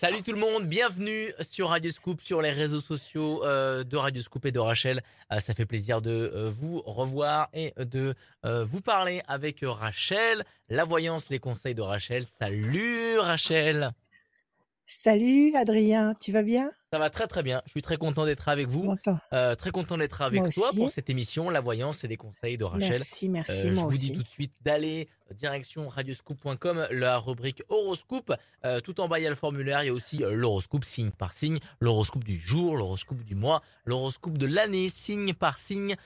Salut 0.00 0.22
tout 0.22 0.30
le 0.30 0.38
monde, 0.38 0.64
bienvenue 0.64 1.32
sur 1.40 1.70
Radio 1.70 1.90
Scoop, 1.90 2.20
sur 2.20 2.40
les 2.40 2.52
réseaux 2.52 2.78
sociaux 2.78 3.44
euh, 3.44 3.82
de 3.82 3.96
Radio 3.96 4.22
Scoop 4.22 4.46
et 4.46 4.52
de 4.52 4.60
Rachel. 4.60 5.02
Euh, 5.32 5.40
ça 5.40 5.54
fait 5.54 5.66
plaisir 5.66 6.00
de 6.00 6.12
euh, 6.12 6.50
vous 6.50 6.80
revoir 6.86 7.48
et 7.52 7.74
de 7.76 8.14
vous 8.44 8.80
parler 8.80 9.22
avec 9.26 9.64
Rachel. 9.64 10.44
La 10.68 10.84
voyance, 10.84 11.30
les 11.30 11.40
conseils 11.40 11.74
de 11.74 11.82
Rachel. 11.82 12.26
Salut 12.28 13.18
Rachel. 13.18 13.90
Salut 14.90 15.54
Adrien, 15.54 16.14
tu 16.18 16.32
vas 16.32 16.42
bien? 16.42 16.70
Ça 16.94 16.98
va 16.98 17.10
très 17.10 17.26
très 17.26 17.42
bien. 17.42 17.60
Je 17.66 17.72
suis 17.72 17.82
très 17.82 17.98
content 17.98 18.24
d'être 18.24 18.48
avec 18.48 18.68
vous. 18.68 18.96
Euh, 19.34 19.54
très 19.54 19.70
content 19.70 19.98
d'être 19.98 20.22
avec 20.22 20.50
toi 20.54 20.70
pour 20.74 20.90
cette 20.90 21.10
émission, 21.10 21.50
la 21.50 21.60
voyance 21.60 22.04
et 22.04 22.08
les 22.08 22.16
conseils 22.16 22.56
de 22.56 22.64
Rachel. 22.64 22.92
Merci, 22.92 23.28
merci. 23.28 23.52
Euh, 23.52 23.74
je 23.74 23.80
vous 23.80 23.98
dis 23.98 24.12
tout 24.12 24.22
de 24.22 24.28
suite 24.28 24.54
d'aller 24.62 25.10
euh, 25.30 25.34
direction 25.34 25.86
radioscoop.com, 25.88 26.86
la 26.90 27.18
rubrique 27.18 27.62
horoscope. 27.68 28.32
tout 28.82 28.98
en 29.02 29.08
bas, 29.08 29.18
il 29.18 29.24
y 29.24 29.26
a 29.26 29.28
le 29.28 29.36
formulaire. 29.36 29.82
Il 29.82 29.88
y 29.88 29.90
a 29.90 29.92
aussi 29.92 30.24
l'horoscope 30.26 30.86
signe 30.86 31.10
par 31.10 31.34
signe, 31.34 31.58
l'horoscope 31.80 32.24
du 32.24 32.40
jour, 32.40 32.78
l'horoscope 32.78 33.22
du 33.24 33.34
mois, 33.34 33.60
l'horoscope 33.84 34.38
de 34.38 34.46
l'année, 34.46 34.88
signe 34.88 35.34
par 35.34 35.58
signe. 35.58 35.96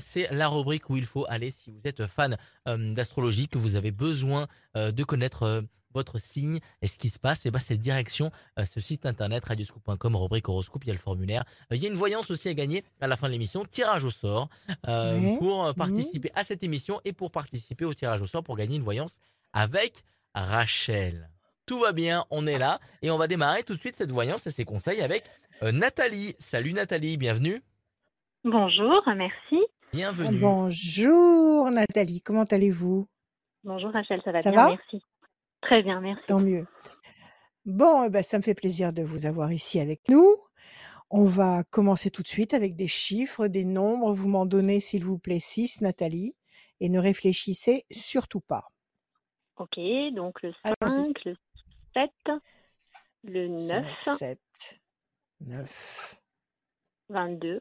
C'est 0.00 0.26
la 0.32 0.48
rubrique 0.48 0.90
où 0.90 0.96
il 0.96 1.06
faut 1.06 1.26
aller 1.28 1.52
si 1.52 1.70
vous 1.70 1.82
êtes 1.84 2.08
fan 2.08 2.36
d'astrologie, 2.66 3.46
que 3.46 3.58
vous 3.58 3.76
avez 3.76 3.92
besoin 3.92 4.48
de 4.74 5.04
connaître 5.04 5.62
votre 5.94 6.18
signe 6.18 6.60
et 6.80 6.86
ce 6.86 6.98
qui 6.98 7.08
se 7.08 7.18
passe, 7.18 7.44
et 7.44 7.48
eh 7.48 7.50
ben, 7.50 7.58
c'est 7.58 7.76
direction 7.76 8.30
euh, 8.58 8.64
ce 8.64 8.80
site 8.80 9.06
internet 9.06 9.44
radioscoop.com, 9.44 10.16
rubrique 10.16 10.48
horoscope, 10.48 10.84
il 10.84 10.88
y 10.88 10.90
a 10.90 10.94
le 10.94 11.00
formulaire. 11.00 11.44
Euh, 11.70 11.76
il 11.76 11.82
y 11.82 11.86
a 11.86 11.88
une 11.88 11.96
voyance 11.96 12.30
aussi 12.30 12.48
à 12.48 12.54
gagner 12.54 12.84
à 13.00 13.06
la 13.06 13.16
fin 13.16 13.28
de 13.28 13.32
l'émission, 13.32 13.64
tirage 13.64 14.04
au 14.04 14.10
sort 14.10 14.48
euh, 14.88 15.36
pour 15.38 15.74
participer 15.74 16.30
à 16.34 16.44
cette 16.44 16.62
émission 16.62 17.00
et 17.04 17.12
pour 17.12 17.30
participer 17.30 17.84
au 17.84 17.94
tirage 17.94 18.20
au 18.22 18.26
sort 18.26 18.42
pour 18.42 18.56
gagner 18.56 18.76
une 18.76 18.82
voyance 18.82 19.18
avec 19.52 20.02
Rachel. 20.34 21.28
Tout 21.66 21.80
va 21.80 21.92
bien, 21.92 22.24
on 22.30 22.46
est 22.46 22.58
là 22.58 22.80
et 23.02 23.10
on 23.10 23.18
va 23.18 23.28
démarrer 23.28 23.62
tout 23.62 23.74
de 23.74 23.80
suite 23.80 23.96
cette 23.96 24.10
voyance 24.10 24.46
et 24.46 24.50
ses 24.50 24.64
conseils 24.64 25.00
avec 25.00 25.24
Nathalie. 25.62 26.34
Salut 26.38 26.72
Nathalie, 26.72 27.16
bienvenue. 27.16 27.62
Bonjour, 28.44 29.02
merci. 29.14 29.62
Bienvenue. 29.92 30.38
Bonjour 30.38 31.70
Nathalie, 31.70 32.22
comment 32.22 32.44
allez-vous? 32.44 33.06
Bonjour 33.64 33.92
Rachel, 33.92 34.20
ça 34.24 34.32
va 34.32 34.42
bien, 34.42 34.68
merci. 34.70 35.02
Très 35.62 35.82
bien, 35.82 36.00
merci. 36.00 36.22
Tant 36.26 36.40
mieux. 36.40 36.66
Bon, 37.64 38.04
eh 38.04 38.10
ben, 38.10 38.22
ça 38.22 38.38
me 38.38 38.42
fait 38.42 38.54
plaisir 38.54 38.92
de 38.92 39.02
vous 39.02 39.26
avoir 39.26 39.52
ici 39.52 39.80
avec 39.80 40.08
nous. 40.08 40.36
On 41.10 41.24
va 41.24 41.62
commencer 41.64 42.10
tout 42.10 42.22
de 42.22 42.28
suite 42.28 42.54
avec 42.54 42.74
des 42.74 42.88
chiffres, 42.88 43.46
des 43.46 43.64
nombres. 43.64 44.12
Vous 44.12 44.28
m'en 44.28 44.46
donnez, 44.46 44.80
s'il 44.80 45.04
vous 45.04 45.18
plaît, 45.18 45.40
6, 45.40 45.80
Nathalie. 45.80 46.34
Et 46.80 46.88
ne 46.88 46.98
réfléchissez 46.98 47.84
surtout 47.90 48.40
pas. 48.40 48.64
Ok, 49.56 49.78
donc 50.14 50.42
le 50.42 50.52
5, 50.64 51.24
le 51.24 51.36
7, 51.94 52.10
le 53.22 53.48
9. 53.48 53.86
7, 54.02 54.40
9. 55.40 56.20
22. 57.10 57.60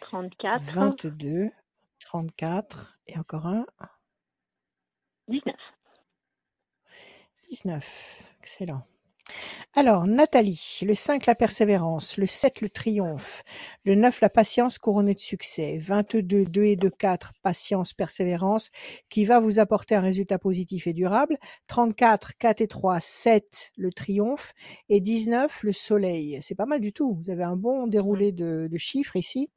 34. 0.00 0.64
22. 0.64 1.50
34. 2.00 2.98
Et 3.06 3.18
encore 3.18 3.46
un. 3.46 3.66
19. 5.28 5.54
19. 7.54 8.34
Excellent. 8.40 8.82
Alors, 9.76 10.08
Nathalie, 10.08 10.80
le 10.82 10.96
5, 10.96 11.26
la 11.26 11.36
persévérance, 11.36 12.18
le 12.18 12.26
7, 12.26 12.60
le 12.62 12.68
triomphe, 12.68 13.44
le 13.84 13.94
9, 13.94 14.22
la 14.22 14.28
patience 14.28 14.76
couronnée 14.78 15.14
de 15.14 15.20
succès, 15.20 15.78
22, 15.78 16.46
2 16.46 16.62
et 16.64 16.74
2, 16.74 16.90
4, 16.90 17.32
patience, 17.44 17.92
persévérance, 17.92 18.72
qui 19.08 19.24
va 19.24 19.38
vous 19.38 19.60
apporter 19.60 19.94
un 19.94 20.00
résultat 20.00 20.40
positif 20.40 20.88
et 20.88 20.92
durable, 20.92 21.38
34, 21.68 22.36
4 22.38 22.60
et 22.60 22.66
3, 22.66 22.98
7, 22.98 23.70
le 23.76 23.92
triomphe, 23.92 24.52
et 24.88 25.00
19, 25.00 25.62
le 25.62 25.72
soleil. 25.72 26.38
C'est 26.42 26.56
pas 26.56 26.66
mal 26.66 26.80
du 26.80 26.92
tout. 26.92 27.14
Vous 27.22 27.30
avez 27.30 27.44
un 27.44 27.56
bon 27.56 27.86
déroulé 27.86 28.32
de, 28.32 28.68
de 28.68 28.76
chiffres 28.76 29.14
ici. 29.14 29.48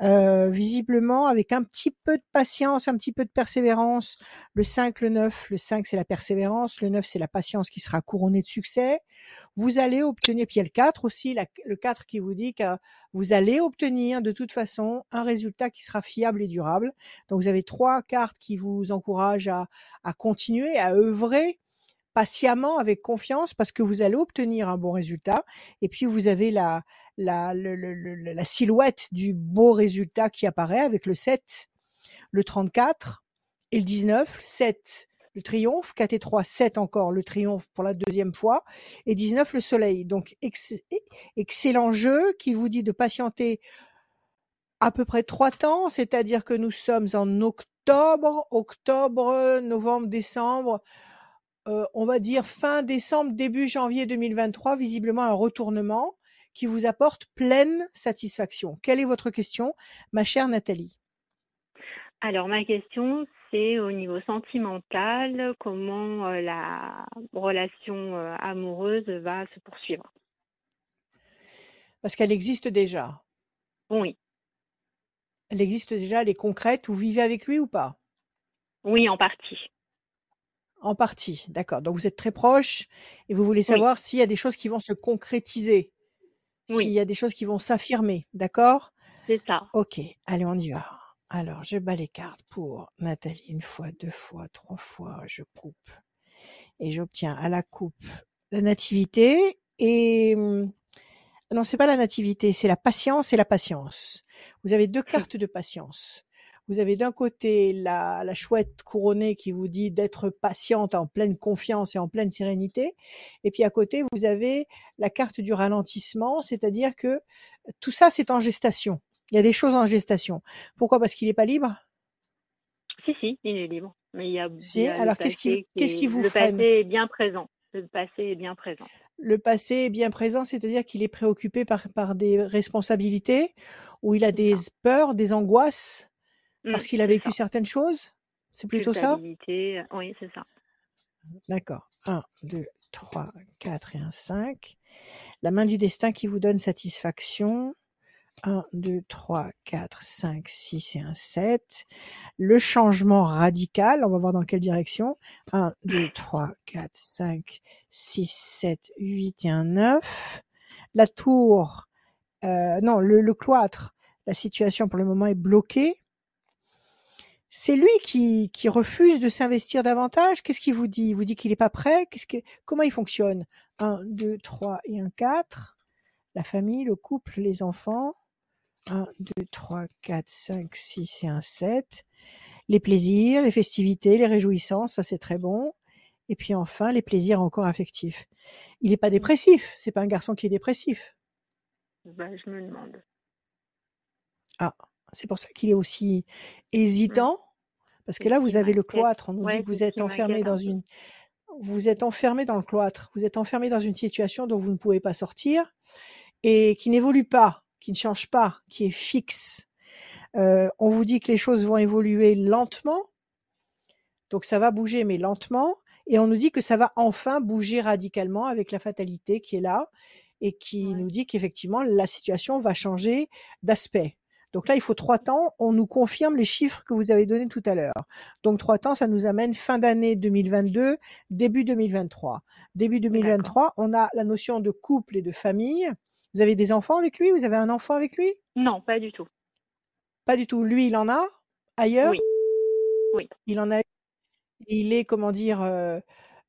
Euh, 0.00 0.48
visiblement, 0.48 1.26
avec 1.26 1.50
un 1.50 1.64
petit 1.64 1.90
peu 1.90 2.18
de 2.18 2.22
patience, 2.32 2.86
un 2.86 2.96
petit 2.96 3.10
peu 3.12 3.24
de 3.24 3.30
persévérance, 3.30 4.16
le 4.54 4.62
5, 4.62 5.00
le 5.00 5.08
9, 5.08 5.50
le 5.50 5.56
5 5.56 5.86
c'est 5.86 5.96
la 5.96 6.04
persévérance, 6.04 6.80
le 6.80 6.88
9 6.88 7.04
c'est 7.04 7.18
la 7.18 7.26
patience 7.26 7.68
qui 7.68 7.80
sera 7.80 8.00
couronnée 8.00 8.40
de 8.40 8.46
succès, 8.46 9.00
vous 9.56 9.80
allez 9.80 10.04
obtenir, 10.04 10.46
puis 10.46 10.56
il 10.56 10.58
y 10.58 10.60
a 10.60 10.64
le 10.64 10.68
4 10.68 11.04
aussi, 11.04 11.36
le 11.64 11.74
4 11.74 12.06
qui 12.06 12.20
vous 12.20 12.34
dit 12.34 12.54
que 12.54 12.76
vous 13.12 13.32
allez 13.32 13.58
obtenir 13.58 14.22
de 14.22 14.30
toute 14.30 14.52
façon 14.52 15.02
un 15.10 15.24
résultat 15.24 15.68
qui 15.68 15.84
sera 15.84 16.00
fiable 16.00 16.42
et 16.42 16.48
durable. 16.48 16.92
Donc 17.28 17.42
vous 17.42 17.48
avez 17.48 17.64
trois 17.64 18.02
cartes 18.02 18.38
qui 18.38 18.56
vous 18.56 18.92
encouragent 18.92 19.48
à, 19.48 19.66
à 20.04 20.12
continuer, 20.12 20.78
à 20.78 20.92
œuvrer 20.92 21.58
patiemment, 22.18 22.78
avec 22.78 23.00
confiance, 23.00 23.54
parce 23.54 23.70
que 23.70 23.80
vous 23.80 24.02
allez 24.02 24.16
obtenir 24.16 24.68
un 24.68 24.76
bon 24.76 24.90
résultat. 24.90 25.44
Et 25.82 25.88
puis 25.88 26.04
vous 26.04 26.26
avez 26.26 26.50
la, 26.50 26.82
la, 27.16 27.54
la 27.54 28.44
silhouette 28.44 29.06
du 29.12 29.34
beau 29.34 29.72
résultat 29.72 30.28
qui 30.28 30.44
apparaît 30.44 30.80
avec 30.80 31.06
le 31.06 31.14
7, 31.14 31.68
le 32.32 32.42
34 32.42 33.22
et 33.70 33.78
le 33.78 33.84
19. 33.84 34.36
7, 34.42 35.08
le 35.34 35.42
triomphe, 35.42 35.94
4 35.94 36.12
et 36.12 36.18
3, 36.18 36.42
7 36.42 36.78
encore, 36.78 37.12
le 37.12 37.22
triomphe 37.22 37.68
pour 37.72 37.84
la 37.84 37.94
deuxième 37.94 38.34
fois, 38.34 38.64
et 39.06 39.14
19, 39.14 39.52
le 39.52 39.60
soleil. 39.60 40.04
Donc 40.04 40.36
excellent 41.36 41.92
jeu 41.92 42.32
qui 42.40 42.52
vous 42.52 42.68
dit 42.68 42.82
de 42.82 42.90
patienter 42.90 43.60
à 44.80 44.90
peu 44.90 45.04
près 45.04 45.22
trois 45.22 45.52
temps, 45.52 45.88
c'est-à-dire 45.88 46.42
que 46.42 46.54
nous 46.54 46.72
sommes 46.72 47.06
en 47.14 47.42
octobre, 47.42 48.48
octobre, 48.50 49.60
novembre, 49.60 50.08
décembre, 50.08 50.82
euh, 51.68 51.84
on 51.92 52.06
va 52.06 52.18
dire 52.18 52.46
fin 52.46 52.82
décembre, 52.82 53.32
début 53.32 53.68
janvier 53.68 54.06
2023, 54.06 54.76
visiblement 54.76 55.22
un 55.22 55.32
retournement 55.32 56.16
qui 56.54 56.64
vous 56.64 56.86
apporte 56.86 57.26
pleine 57.34 57.86
satisfaction. 57.92 58.78
Quelle 58.82 59.00
est 59.00 59.04
votre 59.04 59.30
question, 59.30 59.74
ma 60.12 60.24
chère 60.24 60.48
Nathalie? 60.48 60.98
Alors, 62.22 62.48
ma 62.48 62.64
question, 62.64 63.26
c'est 63.50 63.78
au 63.78 63.92
niveau 63.92 64.20
sentimental, 64.22 65.54
comment 65.58 66.26
euh, 66.26 66.40
la 66.40 67.06
relation 67.32 68.16
euh, 68.16 68.34
amoureuse 68.40 69.08
va 69.08 69.46
se 69.54 69.60
poursuivre? 69.60 70.10
Parce 72.00 72.16
qu'elle 72.16 72.32
existe 72.32 72.66
déjà. 72.66 73.22
Oui. 73.90 74.16
Elle 75.50 75.60
existe 75.60 75.92
déjà, 75.92 76.22
elle 76.22 76.28
est 76.28 76.34
concrète. 76.34 76.88
Vous 76.88 76.96
vivez 76.96 77.22
avec 77.22 77.46
lui 77.46 77.58
ou 77.58 77.66
pas? 77.66 77.98
Oui, 78.84 79.08
en 79.08 79.16
partie. 79.16 79.70
En 80.80 80.94
partie, 80.94 81.44
d'accord. 81.48 81.82
Donc 81.82 81.96
vous 81.96 82.06
êtes 82.06 82.16
très 82.16 82.30
proche 82.30 82.86
et 83.28 83.34
vous 83.34 83.44
voulez 83.44 83.62
savoir 83.62 83.98
s'il 83.98 84.18
y 84.18 84.22
a 84.22 84.26
des 84.26 84.36
choses 84.36 84.56
qui 84.56 84.68
vont 84.68 84.80
se 84.80 84.92
concrétiser, 84.92 85.90
s'il 86.68 86.90
y 86.90 87.00
a 87.00 87.04
des 87.04 87.14
choses 87.14 87.34
qui 87.34 87.44
vont 87.44 87.58
s'affirmer, 87.58 88.28
d'accord? 88.34 88.92
C'est 89.26 89.42
ça. 89.46 89.62
Ok, 89.72 90.00
allez, 90.26 90.44
on 90.44 90.54
y 90.54 90.70
va. 90.70 90.86
Alors, 91.30 91.62
je 91.62 91.78
bats 91.78 91.96
les 91.96 92.08
cartes 92.08 92.40
pour 92.48 92.90
Nathalie 92.98 93.44
une 93.48 93.60
fois, 93.60 93.88
deux 94.00 94.10
fois, 94.10 94.48
trois 94.48 94.78
fois, 94.78 95.22
je 95.26 95.42
coupe. 95.54 95.90
Et 96.80 96.90
j'obtiens 96.90 97.34
à 97.34 97.48
la 97.48 97.62
coupe 97.62 98.04
la 98.50 98.60
nativité 98.62 99.58
et... 99.78 100.34
Hum, 100.36 100.72
non, 101.54 101.64
c'est 101.64 101.78
pas 101.78 101.86
la 101.86 101.96
nativité, 101.96 102.52
c'est 102.52 102.68
la 102.68 102.76
patience 102.76 103.32
et 103.32 103.36
la 103.38 103.46
patience. 103.46 104.22
Vous 104.64 104.74
avez 104.74 104.86
deux 104.86 105.02
cartes 105.02 105.36
de 105.38 105.46
patience. 105.46 106.26
Vous 106.68 106.80
avez 106.80 106.96
d'un 106.96 107.12
côté 107.12 107.72
la, 107.72 108.22
la, 108.24 108.34
chouette 108.34 108.82
couronnée 108.84 109.34
qui 109.34 109.52
vous 109.52 109.68
dit 109.68 109.90
d'être 109.90 110.28
patiente 110.28 110.94
en 110.94 111.06
pleine 111.06 111.36
confiance 111.36 111.96
et 111.96 111.98
en 111.98 112.08
pleine 112.08 112.30
sérénité. 112.30 112.94
Et 113.42 113.50
puis 113.50 113.64
à 113.64 113.70
côté, 113.70 114.04
vous 114.12 114.24
avez 114.24 114.66
la 114.98 115.08
carte 115.08 115.40
du 115.40 115.52
ralentissement, 115.52 116.42
c'est-à-dire 116.42 116.94
que 116.94 117.20
tout 117.80 117.90
ça, 117.90 118.10
c'est 118.10 118.30
en 118.30 118.38
gestation. 118.38 119.00
Il 119.30 119.36
y 119.36 119.38
a 119.38 119.42
des 119.42 119.52
choses 119.52 119.74
en 119.74 119.86
gestation. 119.86 120.42
Pourquoi? 120.76 120.98
Parce 120.98 121.14
qu'il 121.14 121.28
n'est 121.28 121.34
pas 121.34 121.44
libre? 121.44 121.74
Si, 123.04 123.14
si, 123.20 123.38
il 123.44 123.56
est 123.56 123.66
libre. 123.66 123.94
Mais 124.14 124.28
il 124.28 124.32
y 124.32 124.40
a, 124.40 124.48
si, 124.58 124.86
alors 124.86 125.16
qu'est-ce 125.16 125.36
qui, 125.36 125.66
qu'est-ce 125.76 125.94
qui 125.94 126.06
vous 126.06 126.22
le 126.22 126.28
freine? 126.28 126.56
Le 126.56 126.58
passé 126.58 126.80
est 126.80 126.84
bien 126.84 127.06
présent. 127.06 127.48
Le 127.72 127.86
passé 127.86 128.22
est 128.22 128.34
bien 128.34 128.54
présent. 128.54 128.86
Le 129.18 129.38
passé 129.38 129.74
est 129.74 129.90
bien 129.90 130.10
présent, 130.10 130.44
c'est-à-dire 130.44 130.84
qu'il 130.84 131.02
est 131.02 131.08
préoccupé 131.08 131.64
par, 131.64 131.88
par 131.90 132.14
des 132.14 132.42
responsabilités, 132.42 133.54
ou 134.02 134.14
il 134.14 134.24
a 134.24 134.32
des 134.32 134.54
peurs, 134.82 135.14
des 135.14 135.32
angoisses 135.32 136.10
Mmh, 136.64 136.72
Parce 136.72 136.86
qu'il 136.86 137.00
a 137.00 137.06
vécu 137.06 137.32
certaines 137.32 137.66
choses? 137.66 138.14
C'est 138.52 138.66
plutôt 138.68 138.92
ça? 138.92 139.16
Oui, 139.92 140.14
c'est 140.18 140.32
ça. 140.34 140.44
D'accord. 141.48 141.88
1, 142.06 142.22
2, 142.44 142.64
3, 142.92 143.26
4 143.58 143.96
et 143.96 143.98
un 143.98 144.10
5. 144.10 144.76
La 145.42 145.50
main 145.50 145.66
du 145.66 145.78
destin 145.78 146.12
qui 146.12 146.26
vous 146.26 146.40
donne 146.40 146.58
satisfaction. 146.58 147.74
1, 148.44 148.64
2, 148.72 149.02
3, 149.08 149.50
4, 149.64 150.02
5, 150.02 150.48
6 150.48 150.96
et 150.96 151.00
un 151.00 151.14
7. 151.14 151.86
Le 152.38 152.58
changement 152.58 153.24
radical, 153.24 154.04
on 154.04 154.08
va 154.08 154.18
voir 154.18 154.32
dans 154.32 154.42
quelle 154.42 154.60
direction. 154.60 155.18
1, 155.52 155.72
2, 155.84 156.10
3, 156.14 156.52
4, 156.66 156.90
5, 156.92 157.60
6, 157.90 158.30
7, 158.30 158.92
8 158.98 159.44
et 159.44 159.50
un 159.50 159.64
9. 159.64 160.42
La 160.94 161.06
tour, 161.06 161.88
euh, 162.44 162.80
non, 162.80 162.98
le, 163.00 163.20
le 163.20 163.34
cloître, 163.34 163.94
la 164.26 164.34
situation 164.34 164.88
pour 164.88 164.98
le 164.98 165.04
moment 165.04 165.26
est 165.26 165.34
bloquée. 165.34 166.00
C'est 167.50 167.76
lui 167.76 167.88
qui, 168.02 168.50
qui 168.50 168.68
refuse 168.68 169.20
de 169.20 169.28
s'investir 169.28 169.82
davantage? 169.82 170.42
Qu'est-ce 170.42 170.60
qu'il 170.60 170.74
vous 170.74 170.86
dit? 170.86 171.08
Il 171.10 171.14
vous 171.14 171.24
dit 171.24 171.34
qu'il 171.34 171.50
n'est 171.50 171.56
pas 171.56 171.70
prêt? 171.70 172.06
Qu'est-ce 172.10 172.26
que, 172.26 172.36
comment 172.66 172.82
il 172.82 172.92
fonctionne? 172.92 173.46
1, 173.78 174.00
2, 174.04 174.38
3 174.38 174.80
et 174.84 175.00
un 175.00 175.10
4. 175.10 175.78
La 176.34 176.44
famille, 176.44 176.84
le 176.84 176.94
couple, 176.94 177.40
les 177.40 177.62
enfants. 177.62 178.14
1, 178.90 179.04
2, 179.20 179.32
3, 179.50 179.86
4, 180.02 180.28
5, 180.28 180.74
6 180.74 181.24
et 181.24 181.28
un 181.28 181.40
7. 181.40 182.04
Les 182.68 182.80
plaisirs, 182.80 183.42
les 183.42 183.50
festivités, 183.50 184.18
les 184.18 184.26
réjouissances, 184.26 184.94
ça 184.94 185.02
c'est 185.02 185.18
très 185.18 185.38
bon. 185.38 185.72
Et 186.28 186.36
puis 186.36 186.54
enfin, 186.54 186.92
les 186.92 187.02
plaisirs 187.02 187.40
encore 187.40 187.64
affectifs. 187.64 188.26
Il 188.82 188.90
n'est 188.90 188.98
pas 188.98 189.10
dépressif. 189.10 189.74
C'est 189.76 189.92
pas 189.92 190.02
un 190.02 190.06
garçon 190.06 190.34
qui 190.34 190.46
est 190.46 190.50
dépressif. 190.50 191.16
Ben, 192.04 192.36
je 192.36 192.50
me 192.50 192.60
demande. 192.60 193.02
Ah, 194.58 194.74
c'est 195.12 195.26
pour 195.26 195.38
ça 195.38 195.48
qu'il 195.54 195.70
est 195.70 195.74
aussi 195.74 196.24
hésitant. 196.72 197.40
Parce 198.06 198.18
que 198.18 198.28
là, 198.28 198.38
vous 198.38 198.56
avez 198.56 198.72
le 198.72 198.82
cloître. 198.82 199.28
On 199.28 199.34
nous 199.34 199.46
dit 199.48 199.58
que 199.62 199.66
vous 199.66 199.82
êtes 199.82 200.00
enfermé 200.00 200.42
dans 200.42 200.56
une, 200.56 200.82
vous 201.60 201.88
êtes 201.88 202.02
enfermé 202.02 202.44
dans 202.44 202.56
le 202.56 202.62
cloître. 202.62 203.10
Vous 203.14 203.24
êtes 203.24 203.36
enfermé 203.36 203.68
dans 203.68 203.80
une 203.80 203.94
situation 203.94 204.46
dont 204.46 204.58
vous 204.58 204.70
ne 204.72 204.76
pouvez 204.78 205.00
pas 205.00 205.12
sortir 205.12 205.74
et 206.42 206.76
qui 206.76 206.88
n'évolue 206.90 207.24
pas, 207.24 207.64
qui 207.80 207.90
ne 207.90 207.96
change 207.96 208.28
pas, 208.28 208.60
qui 208.68 208.86
est 208.86 208.90
fixe. 208.90 209.66
Euh, 210.36 210.68
on 210.78 210.88
vous 210.90 211.04
dit 211.04 211.20
que 211.20 211.30
les 211.32 211.36
choses 211.38 211.66
vont 211.66 211.76
évoluer 211.76 212.34
lentement. 212.34 213.02
Donc 214.30 214.44
ça 214.44 214.58
va 214.58 214.70
bouger, 214.70 215.04
mais 215.04 215.18
lentement. 215.18 215.76
Et 216.06 216.18
on 216.18 216.26
nous 216.26 216.36
dit 216.36 216.50
que 216.50 216.60
ça 216.60 216.76
va 216.76 216.92
enfin 216.96 217.40
bouger 217.40 217.80
radicalement 217.80 218.46
avec 218.46 218.72
la 218.72 218.78
fatalité 218.78 219.40
qui 219.40 219.56
est 219.56 219.60
là 219.60 219.90
et 220.40 220.52
qui 220.52 220.86
Ouais. 220.86 220.94
nous 220.94 221.10
dit 221.10 221.26
qu'effectivement 221.26 221.82
la 221.82 222.06
situation 222.06 222.58
va 222.58 222.72
changer 222.72 223.28
d'aspect. 223.62 224.16
Donc 224.52 224.68
là, 224.68 224.74
il 224.74 224.80
faut 224.80 224.94
trois 224.94 225.18
temps. 225.18 225.54
On 225.58 225.72
nous 225.72 225.86
confirme 225.86 226.36
les 226.36 226.44
chiffres 226.44 226.82
que 226.84 226.94
vous 226.94 227.10
avez 227.10 227.26
donnés 227.26 227.48
tout 227.48 227.62
à 227.66 227.74
l'heure. 227.74 228.04
Donc 228.42 228.58
trois 228.58 228.78
temps, 228.78 228.94
ça 228.94 229.06
nous 229.06 229.26
amène 229.26 229.52
fin 229.54 229.78
d'année 229.78 230.16
2022, 230.16 230.96
début 231.30 231.64
2023. 231.64 232.42
Début 232.74 233.00
D'accord. 233.00 233.12
2023, 233.20 233.74
on 233.76 233.92
a 233.94 234.08
la 234.14 234.24
notion 234.24 234.60
de 234.60 234.70
couple 234.70 235.16
et 235.18 235.22
de 235.22 235.32
famille. 235.32 235.90
Vous 236.34 236.40
avez 236.40 236.54
des 236.54 236.72
enfants 236.72 236.96
avec 236.98 237.18
lui 237.18 237.30
Vous 237.30 237.44
avez 237.44 237.56
un 237.56 237.70
enfant 237.70 237.94
avec 237.94 238.16
lui? 238.16 238.32
Non, 238.56 238.80
pas 238.80 238.98
du 238.98 239.12
tout. 239.12 239.26
Pas 240.24 240.36
du 240.36 240.46
tout. 240.46 240.62
Lui, 240.64 240.86
il 240.86 240.96
en 240.96 241.08
a 241.08 241.24
ailleurs? 241.76 242.10
Oui. 242.10 242.20
Oui. 243.14 243.28
Il 243.46 243.60
en 243.60 243.70
a. 243.70 243.80
Il 244.66 244.92
est, 244.92 245.04
comment 245.04 245.30
dire, 245.32 245.62
euh, 245.62 245.98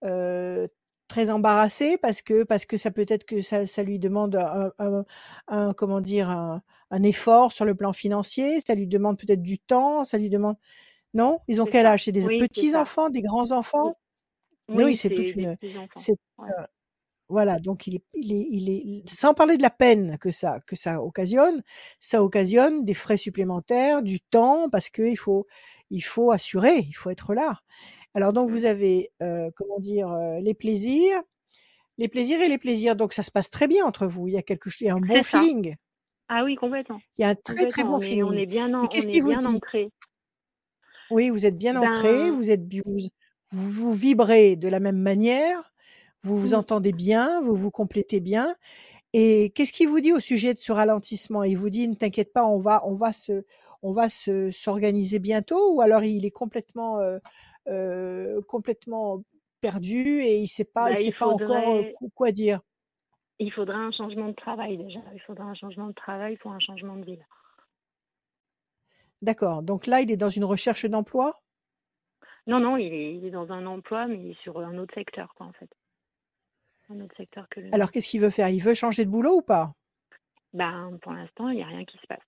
euh, 0.04 0.68
très 1.07 1.30
embarrassé 1.30 1.98
parce 1.98 2.22
que 2.22 2.44
parce 2.44 2.66
que 2.66 2.78
ça 2.78 2.92
peut 2.92 3.06
être 3.07 3.24
que 3.25 3.42
ça, 3.42 3.66
ça 3.66 3.84
lui 3.84 4.00
demande 4.00 4.36
un, 4.36 4.72
un- 4.80 5.06
un- 5.48 5.74
comment 5.74 6.01
dire 6.01 6.30
un, 6.30 6.62
un 6.91 7.03
effort 7.03 7.51
sur 7.53 7.65
le 7.65 7.75
plan 7.75 7.94
financier. 7.94 8.59
Ça 8.65 8.75
lui 8.75 8.88
demande 8.88 9.18
peut-être 9.18 9.41
du 9.41 9.59
temps. 9.59 10.03
Ça 10.03 10.18
lui 10.18 10.30
demande. 10.30 10.56
Non? 11.13 11.39
Ils 11.47 11.62
ont 11.62 11.65
quel 11.65 11.86
ça. 11.86 11.94
âge? 11.94 12.06
C'est 12.06 12.12
des 12.12 12.25
Oui, 12.25 12.38
c'est 12.39 12.47
petits 12.47 12.71
ça. 12.71 12.81
enfants, 12.81 13.09
des 13.09 13.21
grands 13.21 13.51
enfants 13.51 13.95
Oui, 14.69 14.83
Oui, 14.83 14.95
c'est 14.95 15.09
toute 15.09 15.36
une. 15.36 15.56
petits-enfants. 15.57 15.88
C'est 16.00 16.15
Ouais. 16.38 16.50
euh, 16.59 16.63
voilà, 17.30 17.59
donc 17.59 17.86
il 17.88 17.95
est, 17.97 18.03
il 18.15 18.33
est, 18.33 18.47
il 18.50 18.69
est, 18.71 19.09
sans 19.09 19.33
parler 19.36 19.56
de 19.57 19.62
la 19.62 19.69
peine 19.69 20.18
que 20.19 20.31
ça, 20.31 20.59
que 20.65 20.75
ça 20.75 21.03
occasionne, 21.03 21.62
ça 22.00 22.24
occasionne 22.24 22.86
des 22.86 22.95
frais 22.95 23.18
supplémentaires, 23.18 24.01
du 24.01 24.19
temps, 24.19 24.68
parce 24.69 24.89
que 24.89 25.03
il 25.03 25.15
faut, 25.18 25.45
il 25.91 26.01
faut 26.01 26.31
assurer, 26.31 26.77
il 26.88 26.94
faut 26.94 27.12
être 27.12 27.36
là. 27.36 27.59
Alors 28.15 28.33
donc 28.33 28.50
Mmh. 28.50 28.53
vous 28.53 28.65
avez, 28.65 29.12
euh, 29.21 29.51
comment 29.56 29.80
dire, 29.80 30.09
euh, 30.12 30.39
les 30.39 30.56
plaisirs, 30.56 31.21
les 32.00 32.07
plaisirs 32.07 32.41
et 32.41 32.50
les 32.50 32.57
plaisirs. 32.57 32.95
Donc 32.95 33.13
ça 33.13 33.21
se 33.24 33.31
passe 33.31 33.51
très 33.51 33.68
bien 33.68 33.86
entre 33.86 34.07
vous. 34.07 34.27
Il 34.27 34.33
y 34.33 34.38
a 34.38 34.41
quelque 34.44 34.69
chose, 34.71 34.81
il 34.81 34.88
y 34.88 34.89
a 34.89 34.95
un 34.95 35.00
bon 35.00 35.21
ça. 35.24 35.39
feeling. 35.41 35.75
Ah 36.30 36.44
oui, 36.44 36.56
complètement. 36.56 37.02
Il 37.18 37.22
y 37.22 37.26
a 37.26 37.30
un 37.30 37.36
très 37.36 37.68
très 37.68 37.84
bon 37.84 37.98
On 37.98 38.02
est, 38.02 38.24
on 38.24 38.34
est 38.34 38.46
bien, 38.46 38.74
en- 38.74 38.94
on 38.96 39.08
est 39.08 39.22
bien 39.22 39.46
ancré. 39.46 39.92
Oui, 41.10 41.30
vous 41.30 41.46
êtes 41.46 41.58
bien 41.58 41.76
ancré, 41.76 42.30
Ben, 42.30 42.31
vous 42.31 42.50
êtes, 42.52 42.62
vous, 42.86 43.72
vous, 43.72 43.94
vibrez 43.94 44.56
de 44.56 44.68
la 44.68 44.80
même 44.80 44.98
manière, 45.00 45.74
vous 46.24 46.38
vous 46.40 46.54
mm, 46.54 46.54
entendez 46.54 46.92
bien, 46.94 47.42
vous 47.42 47.56
vous 47.56 47.72
complétez 47.72 48.20
bien. 48.20 48.56
Et 49.14 49.52
qu'est-ce 49.56 49.74
qu'il 49.74 49.90
vous 49.90 50.02
dit 50.02 50.14
au 50.14 50.20
sujet 50.22 50.54
de 50.54 50.60
ce 50.60 50.72
ralentissement? 50.74 51.44
Il 51.44 51.58
vous 51.58 51.70
dit 51.72 51.88
ne 51.88 51.96
t'inquiète 51.96 52.34
pas, 52.34 52.46
on 52.46 52.60
va, 52.60 52.84
on 52.88 52.96
va 52.96 53.14
se, 53.14 53.46
on 53.84 53.92
va 53.94 54.10
se 54.10 54.52
s'organiser 54.52 55.20
bientôt, 55.20 55.74
ou 55.75 55.82
alors 55.82 56.04
il 56.04 56.25
est 56.25 56.32
complètement, 56.32 57.00
euh, 57.00 57.20
euh, 57.70 58.42
complètement 58.44 59.24
perdu 59.62 60.22
et 60.22 60.40
il 60.40 60.48
sait 60.50 60.66
pas, 60.66 60.92
il 60.92 60.96
bah, 60.96 60.98
sait 60.98 61.12
il 61.12 61.14
pas 61.18 61.28
encore 61.28 61.75
euh, 61.75 61.84
quoi 62.16 62.32
dire? 62.34 62.62
Il 63.39 63.51
faudrait 63.51 63.75
un 63.75 63.91
changement 63.91 64.27
de 64.27 64.33
travail 64.36 64.77
déjà. 64.77 65.00
Il 65.13 65.21
faudrait 65.21 65.45
un 65.45 65.56
changement 65.56 65.88
de 65.88 65.94
travail 65.94 66.38
pour 66.38 66.51
un 66.51 66.59
changement 66.59 66.95
de 66.95 67.06
ville. 67.06 67.25
D'accord. 69.21 69.63
Donc 69.63 69.88
là, 69.88 70.01
il 70.01 70.12
est 70.12 70.18
dans 70.18 70.30
une 70.30 70.45
recherche 70.45 70.86
d'emploi? 70.86 71.41
Non, 72.47 72.59
non, 72.59 72.75
il 72.77 72.94
est, 72.94 73.15
il 73.15 73.25
est 73.25 73.31
dans 73.31 73.51
un 73.51 73.65
emploi, 73.65 74.07
mais 74.07 74.33
sur 74.44 74.59
un 74.59 74.77
autre 74.77 74.94
secteur, 74.94 75.33
quoi, 75.36 75.45
en 75.45 75.53
fait. 75.53 75.69
Un 76.89 77.00
autre 77.01 77.15
secteur 77.15 77.47
que 77.50 77.59
le. 77.62 77.74
Alors 77.74 77.91
qu'est-ce 77.91 78.09
qu'il 78.09 78.21
veut 78.21 78.30
faire? 78.30 78.50
Il 78.50 78.62
veut 78.62 78.74
changer 78.74 79.06
de 79.06 79.09
boulot 79.09 79.38
ou 79.38 79.41
pas? 79.41 79.74
Ben, 80.53 80.97
pour 81.01 81.13
l'instant, 81.13 81.50
il 81.50 81.56
n'y 81.57 81.63
a 81.63 81.68
rien 81.68 81.86
qui 81.86 81.97
se 81.97 82.07
passe. 82.07 82.19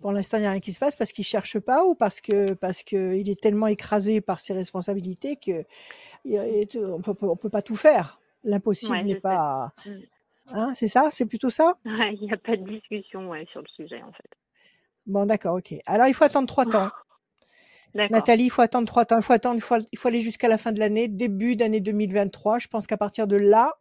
Pour 0.00 0.12
l'instant, 0.12 0.36
il 0.36 0.40
n'y 0.40 0.46
a 0.46 0.50
rien 0.50 0.60
qui 0.60 0.72
se 0.74 0.78
passe 0.78 0.94
parce 0.94 1.12
qu'il 1.12 1.24
cherche 1.24 1.58
pas 1.58 1.84
ou 1.84 1.94
parce 1.94 2.20
que 2.20 2.52
parce 2.54 2.82
que 2.82 3.14
il 3.14 3.30
est 3.30 3.40
tellement 3.40 3.66
écrasé 3.66 4.20
par 4.20 4.40
ses 4.40 4.52
responsabilités 4.52 5.36
que 5.36 5.64
il 6.24 6.32
y 6.32 6.38
a- 6.38 6.46
et 6.46 6.66
tout- 6.66 6.80
on 6.80 7.00
peut 7.02 7.14
on 7.22 7.36
peut 7.36 7.50
pas 7.50 7.62
tout 7.62 7.76
faire? 7.76 8.20
L'impossible 8.46 8.92
Ouais, 8.92 9.02
n'est 9.02 9.20
pas, 9.20 9.72
Mm. 9.84 9.90
hein, 10.52 10.74
c'est 10.74 10.88
ça, 10.88 11.08
c'est 11.10 11.26
plutôt 11.26 11.50
ça? 11.50 11.76
Ouais, 11.84 12.14
Il 12.14 12.22
n'y 12.22 12.32
a 12.32 12.36
pas 12.36 12.56
de 12.56 12.64
discussion 12.64 13.28
ouais, 13.28 13.46
sur 13.52 13.60
le 13.60 13.68
sujet, 13.68 14.02
en 14.02 14.12
fait. 14.12 14.30
Bon, 15.06 15.26
d'accord, 15.26 15.56
ok. 15.56 15.74
Alors 15.86 16.06
il 16.08 16.14
faut 16.14 16.24
attendre 16.24 16.48
trois 16.48 16.64
temps. 16.64 16.90
Nathalie, 18.10 18.44
il 18.44 18.50
faut 18.50 18.62
attendre 18.62 18.86
trois 18.86 19.04
temps. 19.04 19.16
Il 19.18 19.22
faut 19.22 19.32
attendre, 19.32 19.56
il 19.56 19.60
faut, 19.62 19.76
il 19.92 19.98
faut 19.98 20.08
aller 20.08 20.20
jusqu'à 20.20 20.48
la 20.48 20.58
fin 20.58 20.72
de 20.72 20.78
l'année, 20.78 21.08
début 21.08 21.56
d'année 21.56 21.80
2023. 21.80 22.58
Je 22.58 22.68
pense 22.68 22.86
qu'à 22.86 22.96
partir 22.96 23.26
de 23.26 23.36
là, 23.36 23.72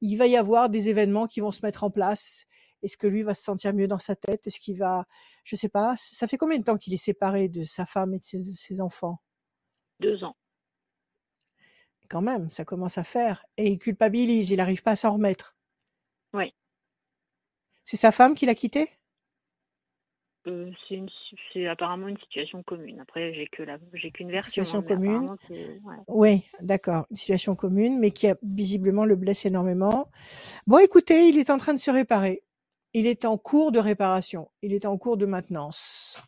il 0.00 0.16
va 0.16 0.26
y 0.26 0.36
avoir 0.36 0.70
des 0.70 0.88
événements 0.88 1.26
qui 1.26 1.40
vont 1.40 1.50
se 1.52 1.64
mettre 1.64 1.84
en 1.84 1.90
place. 1.90 2.46
Est-ce 2.82 2.96
que 2.96 3.06
lui 3.06 3.22
va 3.22 3.34
se 3.34 3.42
sentir 3.42 3.74
mieux 3.74 3.86
dans 3.88 3.98
sa 3.98 4.16
tête? 4.16 4.46
Est-ce 4.46 4.58
qu'il 4.58 4.78
va, 4.78 5.04
je 5.44 5.54
sais 5.56 5.68
pas. 5.68 5.94
Ça 5.96 6.26
fait 6.26 6.38
combien 6.38 6.58
de 6.58 6.64
temps 6.64 6.78
qu'il 6.78 6.94
est 6.94 7.04
séparé 7.04 7.48
de 7.48 7.62
sa 7.64 7.84
femme 7.84 8.14
et 8.14 8.18
de 8.18 8.24
ses, 8.24 8.38
ses 8.54 8.80
enfants? 8.80 9.18
Deux 10.00 10.24
ans. 10.24 10.36
Quand 12.10 12.20
même, 12.20 12.50
ça 12.50 12.64
commence 12.64 12.98
à 12.98 13.04
faire. 13.04 13.46
Et 13.56 13.68
il 13.68 13.78
culpabilise. 13.78 14.50
Il 14.50 14.56
n'arrive 14.56 14.82
pas 14.82 14.90
à 14.90 14.96
s'en 14.96 15.12
remettre. 15.12 15.56
Oui. 16.34 16.52
C'est 17.84 17.96
sa 17.96 18.10
femme 18.12 18.34
qui 18.34 18.46
l'a 18.46 18.54
quitté? 18.54 18.90
Euh, 20.46 20.72
c'est 21.52 21.66
apparemment 21.66 22.08
une 22.08 22.18
situation 22.18 22.62
commune. 22.62 22.98
Après, 23.00 23.32
j'ai 23.34 23.46
que 23.46 23.62
la, 23.62 23.78
j'ai 23.92 24.10
qu'une 24.10 24.30
version. 24.30 24.64
Situation 24.64 24.78
hein, 24.78 24.82
commune. 24.82 25.36
ouais. 25.50 25.96
Oui, 26.08 26.44
d'accord. 26.60 27.06
Une 27.10 27.16
situation 27.16 27.54
commune, 27.54 27.98
mais 27.98 28.10
qui 28.10 28.26
a 28.26 28.36
visiblement 28.42 29.04
le 29.04 29.16
blesse 29.16 29.44
énormément. 29.44 30.10
Bon, 30.66 30.78
écoutez, 30.78 31.28
il 31.28 31.38
est 31.38 31.50
en 31.50 31.58
train 31.58 31.74
de 31.74 31.78
se 31.78 31.90
réparer. 31.90 32.42
Il 32.92 33.06
est 33.06 33.24
en 33.24 33.36
cours 33.36 33.70
de 33.70 33.78
réparation. 33.78 34.50
Il 34.62 34.72
est 34.72 34.86
en 34.86 34.98
cours 34.98 35.16
de 35.16 35.26
maintenance. 35.26 36.20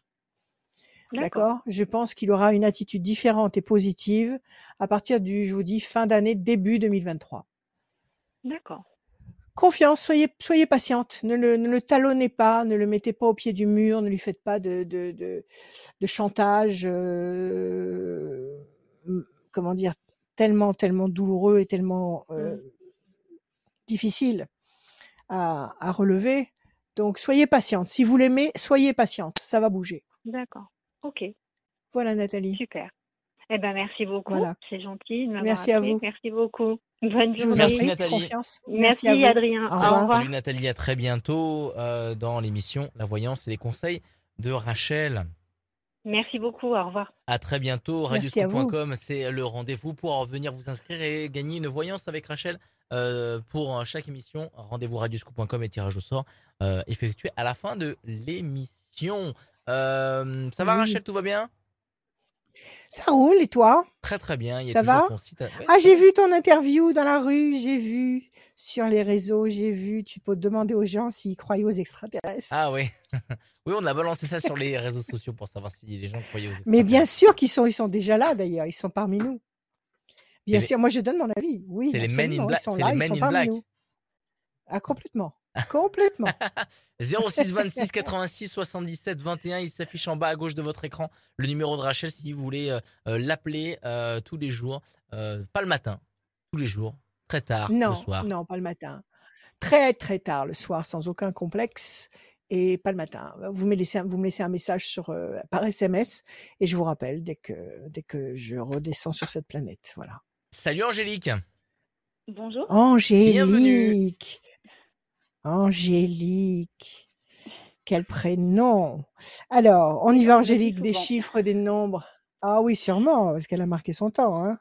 D'accord. 1.12 1.58
Je 1.66 1.84
pense 1.84 2.14
qu'il 2.14 2.30
aura 2.30 2.54
une 2.54 2.64
attitude 2.64 3.02
différente 3.02 3.56
et 3.56 3.62
positive 3.62 4.38
à 4.78 4.88
partir 4.88 5.20
du, 5.20 5.46
je 5.46 5.54
vous 5.54 5.62
dis, 5.62 5.80
fin 5.80 6.06
d'année, 6.06 6.34
début 6.34 6.78
2023. 6.78 7.46
D'accord. 8.44 8.84
Confiance, 9.54 10.00
soyez, 10.00 10.28
soyez 10.40 10.64
patiente. 10.66 11.20
Ne 11.24 11.36
le, 11.36 11.56
ne 11.58 11.68
le 11.68 11.80
talonnez 11.82 12.30
pas, 12.30 12.64
ne 12.64 12.74
le 12.74 12.86
mettez 12.86 13.12
pas 13.12 13.26
au 13.26 13.34
pied 13.34 13.52
du 13.52 13.66
mur, 13.66 14.00
ne 14.00 14.08
lui 14.08 14.16
faites 14.18 14.42
pas 14.42 14.58
de, 14.58 14.82
de, 14.84 15.10
de, 15.10 15.44
de 16.00 16.06
chantage, 16.06 16.86
euh, 16.86 18.56
comment 19.50 19.74
dire, 19.74 19.92
tellement, 20.36 20.72
tellement 20.72 21.08
douloureux 21.08 21.58
et 21.58 21.66
tellement 21.66 22.24
euh, 22.30 22.56
Mm. 22.56 22.60
difficile 23.86 24.46
à, 25.28 25.74
à 25.80 25.92
relever. 25.92 26.52
Donc, 26.96 27.18
soyez 27.18 27.46
patiente. 27.46 27.88
Si 27.88 28.04
vous 28.04 28.16
l'aimez, 28.16 28.52
soyez 28.56 28.92
patiente. 28.94 29.38
Ça 29.42 29.60
va 29.60 29.68
bouger. 29.68 30.04
D'accord. 30.24 30.66
Ok. 31.02 31.24
Voilà, 31.92 32.14
Nathalie. 32.14 32.56
Super. 32.56 32.90
Eh 33.50 33.58
ben, 33.58 33.74
merci 33.74 34.06
beaucoup. 34.06 34.34
Voilà. 34.34 34.54
C'est 34.70 34.80
gentil 34.80 35.26
de 35.26 35.40
Merci 35.40 35.72
à 35.72 35.80
vous. 35.80 35.98
Merci 36.00 36.30
beaucoup. 36.30 36.78
Bonne 37.02 37.36
Je 37.36 37.44
vous 37.44 37.52
en 37.52 37.54
journée. 37.54 37.56
Merci, 37.56 37.76
prie. 37.78 37.86
Nathalie. 37.86 38.10
Confiance. 38.10 38.60
Merci. 38.68 39.08
Adrien. 39.08 39.66
Au 39.66 39.72
Au 39.72 40.00
revoir. 40.00 40.20
Salut 40.20 40.30
Nathalie, 40.30 40.68
à 40.68 40.74
très 40.74 40.96
bientôt 40.96 41.72
euh, 41.76 42.14
dans 42.14 42.40
l'émission 42.40 42.88
La 42.96 43.04
Voyance 43.04 43.46
et 43.46 43.50
les 43.50 43.56
conseils 43.56 44.00
de 44.38 44.52
Rachel. 44.52 45.24
Merci 46.04 46.38
beaucoup. 46.38 46.68
Au 46.68 46.84
revoir. 46.86 47.12
À 47.26 47.38
très 47.38 47.58
bientôt. 47.60 48.04
Radioscoop.com, 48.04 48.94
c'est 48.96 49.30
le 49.30 49.44
rendez-vous 49.44 49.94
pour 49.94 50.24
venir 50.24 50.52
vous 50.52 50.70
inscrire 50.70 51.02
et 51.02 51.28
gagner 51.28 51.58
une 51.58 51.66
voyance 51.66 52.08
avec 52.08 52.26
Rachel 52.26 52.58
euh, 52.92 53.40
pour 53.50 53.84
chaque 53.84 54.08
émission. 54.08 54.50
Rendez-vous 54.54 54.96
radioscoop.com 54.96 55.62
et 55.62 55.68
tirage 55.68 55.96
au 55.96 56.00
sort 56.00 56.24
euh, 56.62 56.82
effectué 56.86 57.30
à 57.36 57.44
la 57.44 57.54
fin 57.54 57.76
de 57.76 57.96
l'émission. 58.04 59.34
Euh, 59.68 60.50
ça 60.52 60.64
va 60.64 60.72
Oui. 60.74 60.78
Rachel, 60.80 61.02
tout 61.02 61.12
va 61.12 61.22
bien? 61.22 61.48
Ça 62.88 63.04
roule, 63.10 63.36
et 63.40 63.48
toi? 63.48 63.86
Très 64.02 64.18
très 64.18 64.36
bien. 64.36 64.60
Il 64.60 64.68
y 64.68 64.70
a 64.70 64.72
Ça 64.74 64.82
va? 64.82 65.06
ton 65.08 65.16
site. 65.16 65.40
Ouais, 65.40 65.48
Ah, 65.68 65.78
j'ai 65.80 65.96
vu 65.96 66.12
ton 66.12 66.30
interview 66.32 66.92
dans 66.92 67.04
la 67.04 67.20
rue, 67.20 67.56
j'ai 67.56 67.78
vu 67.78 68.28
sur 68.54 68.86
les 68.86 69.02
réseaux, 69.02 69.48
j'ai 69.48 69.72
vu, 69.72 70.04
tu 70.04 70.20
peux 70.20 70.36
demander 70.36 70.74
aux 70.74 70.84
gens 70.84 71.10
s'ils 71.10 71.36
croyaient 71.36 71.64
aux 71.64 71.70
extraterrestres. 71.70 72.48
Ah 72.50 72.70
oui. 72.70 72.90
oui, 73.66 73.74
on 73.78 73.86
a 73.86 73.94
balancé 73.94 74.26
ça 74.26 74.40
sur 74.40 74.56
les 74.56 74.76
réseaux 74.76 75.00
sociaux 75.02 75.32
pour 75.32 75.48
savoir 75.48 75.72
si 75.72 75.86
les 75.86 76.08
gens 76.08 76.20
croyaient 76.20 76.48
aux 76.48 76.50
Mais 76.50 76.80
extraterrestres. 76.80 76.86
bien 76.86 77.06
sûr 77.06 77.34
qu'ils 77.34 77.48
sont, 77.50 77.64
ils 77.64 77.72
sont 77.72 77.88
déjà 77.88 78.18
là 78.18 78.34
d'ailleurs, 78.34 78.66
ils 78.66 78.72
sont 78.72 78.90
parmi 78.90 79.18
nous. 79.18 79.40
Bien 80.46 80.58
les- 80.60 80.66
sûr, 80.66 80.78
moi 80.78 80.90
je 80.90 81.00
donne 81.00 81.16
mon 81.18 81.30
avis. 81.36 81.64
Oui, 81.68 81.90
C'est 81.92 81.98
les 82.00 82.08
Men 82.08 82.32
in 82.32 82.44
Black- 82.46 82.60
ils 82.60 82.62
sont 82.64 82.76
là, 82.76 82.92
ils 82.94 83.02
sont 83.06 83.14
in 83.14 83.18
parmi 83.18 83.32
Black. 83.32 83.48
nous. 83.48 83.64
Ah 84.66 84.80
complètement, 84.80 85.34
complètement. 85.70 86.28
06 87.00 87.52
26 87.52 87.90
86 87.92 88.48
77 88.48 89.20
21, 89.20 89.58
il 89.60 89.70
s'affiche 89.70 90.08
en 90.08 90.16
bas 90.16 90.28
à 90.28 90.36
gauche 90.36 90.54
de 90.54 90.62
votre 90.62 90.84
écran 90.84 91.10
le 91.36 91.46
numéro 91.46 91.76
de 91.76 91.82
Rachel 91.82 92.10
si 92.10 92.32
vous 92.32 92.42
voulez 92.42 92.70
euh, 92.70 92.80
euh, 93.08 93.18
l'appeler 93.18 93.78
euh, 93.84 94.20
tous 94.20 94.36
les 94.36 94.50
jours, 94.50 94.80
Euh, 95.14 95.44
pas 95.52 95.60
le 95.60 95.66
matin, 95.68 96.00
tous 96.52 96.58
les 96.58 96.66
jours, 96.66 96.94
très 97.28 97.40
tard 97.42 97.70
Non, 97.70 97.90
le 97.90 97.94
soir. 97.94 98.24
non, 98.24 98.44
pas 98.46 98.56
le 98.56 98.62
matin. 98.62 99.02
Très 99.60 99.92
très 99.92 100.18
tard 100.18 100.46
le 100.46 100.54
soir, 100.54 100.86
sans 100.86 101.06
aucun 101.06 101.32
complexe, 101.32 102.08
et 102.50 102.78
pas 102.78 102.90
le 102.90 102.96
matin. 102.96 103.34
Vous 103.52 103.66
me 103.66 103.74
laissez, 103.74 103.98
un- 103.98 104.04
vous 104.04 104.18
me 104.18 104.24
laissez 104.24 104.42
un 104.42 104.48
message 104.48 104.86
sur 104.88 105.10
euh, 105.10 105.38
par 105.50 105.64
SMS 105.64 106.22
et 106.60 106.66
je 106.66 106.76
vous 106.76 106.84
rappelle 106.84 107.22
dès 107.22 107.36
que 107.36 107.52
dès 107.88 108.02
que 108.02 108.34
je 108.36 108.56
redescends 108.56 109.12
sur 109.12 109.28
cette 109.28 109.46
planète. 109.46 109.92
Voilà. 109.96 110.20
Salut 110.50 110.82
Angélique. 110.82 111.30
Bonjour. 112.28 112.66
Angélique. 112.70 114.40
Angélique. 115.44 117.08
Quel 117.84 118.04
prénom. 118.04 119.04
Alors, 119.50 120.02
on 120.04 120.12
y 120.12 120.24
va, 120.24 120.38
Angélique, 120.38 120.80
des 120.80 120.92
chiffres, 120.94 121.40
des 121.40 121.54
nombres. 121.54 122.06
Ah 122.40 122.62
oui, 122.62 122.76
sûrement, 122.76 123.32
parce 123.32 123.46
qu'elle 123.46 123.60
a 123.60 123.66
marqué 123.66 123.92
son 123.92 124.10
temps. 124.10 124.44
Hein. 124.44 124.58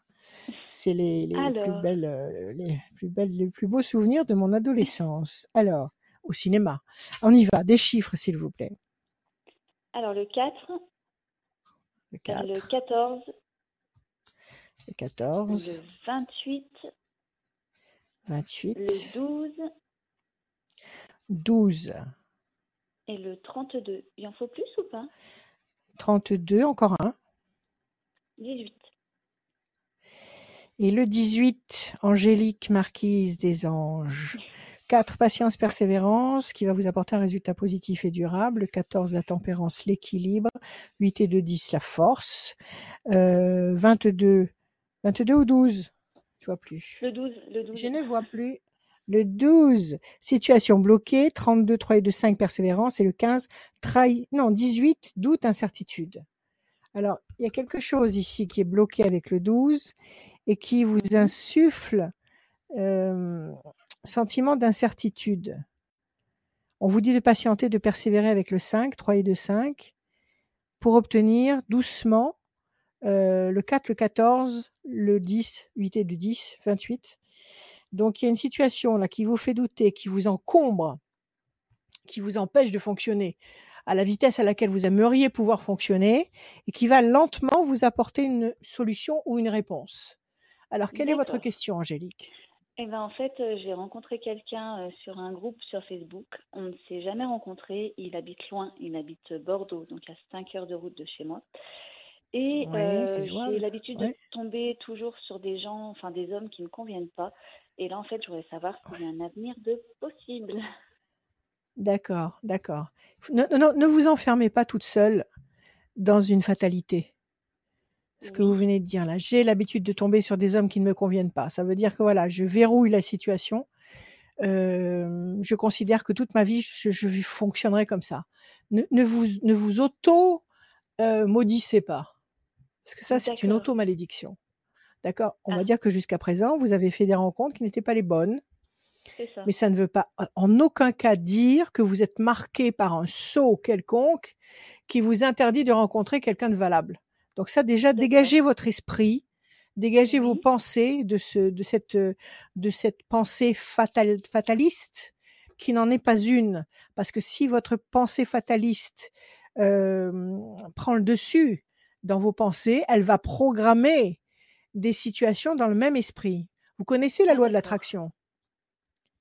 C'est 0.65 0.93
les, 0.93 1.27
les 1.27 1.35
plus 1.35 1.59
Alors. 1.59 1.81
belles, 1.81 2.05
euh, 2.05 2.53
les 2.53 2.81
plus 2.95 3.09
belles, 3.09 3.31
les 3.31 3.49
plus 3.49 3.67
beaux 3.67 3.81
souvenirs 3.83 4.25
de 4.25 4.33
mon 4.33 4.53
adolescence. 4.53 5.47
Alors, 5.53 5.89
au 6.23 6.33
cinéma. 6.33 6.81
On 7.21 7.33
y 7.33 7.45
va, 7.45 7.63
des 7.63 7.77
chiffres, 7.77 8.15
s'il 8.15 8.37
vous 8.37 8.51
plaît. 8.51 8.77
Alors 9.93 10.13
le 10.13 10.25
4, 10.25 10.71
Le 12.11 12.17
4, 12.19 12.43
le 12.45 12.59
14, 12.67 13.21
le 14.87 14.93
14, 14.93 15.81
le 15.81 15.83
28, 16.05 16.65
28, 18.27 18.77
le 18.77 19.19
12 19.19 19.51
12, 21.31 21.93
et 23.11 23.17
le 23.17 23.37
32. 23.41 24.03
Il 24.17 24.27
en 24.27 24.31
faut 24.31 24.47
plus 24.47 24.63
ou 24.77 24.83
pas? 24.83 25.05
32, 25.97 26.63
encore 26.63 26.95
un. 27.01 27.13
18. 28.37 28.73
Et 30.79 30.91
le 30.91 31.05
18, 31.05 31.95
Angélique 32.01 32.69
Marquise 32.69 33.37
des 33.37 33.65
Anges. 33.65 34.37
4, 34.87 35.17
patience, 35.17 35.55
persévérance, 35.55 36.51
qui 36.51 36.65
va 36.65 36.73
vous 36.73 36.87
apporter 36.87 37.15
un 37.15 37.19
résultat 37.19 37.53
positif 37.53 38.03
et 38.03 38.11
durable. 38.11 38.67
14, 38.67 39.13
la 39.13 39.23
tempérance, 39.23 39.85
l'équilibre. 39.85 40.49
8 40.99 41.21
et 41.21 41.27
2, 41.27 41.41
10, 41.41 41.71
la 41.71 41.79
force. 41.79 42.55
Euh, 43.13 43.73
22, 43.73 44.49
22 45.03 45.33
ou 45.33 45.45
12 45.45 45.91
Je 46.39 46.45
vois 46.45 46.57
plus. 46.57 46.99
Le 47.01 47.11
12, 47.11 47.41
le 47.51 47.63
12. 47.63 47.79
Je 47.79 47.87
ne 47.87 48.01
vois 48.03 48.21
plus. 48.21 48.59
Le 49.07 49.25
12, 49.25 49.97
situation 50.19 50.79
bloquée. 50.79 51.31
32, 51.31 51.77
3 51.77 51.97
et 51.97 52.01
2, 52.01 52.11
5, 52.11 52.37
persévérance. 52.37 52.99
Et 52.99 53.03
le 53.03 53.11
15, 53.11 53.47
trahi... 53.81 54.27
non, 54.31 54.51
18, 54.51 55.13
doute, 55.15 55.45
incertitude. 55.45 56.23
Alors, 56.93 57.17
il 57.39 57.43
y 57.43 57.47
a 57.47 57.51
quelque 57.51 57.79
chose 57.79 58.17
ici 58.17 58.47
qui 58.47 58.61
est 58.61 58.65
bloqué 58.65 59.03
avec 59.03 59.31
le 59.31 59.39
12 59.39 59.93
et 60.47 60.55
qui 60.55 60.83
vous 60.83 60.99
insuffle 61.13 62.11
euh, 62.77 63.51
sentiment 64.03 64.55
d'incertitude. 64.55 65.63
On 66.79 66.87
vous 66.87 67.01
dit 67.01 67.13
de 67.13 67.19
patienter, 67.19 67.69
de 67.69 67.77
persévérer 67.77 68.29
avec 68.29 68.51
le 68.51 68.59
5, 68.59 68.95
3 68.95 69.17
et 69.17 69.23
2, 69.23 69.35
5, 69.35 69.93
pour 70.79 70.95
obtenir 70.95 71.61
doucement 71.69 72.37
euh, 73.03 73.51
le 73.51 73.61
4, 73.61 73.87
le 73.89 73.95
14, 73.95 74.71
le 74.85 75.19
10, 75.19 75.69
8 75.75 75.97
et 75.97 76.03
du 76.03 76.17
10, 76.17 76.57
28. 76.65 77.19
Donc 77.91 78.21
il 78.21 78.25
y 78.25 78.27
a 78.27 78.29
une 78.29 78.35
situation 78.35 78.97
là 78.97 79.07
qui 79.07 79.25
vous 79.25 79.37
fait 79.37 79.53
douter, 79.53 79.91
qui 79.91 80.07
vous 80.09 80.27
encombre, 80.27 80.97
qui 82.07 82.19
vous 82.19 82.37
empêche 82.37 82.71
de 82.71 82.79
fonctionner 82.79 83.37
à 83.85 83.95
la 83.95 84.03
vitesse 84.03 84.39
à 84.39 84.43
laquelle 84.43 84.69
vous 84.69 84.85
aimeriez 84.85 85.29
pouvoir 85.29 85.61
fonctionner 85.61 86.29
et 86.67 86.71
qui 86.71 86.87
va 86.87 87.01
lentement 87.01 87.63
vous 87.63 87.83
apporter 87.83 88.23
une 88.23 88.53
solution 88.61 89.21
ou 89.25 89.39
une 89.39 89.49
réponse. 89.49 90.19
Alors, 90.69 90.93
quelle 90.93 91.09
est 91.09 91.15
votre 91.15 91.37
question, 91.37 91.77
Angélique? 91.77 92.31
Eh 92.77 92.85
ben, 92.85 93.01
en 93.01 93.09
fait, 93.09 93.33
euh, 93.39 93.57
j'ai 93.61 93.73
rencontré 93.73 94.19
quelqu'un 94.19 94.79
euh, 94.87 94.89
sur 95.03 95.19
un 95.19 95.33
groupe 95.33 95.61
sur 95.63 95.83
Facebook. 95.83 96.25
On 96.53 96.61
ne 96.61 96.73
s'est 96.87 97.01
jamais 97.01 97.25
rencontré. 97.25 97.93
Il 97.97 98.15
habite 98.15 98.49
loin. 98.49 98.71
Il 98.79 98.95
habite 98.95 99.33
Bordeaux, 99.33 99.85
donc 99.89 100.09
à 100.09 100.13
5 100.31 100.55
heures 100.55 100.67
de 100.67 100.75
route 100.75 100.97
de 100.97 101.05
chez 101.05 101.25
moi. 101.25 101.41
Et 102.33 102.65
Ouais, 102.69 102.79
euh, 102.79 103.25
j'ai 103.51 103.59
l'habitude 103.59 103.99
Ouais. 103.99 104.07
de 104.09 104.15
tomber 104.31 104.77
toujours 104.79 105.17
sur 105.25 105.39
des 105.39 105.59
gens, 105.59 105.89
enfin 105.89 106.11
des 106.11 106.31
hommes 106.31 106.49
qui 106.49 106.63
ne 106.63 106.67
conviennent 106.67 107.09
pas. 107.09 107.33
Et 107.77 107.87
là, 107.89 107.97
en 107.97 108.03
fait, 108.03 108.21
je 108.23 108.27
voudrais 108.27 108.45
savoir 108.49 108.75
s'il 108.93 109.01
y 109.03 109.05
a 109.05 109.09
un 109.09 109.25
avenir 109.25 109.55
de 109.59 109.81
possible. 109.99 110.53
D'accord, 111.77 112.39
d'accord. 112.43 112.87
Ne, 113.31 113.43
ne- 113.43 113.77
ne 113.77 113.85
vous 113.87 114.07
enfermez 114.07 114.49
pas 114.49 114.65
toute 114.65 114.83
seule 114.83 115.25
dans 115.95 116.21
une 116.21 116.41
fatalité. 116.41 117.13
Ce 118.23 118.31
que 118.31 118.43
vous 118.43 118.53
venez 118.53 118.79
de 118.79 118.85
dire 118.85 119.03
là, 119.05 119.17
j'ai 119.17 119.43
l'habitude 119.43 119.81
de 119.81 119.93
tomber 119.93 120.21
sur 120.21 120.37
des 120.37 120.53
hommes 120.53 120.69
qui 120.69 120.79
ne 120.79 120.85
me 120.85 120.93
conviennent 120.93 121.31
pas. 121.31 121.49
Ça 121.49 121.63
veut 121.63 121.73
dire 121.73 121.97
que 121.97 122.03
voilà, 122.03 122.29
je 122.29 122.43
verrouille 122.43 122.91
la 122.91 123.01
situation. 123.01 123.67
Euh, 124.43 125.37
je 125.41 125.55
considère 125.55 126.03
que 126.03 126.13
toute 126.13 126.35
ma 126.35 126.43
vie, 126.43 126.61
je, 126.61 126.91
je 126.91 127.21
fonctionnerai 127.21 127.87
comme 127.87 128.03
ça. 128.03 128.25
Ne, 128.69 128.83
ne 128.91 129.03
vous, 129.03 129.25
ne 129.41 129.53
vous 129.55 129.81
auto 129.81 130.43
euh, 130.99 131.25
pas, 131.87 132.15
parce 132.85 132.95
que 132.95 133.05
ça, 133.05 133.19
c'est 133.19 133.41
une 133.41 133.53
auto-malédiction. 133.53 134.37
D'accord? 135.03 135.37
On 135.45 135.53
va 135.55 135.61
Ah. 135.61 135.63
dire 135.63 135.79
que 135.79 135.89
jusqu'à 135.89 136.17
présent, 136.17 136.57
vous 136.57 136.71
avez 136.73 136.91
fait 136.91 137.05
des 137.05 137.15
rencontres 137.15 137.55
qui 137.55 137.63
n'étaient 137.63 137.81
pas 137.81 137.93
les 137.93 138.03
bonnes. 138.03 138.41
Ça. 139.33 139.43
Mais 139.47 139.51
ça 139.51 139.69
ne 139.71 139.75
veut 139.75 139.87
pas 139.87 140.11
en 140.35 140.59
aucun 140.59 140.91
cas 140.91 141.15
dire 141.15 141.71
que 141.71 141.81
vous 141.81 142.03
êtes 142.03 142.19
marqué 142.19 142.71
par 142.71 142.95
un 142.95 143.07
sceau 143.07 143.57
quelconque 143.57 144.35
qui 144.87 145.01
vous 145.01 145.23
interdit 145.23 145.63
de 145.63 145.71
rencontrer 145.71 146.19
quelqu'un 146.21 146.49
de 146.49 146.55
valable. 146.55 146.99
Donc 147.35 147.49
ça 147.49 147.63
déjà, 147.63 147.93
dégagez 147.93 148.41
votre 148.41 148.67
esprit, 148.67 149.25
dégagez 149.75 150.19
vos 150.19 150.35
pensées 150.35 151.03
de, 151.03 151.17
ce, 151.17 151.49
de, 151.49 151.63
cette, 151.63 151.97
de 151.97 152.69
cette 152.69 153.01
pensée 153.09 153.55
fatal, 153.55 154.17
fataliste 154.31 155.15
qui 155.57 155.73
n'en 155.73 155.89
est 155.89 155.97
pas 155.97 156.19
une. 156.19 156.67
Parce 156.93 157.11
que 157.11 157.21
si 157.21 157.47
votre 157.47 157.77
pensée 157.77 158.25
fataliste 158.25 159.11
euh, 159.57 160.37
prend 160.75 160.93
le 160.93 161.01
dessus 161.01 161.65
dans 162.03 162.19
vos 162.19 162.33
pensées, 162.33 162.83
elle 162.87 163.03
va 163.03 163.17
programmer 163.17 164.20
des 164.73 164.93
situations 164.93 165.55
dans 165.55 165.67
le 165.67 165.75
même 165.75 165.95
esprit. 165.95 166.47
Vous 166.77 166.85
connaissez 166.85 167.25
la 167.25 167.33
Ah, 167.33 167.35
loi 167.35 167.47
de 167.49 167.53
l'attraction? 167.53 168.11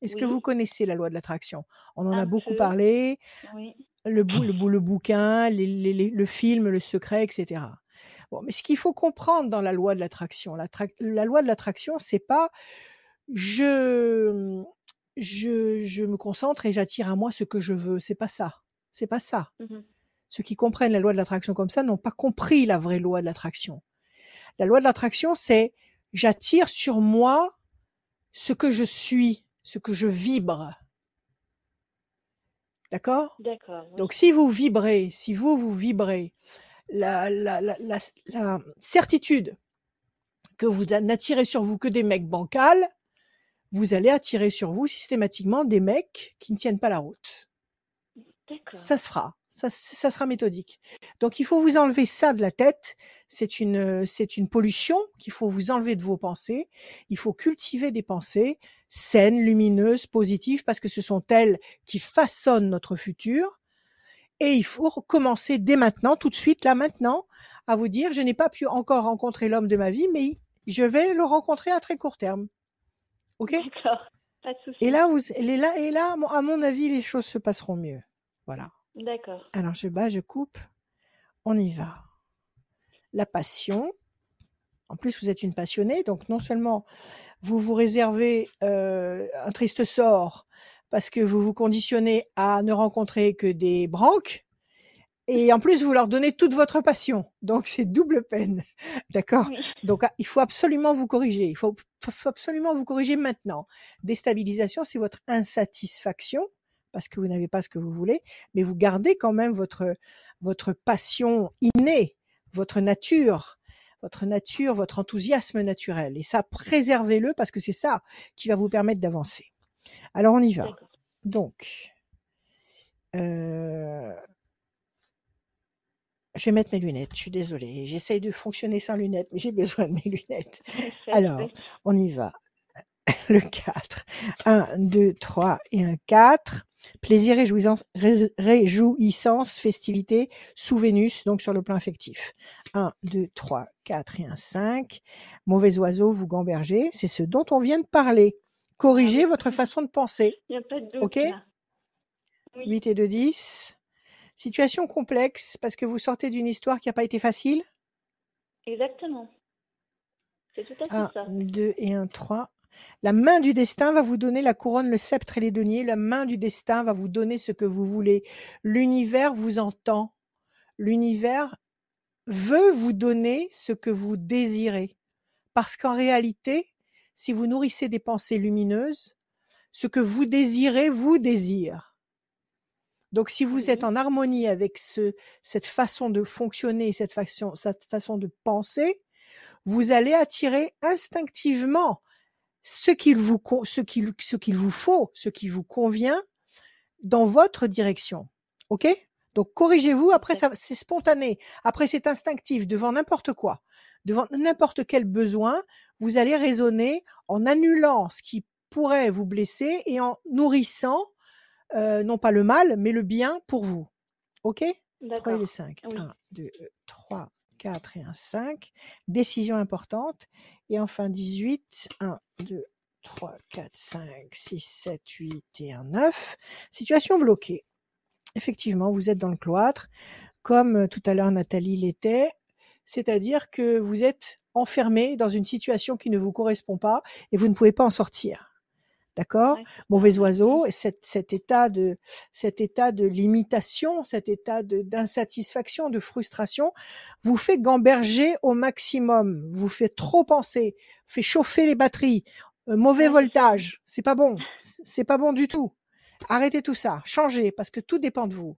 Est-ce 0.03 0.17
que 0.17 0.25
vous 0.25 0.41
connaissez 0.41 0.87
la 0.87 0.95
loi 0.95 1.09
de 1.11 1.15
l'attraction? 1.15 1.65
On 1.97 2.07
en 2.07 2.17
a 2.17 2.25
beaucoup 2.25 2.55
parlé, 2.57 3.19
Oui. 3.55 3.75
le, 4.07 4.23
bou- 4.25 4.43
le, 4.43 4.53
bou- 4.59 4.69
le 4.69 4.81
bouquin, 4.81 5.51
les- 5.51 5.67
les- 5.67 5.93
les- 5.93 6.11
le 6.11 6.27
film, 6.27 6.69
le 6.69 6.81
secret, 6.81 7.23
etc. 7.23 7.63
Bon, 8.31 8.41
mais 8.43 8.53
ce 8.53 8.63
qu'il 8.63 8.79
faut 8.79 8.95
comprendre 8.95 9.51
dans 9.51 9.61
la 9.61 9.73
loi 9.73 9.95
de 9.95 10.01
l'attraction, 10.01 10.55
l'attra- 10.55 10.87
la 11.01 11.25
loi 11.27 11.43
de 11.43 11.47
l'attraction, 11.49 11.99
c'est 11.99 12.19
pas 12.21 12.51
je, 13.33 14.63
je, 15.17 15.85
je 15.85 16.05
me 16.05 16.17
concentre 16.17 16.67
et 16.67 16.73
j'attire 16.73 17.11
à 17.11 17.17
moi 17.17 17.31
ce 17.33 17.45
que 17.45 17.61
je 17.61 17.73
veux. 17.73 18.01
C'est 18.01 18.15
pas 18.15 18.29
ça. 18.29 18.57
C'est 18.93 19.07
pas 19.07 19.19
ça. 19.19 19.51
Mhm. 19.61 19.85
Ceux 20.29 20.43
qui 20.43 20.57
comprennent 20.57 20.93
la 20.93 21.01
loi 21.01 21.13
de 21.13 21.17
l'attraction 21.17 21.55
comme 21.55 21.69
ça 21.69 21.83
n'ont 21.83 21.97
pas 21.99 22.11
compris 22.13 22.65
la 22.67 22.79
vraie 22.79 22.99
loi 23.01 23.21
de 23.21 23.27
l'attraction. 23.27 23.83
La 24.61 24.67
loi 24.67 24.79
de 24.79 24.85
l'attraction, 24.85 25.35
c'est 25.35 25.73
j'attire 26.13 26.69
sur 26.69 27.01
moi 27.01 27.59
ce 28.31 28.53
que 28.53 28.71
je 28.71 28.85
suis, 28.85 29.47
ce 29.63 29.79
que 29.79 29.95
je 29.95 30.07
vibre. 30.07 30.71
D'accord? 32.93 33.35
D'accord. 33.39 33.87
oui. 33.91 33.97
Donc 33.97 34.13
si 34.13 34.33
vous 34.33 34.51
vibrez, 34.51 35.09
si 35.11 35.33
vous, 35.33 35.57
vous 35.57 35.75
vibrez 35.75 36.35
la, 36.91 37.31
la, 37.31 37.63
la, 37.63 37.79
la, 37.81 37.99
la 38.27 38.59
certitude 38.81 39.57
que 40.59 40.67
vous 40.67 40.85
n'attirez 40.85 41.47
sur 41.47 41.63
vous 41.63 41.79
que 41.79 41.89
des 41.89 42.03
mecs 42.03 42.29
bancals, 42.29 42.87
vous 43.73 43.95
allez 43.95 44.11
attirer 44.11 44.51
sur 44.51 44.73
vous 44.73 44.87
systématiquement 44.87 45.65
des 45.65 45.81
mecs 45.81 46.37
qui 46.39 46.53
ne 46.53 46.59
tiennent 46.59 46.81
pas 46.81 46.91
la 46.91 46.99
route. 46.99 47.49
D'accord. 48.47 48.79
Ça 48.79 48.99
se 48.99 49.09
fera. 49.09 49.39
Ça, 49.53 49.69
ça 49.69 50.13
sera 50.13 50.27
méthodique. 50.27 50.79
Donc 51.19 51.41
il 51.41 51.45
faut 51.45 51.61
vous 51.61 51.77
enlever 51.77 52.07
ça 52.07 52.33
de 52.33 52.41
la 52.41 52.53
tête. 52.53 52.97
C'est 53.27 53.59
une, 53.59 54.07
c'est 54.07 54.37
une 54.37 54.49
pollution 54.49 54.97
qu'il 55.19 55.33
faut 55.33 55.49
vous 55.49 55.73
enlever 55.73 55.97
de 55.97 56.03
vos 56.03 56.17
pensées. 56.17 56.69
Il 57.09 57.19
faut 57.19 57.33
cultiver 57.33 57.91
des 57.91 58.03
pensées 58.03 58.59
saines, 58.89 59.41
lumineuses, 59.41 60.07
positives, 60.07 60.63
parce 60.63 60.79
que 60.79 60.89
ce 60.89 61.03
sont 61.03 61.23
elles 61.31 61.59
qui 61.85 61.99
façonnent 61.99 62.71
notre 62.71 62.95
futur. 62.95 63.61
Et 64.39 64.53
il 64.53 64.65
faut 64.65 64.89
commencer 64.89 65.59
dès 65.59 65.77
maintenant, 65.77 66.17
tout 66.17 66.29
de 66.29 66.35
suite, 66.35 66.65
là 66.65 66.77
maintenant, 66.77 67.27
à 67.67 67.75
vous 67.75 67.89
dire, 67.89 68.13
je 68.13 68.21
n'ai 68.21 68.35
pas 68.35 68.51
pu 68.51 68.67
encore 68.67 69.05
rencontrer 69.05 69.49
l'homme 69.49 69.69
de 69.69 69.77
ma 69.77 69.91
vie, 69.91 70.09
mais 70.13 70.39
je 70.67 70.85
vais 70.85 71.13
le 71.13 71.25
rencontrer 71.25 71.73
à 71.73 71.81
très 71.81 71.97
court 71.97 72.17
terme. 72.17 72.47
OK? 73.41 73.51
D'accord. 73.53 74.07
Pas 74.43 74.53
de 74.55 74.59
souci. 74.65 74.79
Et 74.85 74.91
là, 74.91 75.09
vous, 75.09 75.33
et 75.33 75.57
là, 75.57 75.77
et 75.77 75.91
là, 75.91 76.17
à 76.31 76.43
mon 76.43 76.63
avis, 76.63 76.89
les 76.89 77.03
choses 77.03 77.27
se 77.27 77.39
passeront 77.39 77.77
mieux. 77.77 78.01
Voilà. 78.47 78.71
D'accord. 79.05 79.49
Alors, 79.53 79.75
je 79.75 79.89
bats, 79.89 80.09
je 80.09 80.21
coupe. 80.21 80.59
On 81.45 81.57
y 81.57 81.71
va. 81.71 82.05
La 83.13 83.27
passion. 83.27 83.93
En 84.89 84.97
plus, 84.97 85.21
vous 85.23 85.29
êtes 85.29 85.43
une 85.43 85.55
passionnée, 85.55 86.03
donc 86.03 86.29
non 86.29 86.39
seulement 86.39 86.85
vous 87.43 87.59
vous 87.59 87.75
réservez 87.75 88.49
euh, 88.63 89.27
un 89.45 89.53
triste 89.53 89.85
sort 89.85 90.47
parce 90.91 91.09
que 91.11 91.21
vous 91.21 91.41
vous 91.41 91.55
conditionnez 91.55 92.25
à 92.37 92.63
ne 92.63 92.73
rencontrer 92.73 93.35
que 93.35 93.47
des 93.47 93.87
branques, 93.87 94.45
et 95.29 95.53
en 95.53 95.61
plus 95.61 95.85
vous 95.85 95.93
leur 95.93 96.09
donnez 96.09 96.33
toute 96.33 96.55
votre 96.55 96.81
passion. 96.81 97.25
Donc 97.43 97.69
c'est 97.69 97.85
double 97.85 98.25
peine. 98.25 98.65
D'accord? 99.11 99.47
Oui. 99.49 99.59
Donc 99.85 100.03
il 100.19 100.27
faut 100.27 100.41
absolument 100.41 100.93
vous 100.93 101.07
corriger. 101.07 101.45
Il 101.45 101.57
faut, 101.57 101.77
faut 102.11 102.29
absolument 102.29 102.75
vous 102.75 102.85
corriger 102.85 103.15
maintenant. 103.15 103.69
Déstabilisation, 104.03 104.85
c'est 104.85 104.99
votre 104.99 105.21
insatisfaction 105.29 106.49
parce 106.93 107.09
que 107.09 107.21
vous 107.21 107.29
n'avez 107.29 107.49
pas 107.49 107.63
ce 107.63 107.69
que 107.69 107.79
vous 107.79 107.93
voulez, 107.93 108.23
mais 108.55 108.63
vous 108.63 108.75
gardez 108.75 109.17
quand 109.17 109.33
même 109.33 109.53
votre 109.53 109.95
votre 110.41 110.73
passion 110.73 111.53
innée, 111.61 112.17
votre 112.53 112.81
nature, 112.81 113.59
votre 114.03 114.27
nature, 114.27 114.75
votre 114.75 114.99
enthousiasme 114.99 115.61
naturel. 115.61 116.17
Et 116.17 116.23
ça, 116.23 116.43
préservez-le 116.43 117.35
parce 117.37 117.51
que 117.51 117.61
c'est 117.61 117.73
ça 117.73 118.03
qui 118.37 118.49
va 118.49 118.57
vous 118.57 118.69
permettre 118.69 119.01
d'avancer. 119.01 119.53
Alors 120.15 120.35
on 120.35 120.43
y 120.43 120.55
va. 120.55 120.67
Donc, 121.25 121.93
euh, 123.17 124.15
je 126.35 126.45
vais 126.45 126.53
mettre 126.53 126.71
mes 126.73 126.79
lunettes. 126.79 127.11
Je 127.15 127.21
suis 127.21 127.31
désolée. 127.31 127.87
J'essaye 127.87 128.21
de 128.21 128.31
fonctionner 128.31 128.81
sans 128.81 128.97
lunettes, 128.97 129.29
mais 129.33 129.39
j'ai 129.39 129.53
besoin 129.53 129.89
de 129.89 129.93
mes 129.93 130.03
lunettes. 130.05 130.63
Alors, 131.09 131.49
on 131.85 131.97
y 131.97 132.09
va. 132.09 132.33
Le 133.29 133.41
4. 133.41 134.05
1, 134.47 134.79
2, 134.79 135.15
3 135.15 135.59
et 135.73 135.85
un 135.85 135.97
4. 136.07 136.67
Plaisir, 137.01 137.37
réjouissance, 137.37 137.85
ré- 137.95 138.33
réjouissance, 138.39 139.59
festivité, 139.59 140.29
sous 140.55 140.79
Vénus, 140.79 141.25
donc 141.25 141.43
sur 141.43 141.53
le 141.53 141.63
plan 141.63 141.75
affectif. 141.75 142.35
1, 142.75 142.93
2, 143.03 143.29
3, 143.35 143.67
4 143.85 144.21
et 144.21 144.27
un 144.27 144.37
5. 144.37 145.01
Mauvais 145.47 145.79
oiseau, 145.79 146.13
vous 146.13 146.27
gambergez. 146.27 146.89
C'est 146.93 147.09
ce 147.09 147.23
dont 147.23 147.45
on 147.51 147.59
vient 147.59 147.79
de 147.81 147.87
parler. 147.87 148.37
Corrigez 148.77 149.25
Ah 149.25 149.29
votre 149.29 149.51
façon 149.51 149.83
de 149.83 149.89
penser. 149.89 150.41
Il 150.49 150.53
n'y 150.53 150.59
a 150.59 150.63
pas 150.63 150.81
de 150.81 150.87
doute. 150.87 151.03
Ok? 151.03 151.19
Oui. 152.57 152.65
8 152.67 152.87
et 152.87 152.95
2, 152.95 153.09
10. 153.09 153.77
Situation 154.35 154.87
complexe 154.87 155.57
parce 155.61 155.77
que 155.77 155.85
vous 155.85 155.99
sortez 155.99 156.31
d'une 156.31 156.47
histoire 156.47 156.81
qui 156.81 156.89
n'a 156.89 156.95
pas 156.95 157.05
été 157.05 157.19
facile? 157.19 157.63
Exactement. 158.67 159.29
C'est 160.55 160.65
tout 160.65 160.83
à 160.83 160.89
fait 160.89 160.97
1, 160.97 161.11
ça. 161.13 161.27
2 161.29 161.75
et 161.77 161.95
1, 161.95 162.07
3. 162.07 162.51
La 163.03 163.13
main 163.13 163.41
du 163.41 163.55
destin 163.55 163.93
va 163.93 164.03
vous 164.03 164.17
donner 164.17 164.43
la 164.43 164.55
couronne, 164.55 164.91
le 164.91 164.99
sceptre 164.99 165.39
et 165.39 165.41
les 165.41 165.51
deniers. 165.51 165.85
La 165.85 165.97
main 165.97 166.27
du 166.27 166.37
destin 166.37 166.85
va 166.85 166.93
vous 166.93 167.09
donner 167.09 167.39
ce 167.39 167.53
que 167.53 167.65
vous 167.65 167.87
voulez. 167.87 168.23
L'univers 168.63 169.35
vous 169.35 169.59
entend. 169.59 170.15
L'univers 170.79 171.57
veut 172.27 172.71
vous 172.73 172.93
donner 172.93 173.49
ce 173.51 173.73
que 173.73 173.91
vous 173.91 174.17
désirez. 174.17 174.97
Parce 175.55 175.77
qu'en 175.77 175.95
réalité, 175.95 176.73
si 177.15 177.33
vous 177.33 177.47
nourrissez 177.47 177.89
des 177.89 177.99
pensées 177.99 178.39
lumineuses, 178.39 179.17
ce 179.73 179.87
que 179.87 180.01
vous 180.01 180.27
désirez 180.27 180.91
vous 180.91 181.19
désire. 181.19 181.95
Donc 183.13 183.31
si 183.31 183.45
vous 183.45 183.71
êtes 183.71 183.83
en 183.83 183.97
harmonie 183.97 184.47
avec 184.47 184.79
ce, 184.79 185.15
cette 185.43 185.67
façon 185.67 186.11
de 186.11 186.23
fonctionner, 186.23 186.93
cette 186.93 187.13
façon, 187.13 187.55
cette 187.57 187.87
façon 187.87 188.19
de 188.19 188.31
penser, 188.45 189.01
vous 189.65 189.91
allez 189.91 190.13
attirer 190.13 190.75
instinctivement 190.83 192.03
ce 192.63 192.91
qu'il 192.91 193.17
vous, 193.17 193.39
co- 193.39 193.65
ce 193.65 193.81
qu'il, 193.81 194.13
ce 194.19 194.37
qu'il 194.37 194.57
vous 194.57 194.71
faut, 194.71 195.11
ce 195.15 195.29
qui 195.29 195.49
vous 195.49 195.63
convient 195.63 196.23
dans 197.03 197.25
votre 197.25 197.67
direction. 197.67 198.29
OK? 198.69 198.87
Donc 199.35 199.53
corrigez-vous, 199.55 200.11
après 200.11 200.35
ça, 200.35 200.51
c'est 200.55 200.75
spontané, 200.75 201.39
après 201.65 201.87
c'est 201.87 202.07
instinctif, 202.07 202.67
devant 202.67 202.93
n'importe 202.93 203.33
quoi, 203.33 203.63
devant 204.05 204.27
n'importe 204.33 204.85
quel 204.85 205.05
besoin, 205.05 205.63
vous 206.01 206.17
allez 206.17 206.37
raisonner 206.37 207.05
en 207.29 207.47
annulant 207.47 208.09
ce 208.11 208.23
qui 208.23 208.45
pourrait 208.71 209.11
vous 209.11 209.27
blesser 209.27 209.83
et 209.87 210.01
en 210.01 210.19
nourrissant, 210.31 211.07
euh, 211.75 212.03
non 212.03 212.19
pas 212.19 212.33
le 212.33 212.43
mal, 212.43 212.77
mais 212.77 212.93
le 212.93 213.03
bien 213.03 213.41
pour 213.47 213.65
vous. 213.65 213.89
OK? 214.43 214.59
3 214.59 214.67
et 214.69 214.75
le 215.05 215.09
D'accord. 215.09 215.49
5. 215.49 215.81
Oui. 215.89 215.97
1, 215.97 216.15
2, 216.33 216.51
3, 216.87 217.33
4 217.59 217.97
et 217.97 218.03
un 218.03 218.13
5. 218.13 218.73
Décision 219.09 219.57
importante. 219.57 220.27
Et 220.69 220.79
enfin 220.81 221.09
18. 221.09 221.89
1, 222.01 222.21
2, 222.43 222.65
3, 223.03 223.37
4, 223.51 223.71
5, 223.73 224.03
6, 224.33 224.61
7, 224.61 225.09
8 225.09 225.45
et 225.61 225.73
un 225.73 225.85
9. 225.85 226.37
Situation 226.71 227.19
bloquée. 227.19 227.65
Effectivement, 228.37 228.91
vous 228.91 229.11
êtes 229.11 229.19
dans 229.19 229.29
le 229.29 229.37
cloître, 229.37 229.89
comme 230.43 230.77
euh, 230.77 230.87
tout 230.87 231.03
à 231.07 231.15
l'heure 231.15 231.31
Nathalie 231.31 231.77
l'était. 231.77 232.31
C'est-à-dire 232.87 233.51
que 233.51 233.79
vous 233.79 234.03
êtes 234.03 234.37
enfermé 234.55 235.17
dans 235.17 235.29
une 235.29 235.45
situation 235.45 235.97
qui 235.97 236.11
ne 236.11 236.19
vous 236.19 236.33
correspond 236.33 236.77
pas 236.77 237.03
et 237.33 237.37
vous 237.37 237.49
ne 237.49 237.55
pouvez 237.55 237.73
pas 237.73 237.85
en 237.85 237.91
sortir. 237.91 238.50
D'accord? 239.17 239.57
Ouais. 239.57 239.65
Mauvais 239.89 240.19
oiseau, 240.19 240.67
et 240.67 240.71
cet, 240.71 241.05
cet 241.05 241.33
état 241.33 241.69
de 241.69 241.99
cet 242.33 242.61
état 242.61 242.93
de 242.93 243.07
limitation, 243.07 244.05
cet 244.05 244.29
état 244.29 244.63
de 244.63 244.83
d'insatisfaction, 244.83 245.91
de 245.91 245.99
frustration, 246.01 246.73
vous 247.25 247.37
fait 247.37 247.59
gamberger 247.59 248.35
au 248.43 248.55
maximum, 248.55 249.51
vous 249.53 249.69
fait 249.69 249.89
trop 249.89 250.25
penser, 250.25 250.77
fait 251.07 251.23
chauffer 251.23 251.67
les 251.67 251.75
batteries, 251.75 252.25
euh, 252.69 252.77
mauvais 252.77 253.09
voltage, 253.09 253.81
c'est 253.85 254.03
pas 254.03 254.15
bon, 254.15 254.37
c'est 254.63 255.05
pas 255.05 255.19
bon 255.19 255.33
du 255.33 255.49
tout. 255.49 255.73
Arrêtez 256.29 256.63
tout 256.63 256.75
ça, 256.75 257.03
changez 257.05 257.51
parce 257.51 257.71
que 257.71 257.81
tout 257.81 257.99
dépend 257.99 258.27
de 258.27 258.35
vous. 258.35 258.57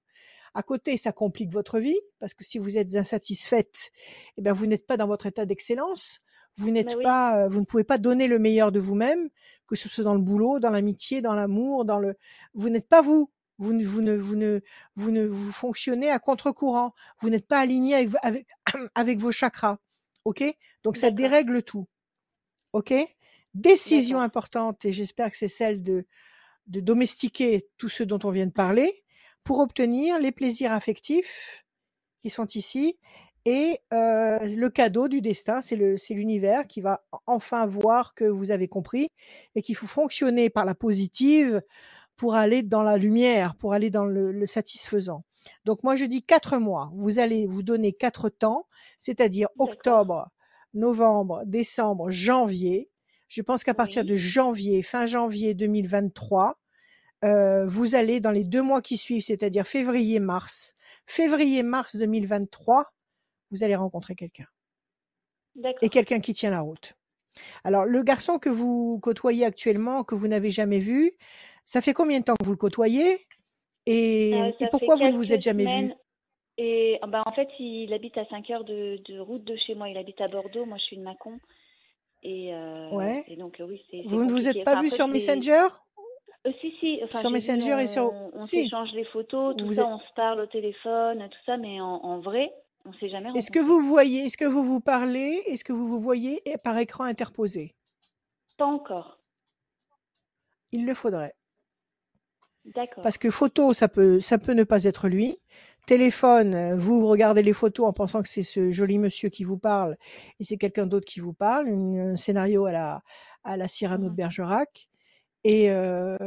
À 0.54 0.62
côté, 0.62 0.98
ça 0.98 1.12
complique 1.12 1.50
votre 1.50 1.78
vie 1.78 1.98
parce 2.20 2.34
que 2.34 2.44
si 2.44 2.58
vous 2.58 2.76
êtes 2.76 2.94
insatisfaite, 2.94 3.90
eh 4.36 4.42
bien 4.42 4.52
vous 4.52 4.66
n'êtes 4.66 4.86
pas 4.86 4.98
dans 4.98 5.06
votre 5.06 5.26
état 5.26 5.46
d'excellence. 5.46 6.20
Vous 6.58 6.70
n'êtes 6.70 6.88
Bah 6.88 6.94
oui. 6.98 7.02
pas, 7.04 7.38
euh, 7.44 7.48
vous 7.48 7.60
ne 7.60 7.64
pouvez 7.64 7.84
pas 7.84 7.96
donner 7.96 8.28
le 8.28 8.38
meilleur 8.38 8.72
de 8.72 8.80
vous-même, 8.80 9.30
que 9.76 9.82
ce 9.82 9.88
soit 9.88 10.04
dans 10.04 10.14
le 10.14 10.20
boulot, 10.20 10.58
dans 10.58 10.70
l'amitié, 10.70 11.20
dans 11.20 11.34
l'amour, 11.34 11.84
dans 11.84 11.98
le. 11.98 12.16
Vous 12.54 12.70
n'êtes 12.70 12.88
pas 12.88 13.02
vous. 13.02 13.30
Vous 13.58 13.72
ne, 13.72 13.84
vous 13.84 14.02
ne, 14.02 14.14
vous 14.16 14.34
ne, 14.34 14.60
vous 14.96 15.10
ne, 15.10 15.24
vous 15.24 15.52
fonctionnez 15.52 16.10
à 16.10 16.18
contre-courant. 16.18 16.94
Vous 17.20 17.30
n'êtes 17.30 17.46
pas 17.46 17.60
aligné 17.60 17.94
avec, 17.94 18.10
avec, 18.22 18.46
avec 18.94 19.18
vos 19.18 19.32
chakras. 19.32 19.78
Ok? 20.24 20.42
Donc 20.82 20.96
ça 20.96 21.10
dérègle 21.10 21.62
tout. 21.62 21.86
Ok? 22.72 22.92
Décision 23.54 24.20
importante 24.20 24.84
et 24.84 24.92
j'espère 24.92 25.30
que 25.30 25.36
c'est 25.36 25.48
celle 25.48 25.82
de 25.82 26.06
de 26.66 26.80
domestiquer 26.80 27.68
tout 27.76 27.88
ce 27.88 28.02
dont 28.02 28.18
on 28.24 28.30
vient 28.30 28.46
de 28.46 28.52
parler 28.52 29.04
pour 29.44 29.58
obtenir 29.58 30.18
les 30.18 30.32
plaisirs 30.32 30.72
affectifs 30.72 31.66
qui 32.22 32.30
sont 32.30 32.46
ici 32.46 32.98
et 33.44 33.78
euh, 33.92 34.38
le 34.40 34.68
cadeau 34.68 35.08
du 35.08 35.20
destin, 35.20 35.60
c'est 35.60 35.76
l'univers 36.10 36.66
qui 36.66 36.80
va 36.80 37.02
en- 37.12 37.18
enfin 37.26 37.66
voir 37.66 38.14
que 38.14 38.24
vous 38.24 38.50
avez 38.50 38.68
compris 38.68 39.08
et 39.54 39.62
qu'il 39.62 39.74
faut 39.76 39.86
fonctionner 39.88 40.48
par 40.50 40.64
la 40.64 40.74
positive 40.74 41.60
pour 42.16 42.34
aller 42.36 42.62
dans 42.62 42.82
la 42.82 42.98
lumière, 42.98 43.56
pour 43.56 43.72
aller 43.72 43.90
dans 43.90 44.04
le, 44.04 44.30
le 44.32 44.46
satisfaisant. 44.46 45.24
Donc 45.64 45.82
moi 45.82 45.96
je 45.96 46.04
dis 46.04 46.22
quatre 46.22 46.58
mois. 46.58 46.90
Vous 46.94 47.18
allez 47.18 47.46
vous 47.46 47.62
donner 47.62 47.92
quatre 47.92 48.28
temps, 48.28 48.66
c'est-à-dire 49.00 49.48
octobre, 49.58 50.28
novembre, 50.74 51.42
décembre, 51.46 52.10
janvier. 52.10 52.90
Je 53.28 53.42
pense 53.42 53.64
qu'à 53.64 53.74
partir 53.74 54.04
de 54.04 54.14
janvier, 54.14 54.82
fin 54.82 55.06
janvier 55.06 55.54
2023, 55.54 56.60
euh, 57.24 57.66
vous 57.66 57.94
allez 57.94 58.20
dans 58.20 58.30
les 58.32 58.44
deux 58.44 58.62
mois 58.62 58.82
qui 58.82 58.96
suivent, 58.96 59.22
c'est-à-dire 59.22 59.66
février-mars, 59.66 60.74
février-mars 61.06 61.96
2023, 61.96 62.92
vous 63.52 63.62
allez 63.62 63.76
rencontrer 63.76 64.14
quelqu'un 64.16 64.46
et 65.82 65.88
quelqu'un 65.90 66.20
qui 66.20 66.32
tient 66.34 66.50
la 66.50 66.60
route. 66.60 66.94
Alors, 67.64 67.84
le 67.84 68.02
garçon 68.02 68.38
que 68.38 68.48
vous 68.48 68.98
côtoyez 69.00 69.44
actuellement, 69.44 70.04
que 70.04 70.14
vous 70.14 70.26
n'avez 70.28 70.50
jamais 70.50 70.80
vu, 70.80 71.12
ça 71.64 71.80
fait 71.80 71.92
combien 71.92 72.18
de 72.20 72.24
temps 72.24 72.34
que 72.36 72.44
vous 72.44 72.52
le 72.52 72.56
côtoyez? 72.58 73.18
Et, 73.86 74.32
Euh, 74.34 74.52
et 74.60 74.66
pourquoi 74.70 74.96
vous 74.96 75.08
ne 75.08 75.12
vous 75.16 75.32
êtes 75.32 75.42
jamais 75.42 75.64
vu 75.64 75.70
semaines. 75.70 75.96
Et 76.58 76.98
ah 77.02 77.06
bah, 77.06 77.22
en 77.26 77.32
fait, 77.32 77.48
il 77.58 77.92
habite 77.94 78.16
à 78.18 78.26
5 78.26 78.50
heures 78.50 78.64
de, 78.64 78.98
de 79.08 79.18
route 79.18 79.44
de 79.44 79.56
chez 79.56 79.74
moi. 79.74 79.88
Il 79.88 79.96
habite 79.96 80.20
à 80.20 80.28
Bordeaux. 80.28 80.64
Moi, 80.66 80.76
je 80.78 80.84
suis 80.84 80.96
de 80.96 81.02
Mâcon. 81.02 81.38
Et, 82.22 82.54
euh, 82.54 82.90
Ouais. 82.90 83.24
et 83.28 83.36
donc, 83.36 83.60
euh, 83.60 83.64
oui, 83.66 83.82
c'est 83.90 84.02
Vous 84.04 84.24
ne 84.24 84.30
vous 84.30 84.48
êtes 84.48 84.62
pas 84.64 84.72
Enfin, 84.72 84.82
vu 84.82 84.90
sur 84.90 85.08
Messenger? 85.08 85.66
Euh, 86.46 86.52
si, 86.60 86.74
si. 86.80 87.00
Enfin, 87.02 87.20
Sur 87.20 87.30
vu, 87.30 87.34
Messenger 87.34 87.82
et 87.82 87.86
sur- 87.88 88.12
on, 88.12 88.30
on 88.34 88.38
si. 88.38 88.64
s'échange 88.64 88.92
les 88.92 89.04
photos, 89.06 89.56
tout 89.56 89.66
Vous 89.66 89.74
ça, 89.74 89.82
êtes- 89.82 89.88
on 89.88 89.98
se 89.98 90.12
parle 90.14 90.40
au 90.40 90.46
téléphone, 90.46 91.26
tout 91.30 91.38
ça, 91.46 91.56
mais 91.56 91.80
en, 91.80 91.86
en 91.86 92.20
vrai, 92.20 92.52
on 92.84 92.92
s'est 92.94 93.08
jamais 93.08 93.30
Est-ce 93.34 93.50
que 93.50 93.58
vous 93.58 93.80
voyez, 93.80 94.26
est-ce 94.26 94.36
que 94.36 94.44
vous 94.44 94.64
vous 94.64 94.80
parlez, 94.80 95.42
est-ce 95.46 95.64
que 95.64 95.72
vous 95.72 95.86
vous 95.88 96.00
voyez 96.00 96.42
par 96.64 96.78
écran 96.78 97.04
interposé? 97.04 97.74
Pas 98.56 98.64
encore. 98.66 99.18
Il 100.72 100.86
le 100.86 100.94
faudrait. 100.94 101.36
D'accord. 102.64 103.02
Parce 103.02 103.18
que 103.18 103.30
photo, 103.30 103.72
ça 103.74 103.88
peut, 103.88 104.20
ça 104.20 104.38
peut 104.38 104.52
ne 104.52 104.64
pas 104.64 104.84
être 104.84 105.08
lui. 105.08 105.38
Téléphone, 105.86 106.74
vous 106.74 107.08
regardez 107.08 107.42
les 107.42 107.52
photos 107.52 107.88
en 107.88 107.92
pensant 107.92 108.22
que 108.22 108.28
c'est 108.28 108.44
ce 108.44 108.70
joli 108.70 108.98
monsieur 108.98 109.28
qui 109.30 109.42
vous 109.42 109.58
parle 109.58 109.96
et 110.38 110.44
c'est 110.44 110.56
quelqu'un 110.56 110.86
d'autre 110.86 111.06
qui 111.06 111.18
vous 111.18 111.32
parle, 111.32 111.68
un 111.68 112.16
scénario 112.16 112.66
à 112.66 112.72
la, 112.72 113.02
à 113.42 113.56
la 113.56 113.66
Cyrano 113.66 114.08
de 114.08 114.10
Mhm. 114.10 114.14
Bergerac. 114.14 114.88
Et 115.44 115.70
euh, 115.72 116.18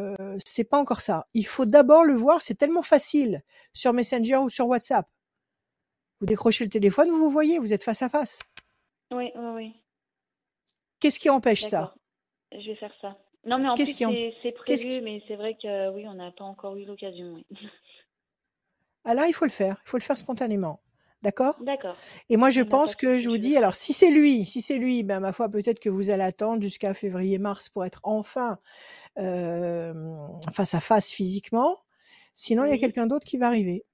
c'est 0.45 0.65
pas 0.65 0.79
encore 0.79 1.01
ça. 1.01 1.27
Il 1.35 1.47
faut 1.47 1.65
d'abord 1.65 2.05
le 2.05 2.15
voir, 2.15 2.41
c'est 2.41 2.55
tellement 2.55 2.83
facile 2.83 3.43
sur 3.73 3.93
Messenger 3.93 4.37
ou 4.37 4.49
sur 4.49 4.67
WhatsApp. 4.67 5.07
Vous 6.19 6.25
décrochez 6.25 6.63
le 6.63 6.69
téléphone, 6.69 7.09
vous 7.09 7.17
vous 7.19 7.29
voyez, 7.31 7.59
vous 7.59 7.73
êtes 7.73 7.83
face 7.83 8.01
à 8.01 8.09
face. 8.09 8.39
Oui, 9.11 9.31
oui, 9.35 9.49
oui. 9.53 9.73
Qu'est-ce 10.99 11.19
qui 11.19 11.29
empêche 11.29 11.63
ça? 11.63 11.93
Je 12.51 12.65
vais 12.67 12.75
faire 12.75 12.93
ça. 13.01 13.17
Non, 13.45 13.59
mais 13.59 13.69
en 13.69 13.75
Qu'est-ce 13.75 13.93
plus, 13.95 14.33
c'est 14.41 14.53
qu'est-ce 14.65 14.83
prévu, 14.83 14.87
qui- 14.87 15.01
mais 15.01 15.21
c'est 15.27 15.35
vrai 15.35 15.55
que 15.61 15.89
oui, 15.91 16.07
on 16.07 16.15
n'a 16.15 16.31
pas 16.31 16.45
encore 16.45 16.75
eu 16.77 16.85
l'occasion. 16.85 17.33
oui. 17.35 17.45
Ah 19.03 19.13
là, 19.13 19.27
il 19.27 19.33
faut 19.33 19.45
le 19.45 19.51
faire. 19.51 19.79
Il 19.85 19.89
faut 19.89 19.97
le 19.97 20.03
faire 20.03 20.17
spontanément. 20.17 20.81
D'accord? 21.21 21.55
D'accord. 21.61 21.95
Et 22.29 22.37
moi, 22.37 22.49
je 22.49 22.61
On 22.61 22.63
n'a 22.65 22.69
pense 22.69 22.95
que 22.95 23.19
je 23.19 23.29
vous 23.29 23.37
dis, 23.37 23.57
alors 23.57 23.75
si 23.75 23.93
c'est 23.93 24.09
lui, 24.11 24.45
si 24.45 24.61
c'est 24.61 24.77
lui, 24.77 25.03
ben 25.03 25.19
ma 25.19 25.31
foi, 25.33 25.49
peut-être 25.49 25.79
que 25.79 25.89
vous 25.89 26.09
allez 26.11 26.23
attendre 26.23 26.61
jusqu'à 26.61 26.93
février-mars 26.93 27.69
pour 27.69 27.83
être 27.85 27.99
enfin 28.03 28.59
euh, 29.17 29.93
face 30.53 30.73
à 30.75 30.79
face 30.81 31.11
physiquement. 31.11 31.77
Sinon, 32.33 32.65
il 32.65 32.69
y 32.69 32.73
a 32.73 32.77
quelqu'un 32.77 33.07
d'autre 33.07 33.25
qui 33.25 33.37
va 33.37 33.47
arriver. 33.47 33.85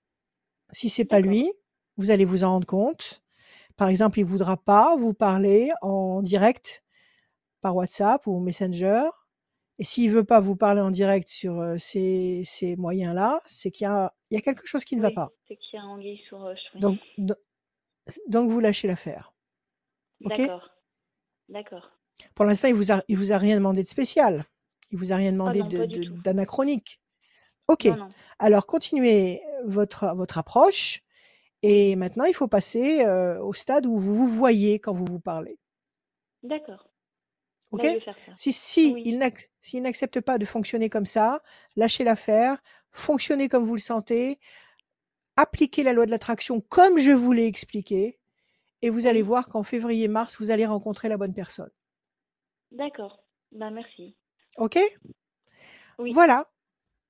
Si 0.71 0.89
c'est 0.89 1.05
pas 1.05 1.19
lui, 1.19 1.51
vous 2.01 2.11
allez 2.11 2.25
vous 2.25 2.43
en 2.43 2.51
rendre 2.51 2.67
compte. 2.67 3.21
Par 3.77 3.87
exemple, 3.87 4.19
il 4.19 4.25
voudra 4.25 4.57
pas 4.57 4.95
vous 4.97 5.13
parler 5.13 5.71
en 5.81 6.21
direct 6.21 6.83
par 7.61 7.75
WhatsApp 7.75 8.27
ou 8.27 8.39
Messenger. 8.39 9.09
Et 9.79 9.83
s'il 9.83 10.11
veut 10.11 10.23
pas 10.23 10.39
vous 10.39 10.55
parler 10.55 10.81
en 10.81 10.91
direct 10.91 11.27
sur 11.27 11.59
euh, 11.59 11.75
ces, 11.77 12.43
ces 12.45 12.75
moyens-là, 12.75 13.41
c'est 13.45 13.71
qu'il 13.71 13.85
y 13.85 13.87
a, 13.87 14.13
il 14.29 14.35
y 14.35 14.37
a 14.37 14.41
quelque 14.41 14.67
chose 14.67 14.83
qui 14.85 14.95
ne 14.95 15.01
va 15.01 15.09
pas. 15.11 15.29
c'est 15.47 15.55
qu'il 15.55 15.77
y 15.79 15.81
a 15.81 15.85
anguille 15.85 16.21
sous 16.29 16.37
roche. 16.37 16.59
oui. 16.75 16.81
Donc, 16.81 16.99
do- 17.17 17.35
donc 18.27 18.49
vous 18.51 18.59
lâchez 18.59 18.87
l'affaire. 18.87 19.33
ok? 20.23 20.37
D'accord. 20.37 20.69
D'accord. 21.49 21.91
Pour 22.35 22.45
l'instant, 22.45 22.67
il 22.67 22.75
vous 22.75 22.91
a, 22.91 23.01
il 23.07 23.17
vous 23.17 23.31
a 23.31 23.37
rien 23.37 23.55
demandé 23.55 23.81
de 23.81 23.87
spécial. 23.87 24.45
Il 24.91 24.97
vous 24.99 25.11
a 25.13 25.15
rien 25.15 25.31
demandé 25.31 25.63
de- 25.63 25.85
de- 25.85 26.03
tout. 26.03 26.13
d'anachronique. 26.21 26.99
Ok. 27.67 27.85
Non, 27.85 27.95
non. 27.95 28.09
Alors 28.39 28.67
continuez 28.67 29.41
votre 29.65 30.13
votre 30.15 30.37
approche. 30.37 31.01
Et 31.63 31.95
maintenant, 31.95 32.25
il 32.25 32.33
faut 32.33 32.47
passer 32.47 33.05
euh, 33.05 33.39
au 33.41 33.53
stade 33.53 33.85
où 33.85 33.97
vous 33.97 34.15
vous 34.15 34.27
voyez 34.27 34.79
quand 34.79 34.93
vous 34.93 35.05
vous 35.05 35.19
parlez. 35.19 35.59
D'accord. 36.43 36.89
Ok? 37.71 37.83
Bah, 37.83 38.13
ça. 38.25 38.33
Si, 38.35 38.51
si 38.51 38.93
Oui. 38.93 39.03
il 39.73 39.81
n'accepte 39.81 40.19
pas 40.21 40.37
de 40.37 40.45
fonctionner 40.45 40.89
comme 40.89 41.05
ça, 41.05 41.41
lâchez 41.75 42.03
l'affaire, 42.03 42.61
fonctionnez 42.91 43.47
comme 43.47 43.63
vous 43.63 43.75
le 43.75 43.81
sentez, 43.81 44.39
appliquez 45.37 45.83
la 45.83 45.93
loi 45.93 46.05
de 46.05 46.11
l'attraction 46.11 46.61
comme 46.61 46.97
je 46.99 47.11
vous 47.11 47.31
l'ai 47.31 47.45
expliqué, 47.47 48.19
et 48.81 48.89
vous 48.89 49.05
allez 49.07 49.21
voir 49.21 49.47
qu'en 49.47 49.63
février-mars, 49.63 50.37
vous 50.39 50.51
allez 50.51 50.65
rencontrer 50.65 51.07
la 51.07 51.17
bonne 51.17 51.33
personne. 51.33 51.69
D'accord. 52.71 53.23
Bah, 53.51 53.69
merci. 53.69 54.17
Ok? 54.57 54.79
Oui. 55.99 56.11
Voilà. 56.13 56.49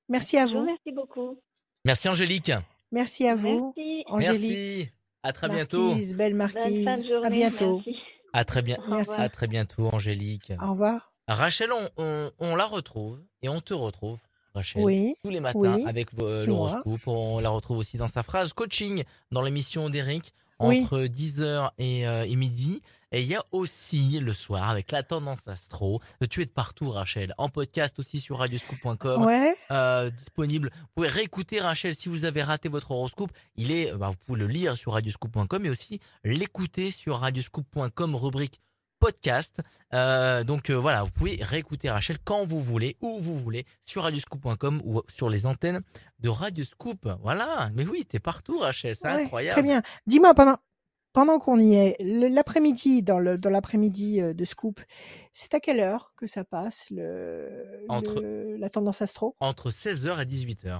Merci 0.10 0.38
à 0.38 0.46
Je 0.46 0.54
vous 0.54 0.60
remercie 0.60 0.92
beaucoup. 0.92 1.40
Merci 1.86 2.10
Angélique. 2.10 2.52
Merci 2.91 3.27
à 3.27 3.36
vous. 3.36 3.73
Merci. 3.77 4.04
Angélique, 4.08 4.41
Merci. 4.51 4.89
À 5.23 5.32
très 5.34 5.49
bientôt. 5.49 5.88
Marquise, 5.89 6.13
belle 6.15 6.38
Bonne 6.38 6.47
fin 6.49 6.69
de 6.69 6.84
marquise. 6.84 7.08
journée. 7.10 7.25
À 7.27 7.30
bientôt. 7.30 7.75
Merci. 7.86 7.95
À 8.34 8.45
très 8.45 8.62
bien. 8.62 8.77
Au 8.88 8.89
Merci. 8.91 9.10
revoir. 9.12 9.19
À 9.19 9.30
très 9.30 9.47
bientôt 9.47 9.89
Angélique. 9.93 10.51
Au 10.62 10.71
revoir. 10.71 11.13
Rachel, 11.27 11.71
on, 11.71 11.89
on- 11.97 12.32
on 12.39 12.56
la 12.56 12.65
retrouve 12.65 13.21
et 13.41 13.49
on 13.49 13.60
te 13.60 13.73
retrouve, 13.73 14.19
Rachel, 14.54 14.84
Oui, 14.84 15.15
tous 15.23 15.30
les 15.30 15.39
matins 15.39 15.77
oui, 15.77 15.86
avec 15.88 16.10
c'est 16.17 16.45
l'horoscope. 16.47 16.99
On 17.08 17.39
la 17.39 17.49
retrouve 17.49 17.77
aussi 17.77 17.97
dans 17.97 18.08
sa 18.08 18.23
phrase 18.23 18.51
coaching 18.54 19.04
dans 19.32 19.41
l'émission 19.41 19.89
d'Eric 19.89 20.34
Oui. 20.67 20.84
entre 20.84 21.02
10h 21.06 21.71
et, 21.78 22.08
euh, 22.08 22.26
et 22.28 22.36
midi. 22.36 22.82
Et 23.13 23.21
il 23.21 23.28
y 23.28 23.36
a 23.36 23.43
aussi 23.52 24.19
le 24.21 24.32
soir 24.32 24.69
avec 24.69 24.91
la 24.91 25.04
tendance 25.04 25.47
astro. 25.47 26.00
Tu 26.30 26.41
es 26.41 26.45
de 26.45 26.50
partout, 26.52 26.91
Rachel. 26.91 27.34
En 27.38 27.50
podcast 27.50 28.00
aussi 28.00 28.21
sur 28.21 28.39
radioscoop.com. 28.39 29.26
Ouais. 29.26 29.54
euh, 29.71 30.10
disponible. 30.10 30.71
Vous 30.74 30.88
pouvez 30.95 31.10
réécouter 31.10 31.60
Rachel 31.60 31.93
si 31.93 32.08
vous 32.08 32.24
avez 32.24 32.41
raté 32.41 32.69
votre 32.69 32.91
horoscope. 32.91 33.32
Il 33.58 33.71
est, 33.71 33.93
bah, 33.97 34.10
vous 34.10 34.17
pouvez 34.26 34.39
le 34.39 34.47
lire 34.47 34.78
sur 34.78 34.93
radioscoop.com 34.93 35.65
et 35.65 35.69
aussi 35.69 36.00
l'écouter 36.24 36.89
sur 36.89 37.17
radioscoop.com 37.19 38.15
rubrique 38.15 38.62
podcast. 39.02 39.60
Euh, 39.94 40.44
donc 40.46 40.70
euh, 40.70 40.76
voilà, 40.76 41.04
vous 41.04 41.12
pouvez 41.12 41.40
réécouter 41.42 41.90
Rachel 41.90 42.18
quand 42.24 42.46
vous 42.46 42.62
voulez, 42.62 42.96
où 43.02 43.20
vous 43.20 43.36
voulez, 43.36 43.66
sur 43.84 44.04
radioscoop.com 44.04 44.82
ou 44.86 45.02
sur 45.10 45.28
les 45.30 45.46
antennes 45.46 45.82
de 46.20 46.30
Radioscoop. 46.30 47.10
Voilà, 47.22 47.70
mais 47.74 47.86
oui, 47.86 48.06
t'es 48.06 48.20
partout 48.20 48.60
Rachel, 48.60 48.96
c'est 48.96 49.08
Ouais, 49.08 49.24
incroyable. 49.24 49.54
Très 49.56 49.64
bien. 49.64 49.82
Dis-moi, 50.06 50.34
pendant, 50.36 50.58
pendant 51.14 51.40
qu'on 51.40 51.60
y 51.60 51.74
est, 51.74 51.98
l'après-midi, 52.00 53.02
dans 53.02 53.20
le- 53.20 53.38
dans 53.38 53.50
l'après-midi 53.50 54.22
euh, 54.22 54.34
de 54.34 54.46
Scoop, 54.46 54.80
c'est 55.34 55.54
à 55.56 55.60
quelle 55.60 55.80
heure 55.82 56.14
que 56.16 56.28
ça 56.28 56.44
passe, 56.46 56.86
le, 56.92 57.84
Entre- 57.90 58.22
le- 58.22 58.56
la 58.56 58.70
tendance 58.70 59.02
astro? 59.02 59.36
Entre 59.42 59.72
16h 59.72 60.22
et 60.22 60.26
18h. 60.26 60.80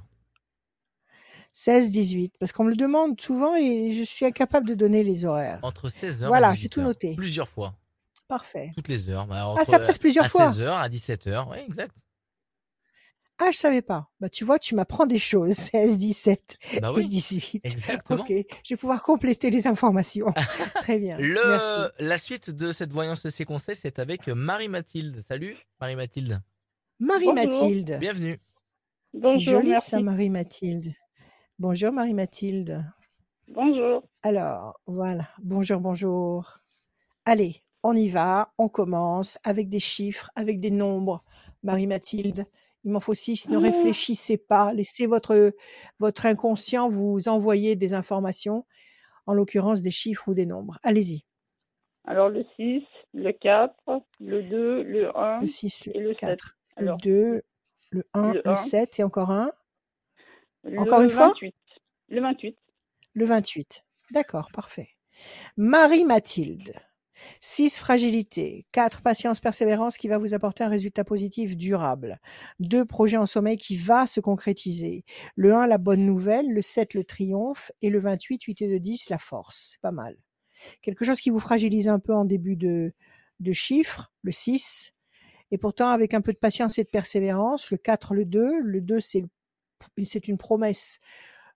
16, 1.54 1.92
18. 1.92 2.36
Parce 2.40 2.52
qu'on 2.54 2.64
me 2.64 2.70
le 2.70 2.78
demande 2.78 3.20
souvent 3.20 3.56
et 3.58 3.90
je 3.92 4.04
suis 4.04 4.26
incapable 4.26 4.68
de 4.70 4.74
donner 4.74 5.04
les 5.04 5.26
horaires. 5.26 5.60
Entre 5.64 5.90
16h 5.90 6.28
Voilà, 6.28 6.52
et 6.52 6.54
18h. 6.54 6.56
j'ai 6.56 6.70
tout 6.70 6.82
noté. 6.82 7.16
Plusieurs 7.18 7.50
fois, 7.50 7.76
Parfait. 8.32 8.72
toutes 8.76 8.88
les 8.88 9.10
heures. 9.10 9.28
Bah, 9.28 9.54
Ah, 9.58 9.66
ça 9.66 9.78
passe 9.78 9.98
plusieurs 9.98 10.26
à 10.26 10.30
fois. 10.30 10.50
16h, 10.50 10.70
à 10.70 10.88
17h, 10.88 11.50
oui, 11.52 11.58
exact. 11.68 11.94
Ah, 13.40 13.50
je 13.52 13.58
savais 13.58 13.82
pas. 13.82 14.10
Bah, 14.22 14.30
tu 14.30 14.46
vois, 14.46 14.58
tu 14.58 14.74
m'apprends 14.74 15.06
des 15.06 15.20
choses. 15.20 15.54
16, 15.58 15.98
17 15.98 16.58
Bah 16.82 16.92
et 16.92 17.00
oui, 17.00 17.08
18. 17.08 17.60
exactement. 17.66 18.22
Ok, 18.22 18.30
je 18.30 18.74
vais 18.74 18.78
pouvoir 18.78 19.04
compléter 19.04 19.50
les 19.50 19.68
informations. 19.68 20.32
Très 20.76 20.98
bien. 20.98 21.18
Merci. 21.18 21.34
Le, 21.34 21.90
la 22.08 22.18
suite 22.18 22.52
de 22.52 22.72
cette 22.72 22.94
voyance 22.94 23.26
et 23.26 23.32
ses 23.32 23.44
conseils, 23.44 23.76
c'est 23.76 24.00
avec 24.00 24.28
Marie-Mathilde. 24.28 25.22
Salut, 25.22 25.58
Marie-Mathilde. 25.82 26.40
Marie-Mathilde. 27.00 27.98
Bienvenue. 28.00 28.40
C'est 29.14 29.20
Bonjour, 29.20 29.56
joli 29.56 29.70
merci. 29.72 29.90
ça, 29.90 30.00
Marie-Mathilde. 30.00 30.94
Bonjour, 31.60 31.92
Marie-Mathilde. 31.92 32.86
Bonjour. 33.50 34.04
Alors, 34.24 34.80
voilà. 34.86 35.28
Bonjour, 35.42 35.82
bonjour. 35.82 36.60
Allez, 37.26 37.62
on 37.84 37.96
y 37.96 38.10
va. 38.10 38.54
On 38.58 38.70
commence 38.70 39.38
avec 39.44 39.70
des 39.70 39.80
chiffres, 39.80 40.30
avec 40.36 40.60
des 40.60 40.72
nombres. 40.72 41.24
Marie-Mathilde, 41.64 42.46
il 42.84 42.92
m'en 42.92 43.00
faut 43.00 43.14
six. 43.14 43.50
Ne 43.50 43.58
Ah. 43.58 43.60
réfléchissez 43.60 44.38
pas. 44.38 44.74
Laissez 44.74 45.08
votre, 45.08 45.54
votre 46.00 46.26
inconscient 46.26 46.90
vous 46.90 47.28
envoyer 47.28 47.76
des 47.76 47.94
informations, 47.94 48.66
en 49.28 49.34
l'occurrence 49.34 49.82
des 49.82 49.92
chiffres 49.92 50.28
ou 50.30 50.34
des 50.34 50.46
nombres. 50.48 50.80
Allez-y. 50.84 51.24
Alors 52.06 52.30
le 52.30 52.44
6, 52.56 52.84
le 53.14 53.32
4, 53.32 53.76
le 54.20 54.42
2, 54.44 54.84
le 54.84 55.18
1 55.18 55.40
Le 55.42 55.48
6, 55.48 55.88
et 55.94 56.00
le 56.00 56.10
le 56.10 56.14
4, 56.16 56.58
le 56.78 56.86
Alors, 56.86 56.98
2, 56.98 57.42
le 57.92 58.04
1, 58.14 58.34
le 58.34 58.42
le 58.46 58.52
un. 58.52 58.56
7 58.56 59.00
et 59.00 59.04
encore 59.04 59.32
un? 59.32 59.52
le 60.64 60.80
Encore 60.80 61.02
une 61.02 61.10
fois? 61.10 61.34
28. 61.36 61.56
Le 62.10 62.22
28. 62.22 62.58
Le 63.14 63.26
28. 63.26 63.84
D'accord, 64.12 64.52
parfait. 64.52 64.90
Marie-Mathilde. 65.58 66.74
6 67.40 67.78
fragilité. 67.78 68.66
4 68.72 69.02
patience, 69.02 69.40
persévérance 69.40 69.98
qui 69.98 70.08
va 70.08 70.18
vous 70.18 70.34
apporter 70.34 70.64
un 70.64 70.70
résultat 70.70 71.04
positif 71.04 71.58
durable. 71.58 72.20
2 72.60 72.86
projet 72.86 73.18
en 73.18 73.26
sommeil 73.26 73.58
qui 73.58 73.76
va 73.76 74.08
se 74.08 74.20
concrétiser. 74.20 75.04
Le 75.36 75.54
1, 75.54 75.68
la 75.68 75.78
bonne 75.78 76.06
nouvelle. 76.06 76.52
Le 76.52 76.62
7, 76.62 76.94
le 76.94 77.04
triomphe. 77.04 77.72
Et 77.82 77.90
le 77.90 78.00
28, 78.00 78.44
8 78.44 78.62
et 78.62 78.68
2, 78.68 78.80
10, 78.80 79.10
la 79.10 79.18
force. 79.18 79.72
C'est 79.72 79.82
pas 79.82 79.92
mal. 79.92 80.18
Quelque 80.82 81.06
chose 81.06 81.20
qui 81.20 81.30
vous 81.30 81.40
fragilise 81.40 81.88
un 81.88 82.00
peu 82.00 82.14
en 82.14 82.26
début 82.26 82.56
de, 82.56 82.94
de 83.40 83.52
chiffre. 83.52 84.12
Le 84.22 84.32
6. 84.32 84.94
Et 85.52 85.58
pourtant, 85.58 85.90
avec 85.90 86.14
un 86.14 86.22
peu 86.22 86.32
de 86.32 86.38
patience 86.38 86.78
et 86.78 86.84
de 86.84 86.90
persévérance. 86.90 87.72
Le 87.72 87.78
4, 87.78 88.14
le 88.14 88.26
2. 88.26 88.60
Le 88.62 88.82
2, 88.82 89.00
c'est 89.00 89.26
c'est 90.06 90.28
une 90.28 90.38
promesse 90.38 91.00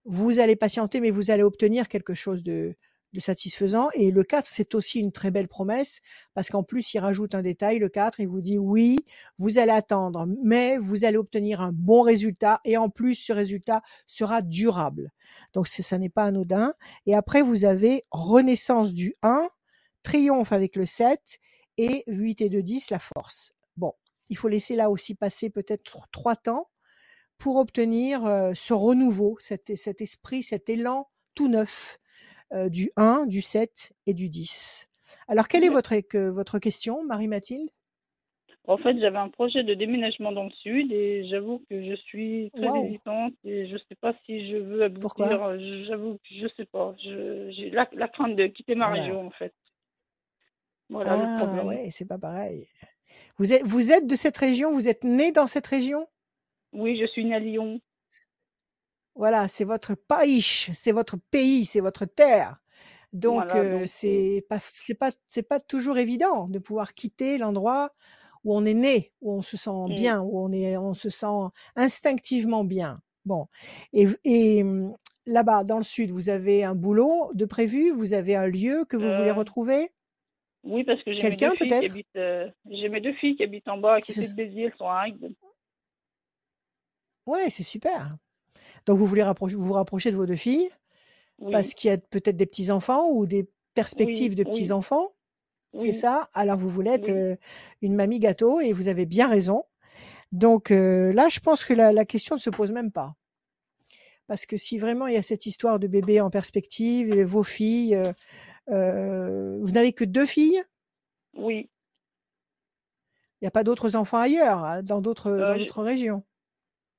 vous 0.05 0.39
allez 0.39 0.55
patienter, 0.55 1.01
mais 1.01 1.11
vous 1.11 1.31
allez 1.31 1.43
obtenir 1.43 1.87
quelque 1.87 2.13
chose 2.13 2.43
de, 2.43 2.75
de 3.15 3.19
satisfaisant. 3.21 3.89
Et 3.93 4.11
le 4.11 4.23
4, 4.23 4.45
c'est 4.45 4.75
aussi 4.75 4.99
une 4.99 5.11
très 5.11 5.31
belle 5.31 5.47
promesse, 5.47 6.01
parce 6.33 6.49
qu'en 6.49 6.63
plus, 6.63 6.93
il 6.93 6.99
rajoute 6.99 7.33
un 7.33 7.41
détail. 7.41 7.79
Le 7.79 7.89
4, 7.89 8.19
il 8.19 8.27
vous 8.27 8.41
dit 8.41 8.57
oui, 8.59 8.97
vous 9.39 9.57
allez 9.57 9.71
attendre, 9.71 10.27
mais 10.43 10.77
vous 10.77 11.05
allez 11.05 11.17
obtenir 11.17 11.61
un 11.61 11.71
bon 11.71 12.01
résultat, 12.01 12.59
et 12.65 12.77
en 12.77 12.89
plus, 12.89 13.15
ce 13.15 13.33
résultat 13.33 13.81
sera 14.05 14.41
durable. 14.41 15.11
Donc, 15.53 15.67
ça 15.67 15.97
n'est 15.97 16.09
pas 16.09 16.25
anodin. 16.25 16.73
Et 17.05 17.15
après, 17.15 17.41
vous 17.41 17.65
avez 17.65 18.03
renaissance 18.11 18.93
du 18.93 19.15
1, 19.23 19.47
triomphe 20.03 20.51
avec 20.51 20.75
le 20.75 20.85
7, 20.85 21.39
et 21.77 22.03
8 22.07 22.41
et 22.41 22.49
2, 22.49 22.61
10, 22.61 22.89
la 22.91 22.99
force. 22.99 23.53
Bon, 23.77 23.93
il 24.29 24.37
faut 24.37 24.47
laisser 24.47 24.75
là 24.75 24.89
aussi 24.89 25.15
passer 25.15 25.49
peut-être 25.49 26.07
trois 26.11 26.35
temps 26.35 26.69
pour 27.37 27.57
obtenir 27.57 28.25
euh, 28.25 28.53
ce 28.55 28.73
renouveau, 28.73 29.35
cet, 29.39 29.75
cet 29.75 30.01
esprit, 30.01 30.43
cet 30.43 30.69
élan 30.69 31.09
tout 31.33 31.49
neuf 31.49 31.99
du 32.69 32.89
1, 32.97 33.25
du 33.25 33.41
7 33.41 33.93
et 34.05 34.13
du 34.13 34.29
10. 34.29 34.87
Alors, 35.27 35.47
quelle 35.47 35.63
est 35.63 35.69
votre, 35.69 35.95
que- 36.01 36.29
votre 36.29 36.59
question, 36.59 37.03
Marie-Mathilde? 37.03 37.69
En 38.67 38.77
fait, 38.77 38.99
j'avais 38.99 39.17
un 39.17 39.29
projet 39.29 39.63
de 39.63 39.73
déménagement 39.73 40.31
dans 40.31 40.43
le 40.43 40.51
sud 40.51 40.91
et 40.91 41.27
j'avoue 41.29 41.63
que 41.69 41.83
je 41.83 41.95
suis 41.95 42.51
très 42.55 42.67
hésitante 42.75 43.33
et 43.43 43.67
je 43.67 43.77
sais 43.77 43.95
pas 43.95 44.13
si 44.25 44.49
je 44.51 44.57
veux 44.57 44.83
Pourquoi? 44.99 45.27
aboutir. 45.27 45.59
J'avoue 45.87 46.15
que 46.17 46.35
je 46.35 46.47
sais 46.57 46.65
pas. 46.65 46.95
J'ai 46.99 47.69
la, 47.71 47.87
la 47.93 48.07
crainte 48.07 48.35
de 48.35 48.47
quitter 48.47 48.75
ma 48.75 48.87
Alors. 48.87 48.95
région 48.95 49.25
en 49.27 49.31
fait. 49.31 49.53
Voilà 50.89 51.15
le 51.15 51.27
Ah, 51.27 51.27
problème. 51.27 51.67
ouais, 51.67 51.89
c'est 51.91 52.05
pas 52.05 52.17
pareil. 52.17 52.67
Vous 53.37 53.53
êtes, 53.53 53.63
vous 53.63 53.91
êtes 53.91 54.07
de 54.07 54.15
cette 54.15 54.37
région? 54.37 54.73
Vous 54.73 54.87
êtes 54.87 55.03
né 55.03 55.31
dans 55.31 55.47
cette 55.47 55.67
région? 55.67 56.07
Oui, 56.73 56.95
je 56.99 57.07
suis 57.07 57.25
née 57.25 57.33
à 57.33 57.39
Lyon. 57.39 57.81
Voilà, 59.15 59.47
c'est 59.47 59.63
votre 59.63 59.95
pays, 59.95 60.41
c'est 60.41 60.91
votre 60.91 61.17
pays, 61.31 61.65
c'est 61.65 61.79
votre 61.79 62.05
terre. 62.05 62.57
Donc, 63.13 63.35
Voilà, 63.35 63.55
euh, 63.55 63.83
euh, 63.83 63.87
c'est 63.87 64.45
pas, 64.49 64.59
c'est 64.73 64.95
pas, 64.95 65.11
c'est 65.27 65.43
pas 65.47 65.59
toujours 65.61 65.97
évident 65.97 66.47
de 66.49 66.59
pouvoir 66.59 66.93
quitter 66.93 67.37
l'endroit 67.37 67.93
où 68.43 68.55
on 68.55 68.65
est 68.65 68.73
né, 68.73 69.13
où 69.21 69.33
on 69.33 69.41
se 69.41 69.57
sent 69.57 69.71
mm, 69.87 69.95
bien, 69.95 70.21
où 70.21 70.39
on 70.39 70.51
est, 70.51 70.77
on 70.77 70.93
se 70.93 71.09
sent 71.09 71.27
instinctivement 71.75 72.63
bien. 72.65 73.01
Bon, 73.25 73.47
et, 73.93 74.07
hum, 74.63 74.95
là-bas, 75.25 75.63
dans 75.63 75.77
le 75.77 75.83
sud, 75.83 76.11
vous 76.11 76.29
avez 76.29 76.63
un 76.63 76.75
boulot 76.75 77.31
de 77.33 77.45
prévu, 77.45 77.91
vous 77.91 78.13
avez 78.13 78.35
un 78.35 78.47
lieu 78.47 78.85
que 78.85 78.97
vous 78.97 79.11
voulez 79.11 79.31
euh, 79.31 79.33
retrouver, 79.33 79.91
oui, 80.63 80.83
parce 80.83 81.01
que 81.03 81.13
j'ai 81.13 81.23
mes 81.23 81.37
deux 81.37 81.37
quelqu'un 81.39 81.51
filles 81.51 81.75
qui 81.77 81.85
peut-être? 81.85 81.85
habitent, 81.85 82.15
euh, 82.17 82.49
j'ai 82.69 82.89
mes 82.89 83.01
deux 83.01 83.13
filles 83.13 83.35
qui 83.35 83.43
habitent 83.43 83.67
en 83.67 83.77
bas 83.77 84.01
qui 84.01 84.13
se... 84.13 84.21
de 84.21 84.27
Béziers, 84.27 84.63
elles 84.65 84.75
sont 84.77 84.89
à 84.89 85.01
Agde. 85.01 85.33
Ouais, 87.27 87.49
c'est 87.51 87.63
super. 87.63 88.17
Donc, 88.85 88.97
vous 88.99 89.05
voulez 89.05 89.23
rapprocher, 89.23 89.55
vous 89.55 89.65
vous 89.65 89.73
rapprocher 89.73 90.11
de 90.11 90.15
vos 90.15 90.25
deux 90.25 90.35
filles 90.35 90.69
parce 91.51 91.73
qu'il 91.73 91.89
y 91.89 91.93
a 91.93 91.97
peut-être 91.97 92.37
des 92.37 92.45
petits-enfants 92.45 93.09
ou 93.09 93.25
des 93.25 93.41
oui, 93.41 93.49
perspectives 93.73 94.35
de 94.35 94.43
oui, 94.43 94.49
petits-enfants? 94.49 95.11
C'est 95.77 95.93
ça? 95.93 96.29
Alors 96.33 96.57
vous 96.57 96.69
voulez 96.69 96.91
être 96.91 97.09
euh, 97.09 97.35
une 97.81 97.95
mamie 97.95 98.19
gâteau 98.19 98.61
et 98.61 98.71
vous 98.71 98.87
avez 98.87 99.05
bien 99.05 99.27
raison. 99.27 99.65
Donc 100.31 100.71
euh, 100.71 101.11
là, 101.11 101.27
je 101.27 101.41
pense 101.41 101.65
que 101.65 101.73
la, 101.73 101.91
la 101.91 102.05
question 102.05 102.35
ne 102.35 102.39
se 102.39 102.49
pose 102.49 102.71
même 102.71 102.91
pas. 102.93 103.15
Parce 104.27 104.45
que 104.45 104.55
si 104.55 104.77
vraiment 104.77 105.07
il 105.07 105.15
y 105.15 105.17
a 105.17 105.21
cette 105.21 105.45
histoire 105.45 105.77
de 105.79 105.87
bébé 105.87 106.21
en 106.21 106.29
perspective, 106.29 107.13
et 107.13 107.25
vos 107.25 107.43
filles, 107.43 107.95
euh, 107.95 108.13
euh, 108.69 109.59
vous 109.61 109.71
n'avez 109.71 109.91
que 109.91 110.05
deux 110.05 110.25
filles, 110.25 110.63
Oui. 111.35 111.69
il 113.41 113.43
n'y 113.43 113.47
a 113.47 113.51
pas 113.51 113.65
d'autres 113.65 113.95
enfants 113.97 114.19
ailleurs, 114.19 114.63
hein, 114.63 114.81
dans 114.81 114.99
Euh, 114.99 115.01
d'autres 115.01 115.83
régions. 115.83 116.23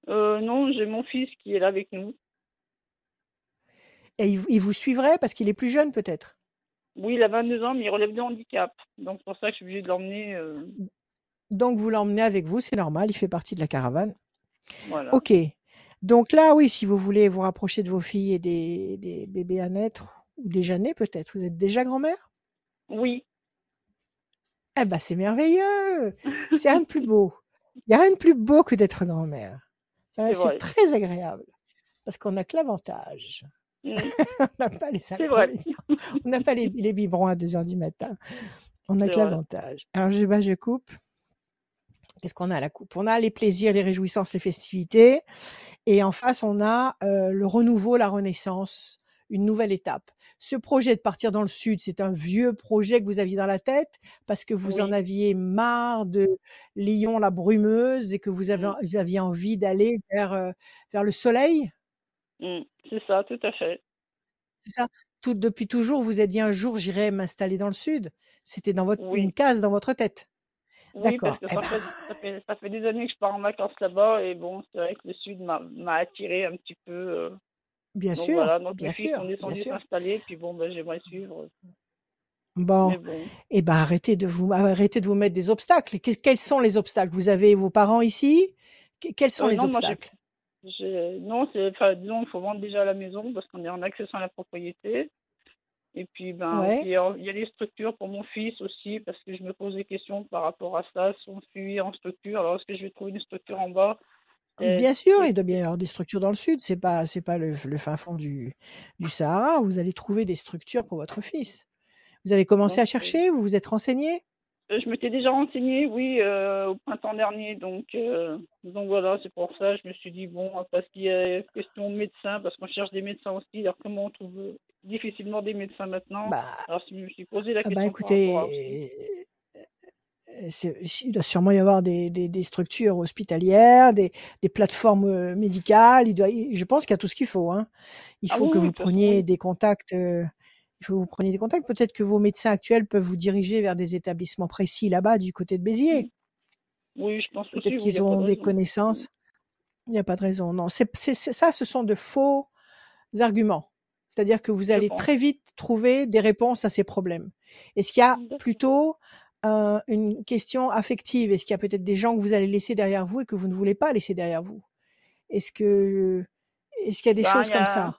Euh, 0.08 0.40
non, 0.40 0.72
j'ai 0.72 0.86
mon 0.86 1.02
fils 1.04 1.30
qui 1.42 1.54
est 1.54 1.58
là 1.58 1.68
avec 1.68 1.92
nous. 1.92 2.16
Et 4.18 4.28
il, 4.28 4.42
il 4.50 4.60
vous 4.60 4.74
suivrait 4.74 5.16
parce 5.18 5.32
qu'il 5.32 5.48
est 5.48 5.54
plus 5.54 5.70
jeune 5.70 5.90
peut-être? 5.90 6.36
Oui, 6.96 7.14
il 7.14 7.22
a 7.22 7.28
22 7.28 7.62
ans, 7.62 7.74
mais 7.74 7.84
il 7.84 7.90
relève 7.90 8.12
de 8.12 8.20
handicap. 8.20 8.72
Donc, 8.98 9.18
c'est 9.18 9.24
pour 9.24 9.36
ça 9.38 9.48
que 9.48 9.52
je 9.52 9.56
suis 9.56 9.64
obligée 9.64 9.82
de 9.82 9.88
l'emmener. 9.88 10.34
euh, 10.34 10.66
Donc 11.50 11.78
vous 11.78 11.90
l'emmenez 11.90 12.22
avec 12.22 12.46
vous, 12.46 12.60
c'est 12.60 12.76
normal, 12.76 13.10
il 13.10 13.14
fait 13.16 13.26
partie 13.28 13.54
de 13.56 13.60
la 13.60 13.66
caravane. 13.68 14.14
voilà. 14.84 15.12
Ok. 15.12 15.32
Donc 16.02 16.32
là, 16.32 16.54
oui, 16.54 16.68
si 16.68 16.86
vous 16.86 16.98
voulez 16.98 17.28
vous 17.28 17.40
rapprocher 17.40 17.82
de 17.82 17.90
vos 17.90 18.00
filles 18.00 18.34
et 18.34 18.38
des, 18.38 18.96
des 18.98 19.26
bébés 19.26 19.60
à 19.60 19.68
naître, 19.68 20.26
ou 20.36 20.48
déjà 20.48 20.78
nés 20.78 20.94
peut-être, 20.94 21.36
vous 21.38 21.44
êtes 21.44 21.56
déjà 21.56 21.84
grand-mère? 21.84 22.30
Oui. 22.88 23.24
Eh 24.76 24.84
ben, 24.84 24.98
c'est 24.98 25.16
merveilleux. 25.16 26.16
C'est 26.54 26.70
rien 26.70 26.80
de 26.80 26.86
plus 26.86 27.06
beau. 27.06 27.34
Il 27.76 27.82
n'y 27.88 27.94
a 27.94 28.00
rien 28.00 28.10
de 28.12 28.16
plus 28.16 28.34
beau 28.34 28.62
que 28.62 28.74
d'être 28.74 29.04
grand-mère. 29.04 29.65
C'est 30.16 30.59
très 30.59 30.94
agréable. 30.94 31.44
Parce 32.05 32.18
qu'on 32.18 32.33
n'a 32.33 32.44
que 32.44 32.57
l'avantage. 32.57 33.44
Mm, 33.85 33.96
On 34.40 34.46
n'a 34.59 34.70
pas 34.70 34.90
les 34.90 35.12
inconvénients. 35.12 35.76
On 36.24 36.29
n'a 36.29 36.40
pas 36.40 36.55
les, 36.55 36.68
les 36.68 36.92
biberons 36.92 37.26
à 37.26 37.35
2 37.35 37.57
heures 37.57 37.64
du 37.64 37.76
matin. 37.76 38.16
On 38.88 38.94
n'a 38.94 39.09
que 39.09 39.16
l'avantage. 39.16 39.88
Alors, 39.92 40.12
je, 40.12 40.24
bah, 40.24 40.40
je 40.40 40.55
coupe. 40.55 40.90
Qu'est-ce 42.22 42.35
qu'on 42.35 42.50
a 42.50 42.57
à 42.57 42.61
la 42.61 42.70
coupe? 42.70 42.96
On 42.96 43.07
a 43.07 43.18
les 43.20 43.31
plaisirs, 43.31 43.72
les 43.72 43.83
réjouissances, 43.83 44.33
les 44.33 44.40
festivités. 44.40 45.20
Et 45.87 46.02
en 46.02 46.12
face, 46.12 46.42
on 46.42 46.61
a 46.61 46.96
euh, 47.02 47.31
le 47.31 47.46
renouveau, 47.46 47.96
la 47.96 48.09
renaissance, 48.09 49.00
une 49.30 49.44
nouvelle 49.44 49.72
étape. 49.72 50.10
Ce 50.38 50.56
projet 50.56 50.94
de 50.96 51.00
partir 51.00 51.32
dans 51.32 51.42
le 51.42 51.48
sud, 51.48 51.80
c'est 51.80 52.00
un 52.00 52.12
vieux 52.12 52.52
projet 52.54 53.00
que 53.00 53.06
vous 53.06 53.18
aviez 53.18 53.36
dans 53.36 53.46
la 53.46 53.58
tête 53.58 53.94
parce 54.26 54.44
que 54.44 54.54
vous 54.54 54.80
en 54.80 54.92
aviez 54.92 55.34
marre 55.34 56.06
de 56.06 56.26
Lyon, 56.76 57.18
la 57.18 57.30
brumeuse, 57.30 58.12
et 58.14 58.18
que 58.18 58.30
vous, 58.30 58.50
avez, 58.50 58.68
Mm, 58.68 58.76
vous 58.82 58.96
aviez 58.96 59.20
envie 59.20 59.56
d'aller 59.58 59.98
vers, 60.12 60.32
euh, 60.32 60.50
vers 60.92 61.04
le 61.04 61.12
soleil? 61.12 61.70
mm, 62.40 62.62
C'est 62.90 63.02
ça, 63.06 63.24
tout 63.24 63.38
à 63.42 63.52
fait. 63.52 63.82
C'est 64.64 64.72
ça 64.72 64.88
Tout, 65.22 65.34
Depuis 65.34 65.66
toujours, 65.68 66.02
vous 66.02 66.18
avez 66.18 66.28
dit 66.28 66.40
un 66.40 66.50
jour, 66.52 66.78
j'irai 66.78 67.10
m'installer 67.10 67.58
dans 67.58 67.66
le 67.68 67.72
sud. 67.72 68.10
C'était 68.44 68.72
dans 68.72 68.84
votre, 68.84 69.02
une 69.10 69.32
case 69.32 69.60
dans 69.60 69.70
votre 69.70 69.92
tête. 69.92 70.28
Oui, 70.94 71.18
parce 71.20 71.36
D'accord. 71.36 71.38
que 71.38 71.46
Eh 71.48 71.54
ça 71.54 71.62
ben, 71.62 71.68
fait, 71.68 71.84
ça 72.08 72.14
fait, 72.16 72.42
ça 72.48 72.56
fait 72.56 72.70
des 72.70 72.86
années 72.86 73.06
que 73.06 73.12
je 73.12 73.18
pars 73.18 73.34
en 73.34 73.40
vacances 73.40 73.78
là-bas 73.80 74.22
et 74.22 74.34
bon, 74.34 74.62
c'est 74.72 74.78
vrai 74.78 74.94
que 74.94 75.06
le 75.08 75.14
sud 75.14 75.40
m'a 75.40 75.60
m'a 75.60 75.96
attiré 75.96 76.46
un 76.46 76.56
petit 76.56 76.74
peu. 76.86 76.92
euh, 76.92 77.30
bien 77.96 78.14
donc 78.14 78.24
sûr, 78.24 78.35
voilà, 78.37 78.59
donc 78.59 78.76
bien 78.76 78.92
sûr, 78.92 79.18
bien 79.20 79.28
descendues 79.37 79.62
sûr. 79.62 79.72
s'installer, 79.72 80.18
puis 80.26 80.37
bon, 80.37 80.54
ben, 80.54 80.70
j'aimerais 80.72 81.00
suivre. 81.00 81.48
Bon, 82.56 82.96
bon. 82.96 83.26
eh 83.50 83.61
ben 83.61 83.74
arrêtez 83.74 84.16
de 84.16 84.26
vous 84.26 84.50
arrêtez 84.52 85.00
de 85.02 85.06
vous 85.06 85.14
mettre 85.14 85.35
des 85.35 85.50
obstacles. 85.50 86.00
Que- 86.00 86.12
quels 86.12 86.38
sont 86.38 86.59
les 86.61 86.76
obstacles? 86.78 87.12
Vous 87.12 87.28
avez 87.28 87.54
vos 87.54 87.68
parents 87.70 88.00
ici? 88.00 88.54
Que- 89.00 89.12
Quels 89.12 89.30
sont 89.30 89.46
Euh, 89.46 89.50
les 89.50 89.56
non, 89.59 89.68
moi, 89.68 89.80
obstacles? 89.80 90.11
j'ai- 90.64 91.18
non, 91.20 91.48
c'est, 91.52 91.68
enfin, 91.68 91.94
disons, 91.94 92.22
il 92.22 92.28
faut 92.28 92.40
vendre 92.40 92.61
déjà 92.61 92.85
la 92.85 92.94
maison 92.94 93.32
parce 93.35 93.46
qu'on 93.48 93.64
est 93.64 93.68
en 93.68 93.82
accession 93.82 94.16
à 94.16 94.22
la 94.22 94.30
propriété. 94.30 95.11
Et 95.94 96.06
puis, 96.12 96.32
ben, 96.32 96.61
Ouais. 96.61 96.80
il 96.82 96.88
y 96.88 96.96
a 96.96 97.12
les 97.32 97.46
structures 97.46 97.96
pour 97.96 98.09
mon 98.09 98.22
fils 98.24 98.59
aussi 98.61 99.00
parce 99.00 99.18
que 99.24 99.35
je 99.37 99.42
me 99.42 99.52
pose 99.52 99.74
des 99.74 99.85
questions 99.85 100.24
par 100.24 100.42
rapport 100.42 100.76
à 100.76 100.85
ça. 100.94 101.14
Si 101.22 101.28
on 101.30 101.40
suit 101.52 101.80
en 101.80 101.92
structure, 101.94 102.40
alors 102.40 102.56
est-ce 102.56 102.64
que 102.66 102.76
je 102.76 102.82
vais 102.85 102.90
trouver 102.90 103.12
une 103.12 103.20
structure 103.20 103.59
en 103.61 103.70
bas? 103.70 103.98
Bien 104.60 104.94
sûr, 104.94 105.24
il 105.26 105.34
doit 105.34 105.44
bien 105.44 105.58
y 105.58 105.60
avoir 105.60 105.76
des 105.76 105.86
structures 105.86 106.20
dans 106.20 106.30
le 106.30 106.34
sud. 106.34 106.60
C'est 106.60 106.80
pas 106.80 107.06
c'est 107.06 107.20
pas 107.20 107.38
le, 107.38 107.54
le 107.64 107.76
fin 107.78 107.96
fond 107.96 108.14
du, 108.14 108.54
du 108.98 109.10
Sahara. 109.10 109.60
Vous 109.60 109.78
allez 109.78 109.92
trouver 109.92 110.24
des 110.24 110.34
structures 110.36 110.86
pour 110.86 110.98
votre 110.98 111.20
fils. 111.20 111.66
Vous 112.24 112.32
avez 112.32 112.46
commencé 112.46 112.80
à 112.80 112.82
euh, 112.82 112.86
chercher 112.86 113.30
Vous 113.30 113.42
vous 113.42 113.54
êtes 113.56 113.66
renseigné? 113.66 114.24
Euh, 114.72 114.80
Je 114.82 114.88
m'étais 114.88 115.10
déjà 115.10 115.30
renseignée, 115.30 115.86
oui, 115.86 116.20
euh, 116.20 116.68
au 116.68 116.74
printemps 116.76 117.14
dernier. 117.14 117.54
Donc, 117.54 117.84
euh, 117.94 118.38
donc 118.64 118.88
voilà, 118.88 119.18
c'est 119.22 119.32
pour 119.32 119.56
ça. 119.58 119.76
Je 119.76 119.86
me 119.86 119.92
suis 119.92 120.10
dit, 120.10 120.26
bon, 120.26 120.50
parce 120.72 120.88
qu'il 120.88 121.02
y 121.02 121.10
a 121.10 121.42
question 121.54 121.90
de 121.90 121.96
médecins, 121.96 122.40
parce 122.40 122.56
qu'on 122.56 122.66
cherche 122.66 122.90
des 122.90 123.02
médecins 123.02 123.32
aussi. 123.32 123.60
Alors, 123.60 123.76
comment 123.82 124.06
on 124.06 124.10
trouve 124.10 124.38
euh, 124.38 124.58
difficilement 124.84 125.42
des 125.42 125.54
médecins 125.54 125.86
maintenant? 125.86 126.30
Bah, 126.30 126.44
Alors, 126.66 126.82
je 126.90 126.94
me 126.96 127.08
suis 127.10 127.26
posé 127.26 127.52
la 127.52 127.60
ah 127.60 127.68
question 127.68 127.82
bah 127.82 127.86
écoutez, 127.86 128.36
euh, 128.36 128.46
c'est- 128.66 129.26
il 131.03 131.12
doit 131.12 131.22
sûrement 131.22 131.51
y 131.51 131.59
avoir 131.59 131.83
des, 131.83 132.11
des, 132.11 132.29
des 132.29 132.42
structures 132.42 132.99
hospitalières, 132.99 133.92
des, 133.94 134.12
des 134.42 134.49
plateformes 134.49 135.05
euh, 135.05 135.35
médicales. 135.37 136.09
Il 136.09 136.14
doit, 136.14 136.29
je 136.29 136.64
pense 136.64 136.85
qu'il 136.87 136.92
y 136.92 136.94
a 136.94 136.99
tout 136.99 137.09
ce 137.09 137.14
qu'il 137.14 137.27
faut. 137.27 137.51
Hein. 137.53 137.66
Il 138.22 138.31
Ah 138.33 138.37
faut 138.37 138.44
oui, 138.46 138.51
que 138.51 138.59
vous 138.59 138.72
preniez 138.72 139.22
des 139.22 139.38
contacts. 139.38 139.92
euh, 139.92 140.25
il 140.81 140.87
faut 140.87 140.94
que 140.94 140.99
vous 141.01 141.07
preniez 141.07 141.33
des 141.33 141.38
contacts. 141.38 141.66
Peut-être 141.66 141.92
que 141.92 142.03
vos 142.03 142.18
médecins 142.18 142.51
actuels 142.51 142.87
peuvent 142.87 143.03
vous 143.03 143.16
diriger 143.16 143.62
vers 143.62 143.77
des 143.77 143.94
établissements 143.94 144.49
précis 144.49 144.88
là-bas 144.88 145.18
du 145.18 145.33
côté 145.33 145.59
de 145.59 145.62
Béziers. 145.62 146.11
Oui, 146.96 147.20
je 147.20 147.29
pense 147.33 147.51
Peut-être 147.51 147.77
qu'ils 147.77 147.94
de 147.94 148.01
ont 148.01 148.25
des 148.25 148.37
connaissances. 148.37 149.09
Il 149.87 149.92
n'y 149.92 149.99
a 149.99 150.05
pas 150.05 150.16
de 150.16 150.22
raison. 150.22 150.53
Non, 150.53 150.68
c'est, 150.68 150.88
ça, 150.94 151.53
ce 151.53 151.64
sont 151.64 151.85
de 151.85 151.94
faux 151.94 152.49
arguments. 153.20 153.70
C'est-à-dire 154.09 154.40
que 154.42 154.53
vous 154.53 154.70
allez 154.70 154.88
très 154.88 155.16
vite 155.16 155.42
trouver 155.57 156.07
des 156.07 156.20
réponses 156.20 156.64
à 156.64 156.70
ces 156.70 156.85
problèmes. 156.85 157.31
Est-ce 157.77 157.92
qu'il 157.92 158.01
y 158.01 158.05
a 158.05 158.18
plutôt 158.38 158.96
une 159.88 160.24
question 160.24 160.70
affective 160.70 161.32
Est-ce 161.32 161.44
qu'il 161.44 161.52
y 161.52 161.54
a 161.54 161.59
peut-être 161.59 161.85
des 161.85 161.96
gens 161.96 162.14
que 162.16 162.20
vous 162.20 162.32
allez 162.32 162.46
laisser 162.46 162.74
derrière 162.74 163.06
vous 163.06 163.20
et 163.20 163.26
que 163.26 163.35
vous 163.35 163.48
ne 163.48 163.54
voulez 163.54 163.74
pas 163.74 163.92
laisser 163.92 164.14
derrière 164.14 164.42
vous? 164.42 164.62
Est-ce 165.30 165.52
que 165.52 166.24
est-ce 166.85 167.02
qu'il 167.02 167.11
y 167.11 167.12
a 167.12 167.14
des 167.14 167.22
Ben, 167.22 167.28
choses 167.30 167.50
comme 167.50 167.66
ça? 167.66 167.98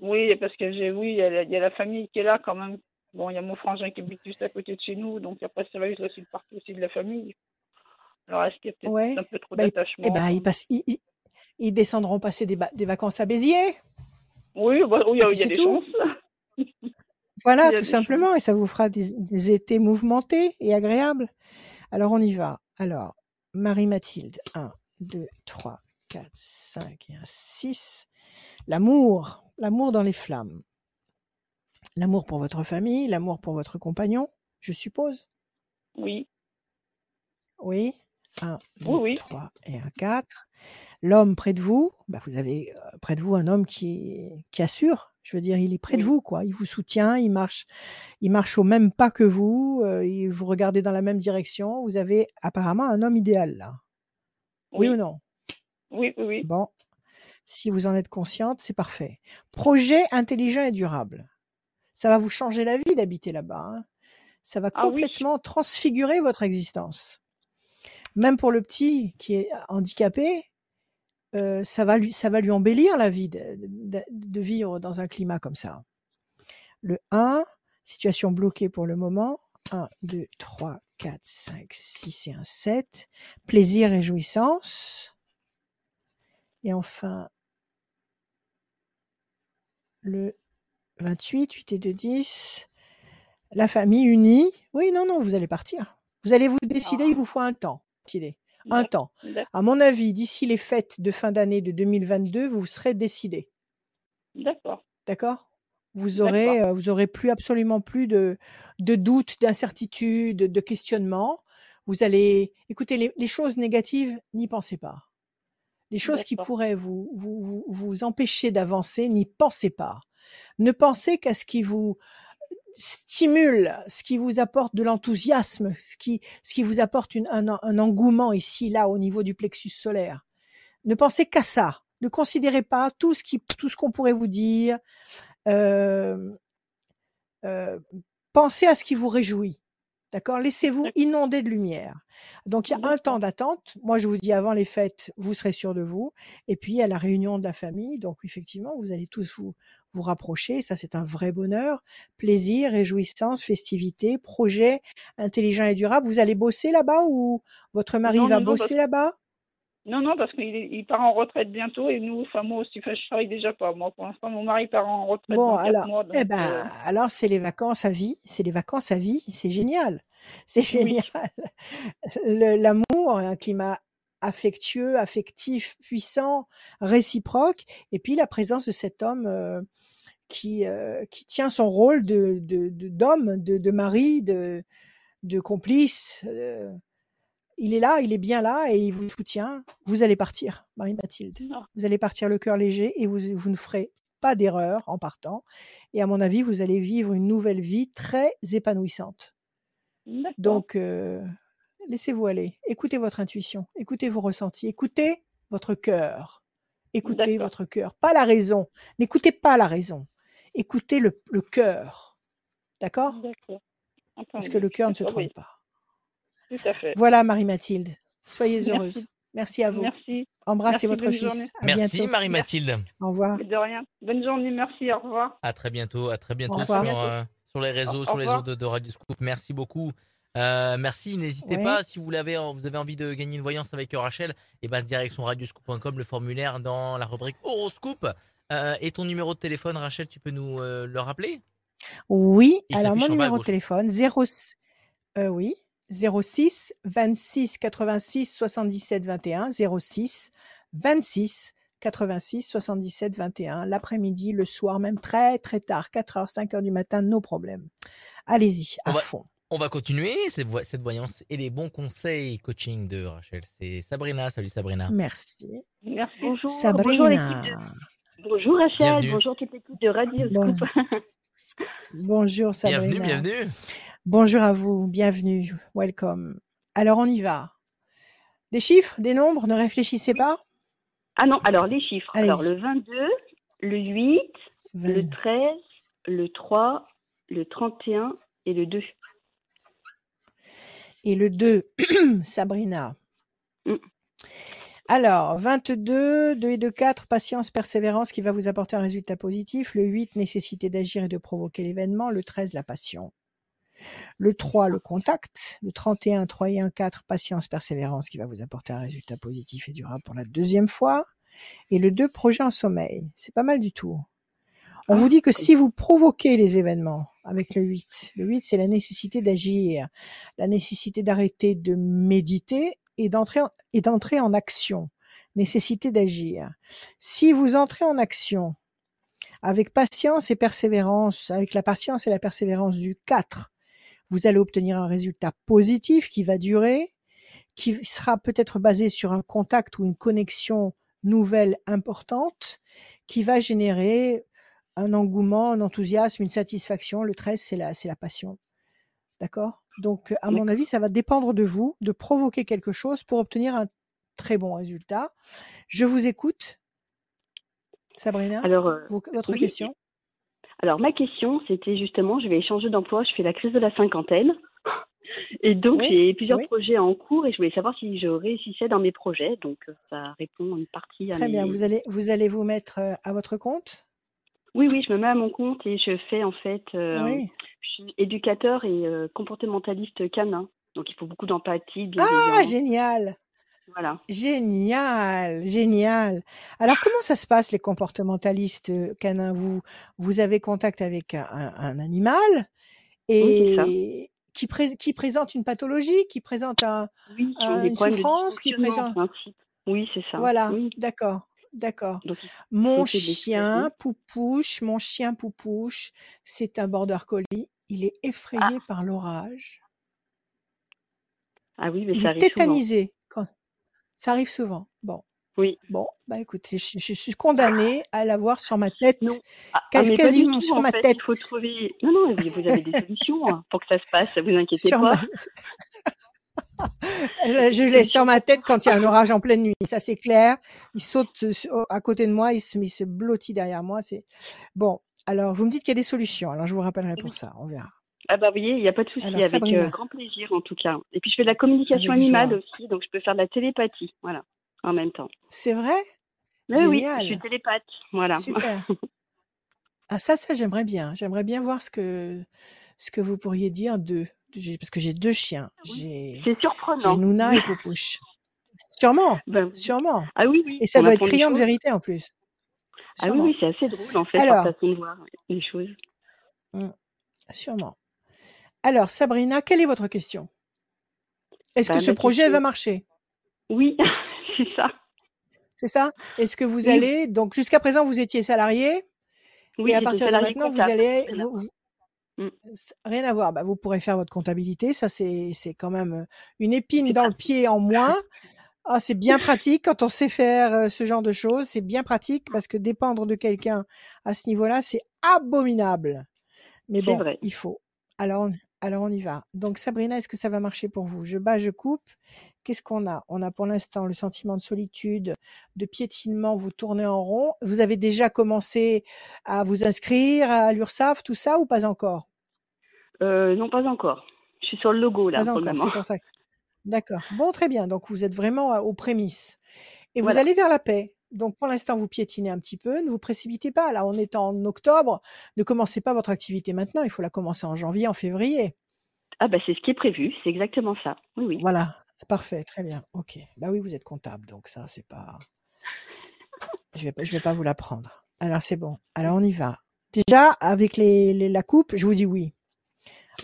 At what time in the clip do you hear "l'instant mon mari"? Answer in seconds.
164.06-164.68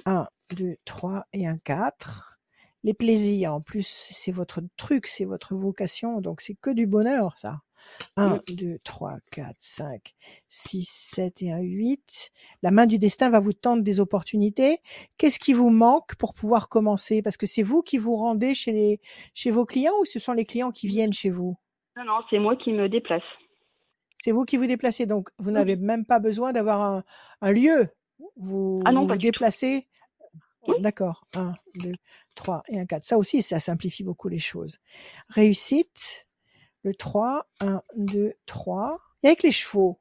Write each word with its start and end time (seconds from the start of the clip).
1, 0.05 0.29
2, 0.57 0.76
3 0.85 1.26
et 1.33 1.47
un 1.47 1.59
4. 1.59 2.39
Les 2.85 2.95
plaisirs, 2.95 3.55
en 3.55 3.61
plus, 3.61 3.87
c'est 3.87 4.33
votre 4.33 4.62
truc, 4.76 5.07
c'est 5.07 5.24
votre 5.24 5.55
vocation, 5.55 6.20
donc 6.20 6.41
c'est 6.41 6.55
que 6.55 6.70
du 6.70 6.87
bonheur, 6.87 7.37
ça. 7.39 7.61
1, 8.16 8.37
Mm. 8.37 8.41
2, 8.55 8.79
3, 8.85 9.18
4, 9.33 9.55
5, 9.59 10.14
6, 10.49 10.89
7 10.89 11.43
et 11.43 11.53
un 11.53 11.61
8. 11.61 12.31
La 12.62 12.70
main 12.70 12.87
du 12.87 12.99
destin 12.99 13.31
va 13.31 13.41
vous 13.41 13.53
tendre 13.53 13.83
des 13.83 14.01
opportunités. 14.01 14.79
Qu'est-ce 15.16 15.39
qui 15.39 15.53
vous 15.53 15.70
manque 15.70 16.14
pour 16.16 16.35
pouvoir 16.35 16.68
commencer? 16.68 17.22
Parce 17.22 17.37
que 17.37 17.47
c'est 17.47 17.62
vous 17.62 17.83
qui 17.83 17.99
vous 17.99 18.16
rendez 18.16 18.55
chez, 18.55 18.72
les, 18.72 19.01
chez 19.35 19.51
vos 19.51 19.64
clients 19.66 19.95
ou 20.01 20.05
ce 20.05 20.18
sont 20.18 20.33
les 20.33 20.45
clients 20.45 20.70
qui 20.70 20.87
viennent 20.87 21.12
chez 21.12 21.31
vous? 21.31 21.57
Non, 21.97 22.05
non, 22.05 22.20
c'est 22.31 22.39
moi 22.39 22.57
qui 22.57 22.72
me 22.72 22.89
déplace. 22.89 23.22
C'est 24.14 24.33
vous 24.33 24.45
qui 24.45 24.57
vous 24.57 24.66
déplacez, 24.66 25.07
donc 25.07 25.29
vous 25.39 25.49
Oui. 25.51 25.55
n'avez 25.55 25.76
même 25.76 26.05
pas 26.05 26.18
besoin 26.18 26.53
d'avoir 26.53 26.81
un, 26.83 27.05
un 27.41 27.53
lieu. 27.53 27.89
Vous 28.37 28.83
Ah 28.85 28.93
non, 28.93 29.07
vous, 29.07 29.16
déplacez. 29.16 29.87
Oui. 30.66 30.74
D'accord. 30.81 31.24
1, 31.35 31.55
2, 31.76 31.93
3 32.35 32.62
et 32.68 32.79
un 32.81 32.85
4. 32.87 33.05
Ça 33.05 33.16
aussi, 33.16 33.43
ça 33.43 33.59
simplifie 33.61 34.03
beaucoup 34.05 34.29
les 34.29 34.39
choses. 34.41 34.79
Réussite. 35.29 36.26
Le 36.89 36.95
3. 36.95 37.47
1, 37.61 37.82
2, 37.97 38.32
3. 38.47 38.99
Et 39.22 39.26
avec 39.26 39.43
les 39.43 39.53
chevaux. 39.53 40.01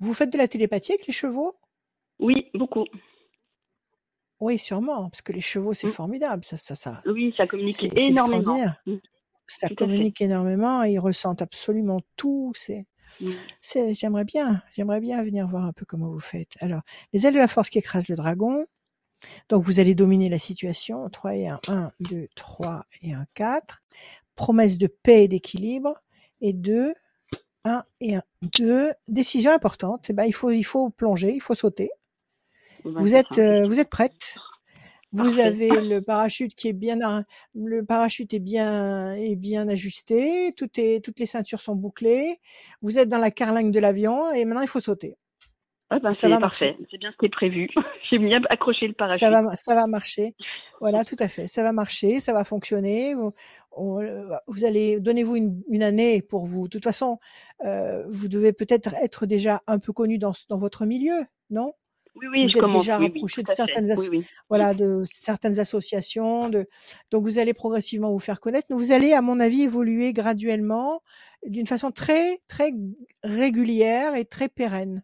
Vous 0.00 0.12
faites 0.12 0.30
de 0.30 0.36
la 0.36 0.46
télépathie 0.46 0.92
avec 0.92 1.06
les 1.06 1.14
chevaux? 1.14 1.56
Oui, 2.18 2.50
beaucoup. 2.52 2.84
Oui, 4.38 4.58
sûrement, 4.58 5.08
parce 5.08 5.22
que 5.22 5.32
les 5.32 5.40
chevaux, 5.40 5.72
c'est 5.72 5.86
Mm. 5.86 5.92
formidable. 5.92 6.44
Ça, 6.44 6.58
ça, 6.58 6.74
ça. 6.74 7.00
Oui, 7.06 7.32
ça 7.38 7.46
communique 7.46 7.82
énormément. 7.98 8.58
Mm, 8.86 8.96
Ça 9.46 9.68
Tout 9.68 9.76
communique 9.76 10.20
énormément 10.20 10.84
et 10.84 10.92
ils 10.92 10.98
ressentent 10.98 11.40
absolument 11.40 12.00
tout. 12.16 12.52
C'est 12.54 12.84
Mm. 13.22 13.30
C'est, 13.62 13.94
j'aimerais 13.94 14.24
bien, 14.24 14.62
j'aimerais 14.72 15.00
bien 15.00 15.22
venir 15.22 15.46
voir 15.48 15.64
un 15.64 15.72
peu 15.72 15.86
comment 15.86 16.10
vous 16.10 16.20
faites. 16.20 16.52
Alors, 16.60 16.82
les 17.14 17.26
ailes 17.26 17.32
de 17.32 17.38
la 17.38 17.48
force 17.48 17.70
qui 17.70 17.78
écrasent 17.78 18.08
le 18.10 18.16
dragon. 18.16 18.66
Donc, 19.48 19.64
vous 19.64 19.80
allez 19.80 19.94
dominer 19.94 20.28
la 20.28 20.38
situation. 20.38 21.08
3 21.08 21.34
et 21.34 21.48
1. 21.48 21.60
1, 21.66 21.92
2, 22.00 22.28
3 22.36 22.84
et 23.00 23.14
1, 23.14 23.24
4. 23.32 23.82
Promesse 24.38 24.78
de 24.78 24.86
paix 24.86 25.24
et 25.24 25.28
d'équilibre. 25.28 26.00
Et 26.40 26.52
2, 26.52 26.94
1 27.64 27.84
et 28.00 28.14
1, 28.14 28.22
2. 28.58 28.92
Décision 29.08 29.50
importante. 29.50 30.06
Eh 30.08 30.12
ben, 30.12 30.24
il 30.24 30.32
faut, 30.32 30.50
il 30.50 30.62
faut 30.62 30.90
plonger, 30.90 31.32
il 31.32 31.40
faut 31.42 31.54
sauter. 31.56 31.90
Eh 32.84 32.90
ben, 32.90 33.00
Vous 33.00 33.14
êtes, 33.16 33.38
euh, 33.38 33.66
vous 33.66 33.80
êtes 33.80 33.90
prête? 33.90 34.36
Vous 35.12 35.24
Parfait. 35.24 35.42
avez 35.42 35.68
le 35.80 36.00
parachute 36.02 36.54
qui 36.54 36.68
est 36.68 36.72
bien, 36.74 37.24
le 37.54 37.84
parachute 37.84 38.32
est 38.34 38.38
bien, 38.38 39.14
est 39.14 39.36
bien 39.36 39.66
ajusté. 39.68 40.52
Tout 40.56 40.68
est, 40.78 41.02
toutes 41.04 41.18
les 41.18 41.26
ceintures 41.26 41.60
sont 41.60 41.74
bouclées. 41.74 42.40
Vous 42.82 42.98
êtes 42.98 43.08
dans 43.08 43.18
la 43.18 43.30
carlingue 43.30 43.72
de 43.72 43.80
l'avion 43.80 44.30
et 44.32 44.44
maintenant 44.44 44.62
il 44.62 44.68
faut 44.68 44.80
sauter. 44.80 45.16
Ah 45.90 45.98
ben, 46.00 46.12
Ça 46.12 46.28
va 46.28 46.38
parfait. 46.38 46.72
marcher. 46.72 46.86
C'est 46.90 46.98
bien 46.98 47.10
ce 47.12 47.16
qui 47.16 47.26
est 47.26 47.30
prévu. 47.30 47.68
J'ai 48.10 48.18
bien 48.18 48.40
accroché 48.50 48.86
le 48.88 48.92
parachute. 48.92 49.20
Ça 49.20 49.30
va, 49.30 49.54
ça 49.54 49.74
va 49.74 49.86
marcher. 49.86 50.34
Voilà, 50.80 51.04
tout 51.04 51.16
à 51.18 51.28
fait. 51.28 51.46
Ça 51.48 51.62
va 51.62 51.72
marcher, 51.72 52.20
ça 52.20 52.32
va 52.32 52.44
fonctionner. 52.44 53.14
On- 53.72 54.00
euh, 54.02 54.36
vous 54.46 54.64
allez, 54.64 55.00
donnez-vous 55.00 55.36
une, 55.36 55.62
une 55.68 55.82
année 55.82 56.20
pour 56.22 56.44
vous. 56.46 56.64
De 56.64 56.68
toute 56.72 56.84
façon, 56.84 57.18
euh, 57.64 58.04
vous 58.08 58.28
devez 58.28 58.52
peut-être 58.52 58.94
être 59.02 59.24
déjà 59.26 59.62
un 59.66 59.78
peu 59.78 59.92
connu 59.92 60.18
dans, 60.18 60.32
dans 60.48 60.58
votre 60.58 60.84
milieu, 60.86 61.24
non? 61.50 61.72
Oui, 62.16 62.26
oui, 62.32 62.42
Vous 62.42 62.48
je 62.48 62.56
êtes 62.58 62.60
commence. 62.62 62.82
déjà 62.82 62.98
Oui, 62.98 63.06
rapproché 63.06 63.42
de 63.44 63.50
certaines, 63.52 63.94
Oui, 63.96 64.24
voilà, 64.48 64.74
de 64.74 65.04
certaines 65.06 65.58
associations. 65.60 66.48
De, 66.48 66.66
donc 67.12 67.22
vous 67.24 67.38
allez 67.38 67.54
progressivement 67.54 68.10
vous 68.12 68.18
faire 68.18 68.40
connaître. 68.40 68.66
Mais 68.70 68.76
vous 68.76 68.90
allez, 68.92 69.12
à 69.12 69.22
mon 69.22 69.38
avis, 69.40 69.62
évoluer 69.62 70.12
graduellement, 70.12 71.00
d'une 71.46 71.66
façon 71.66 71.92
très, 71.92 72.40
très 72.48 72.72
régulière 73.22 74.14
et 74.16 74.24
très 74.24 74.48
pérenne. 74.48 75.02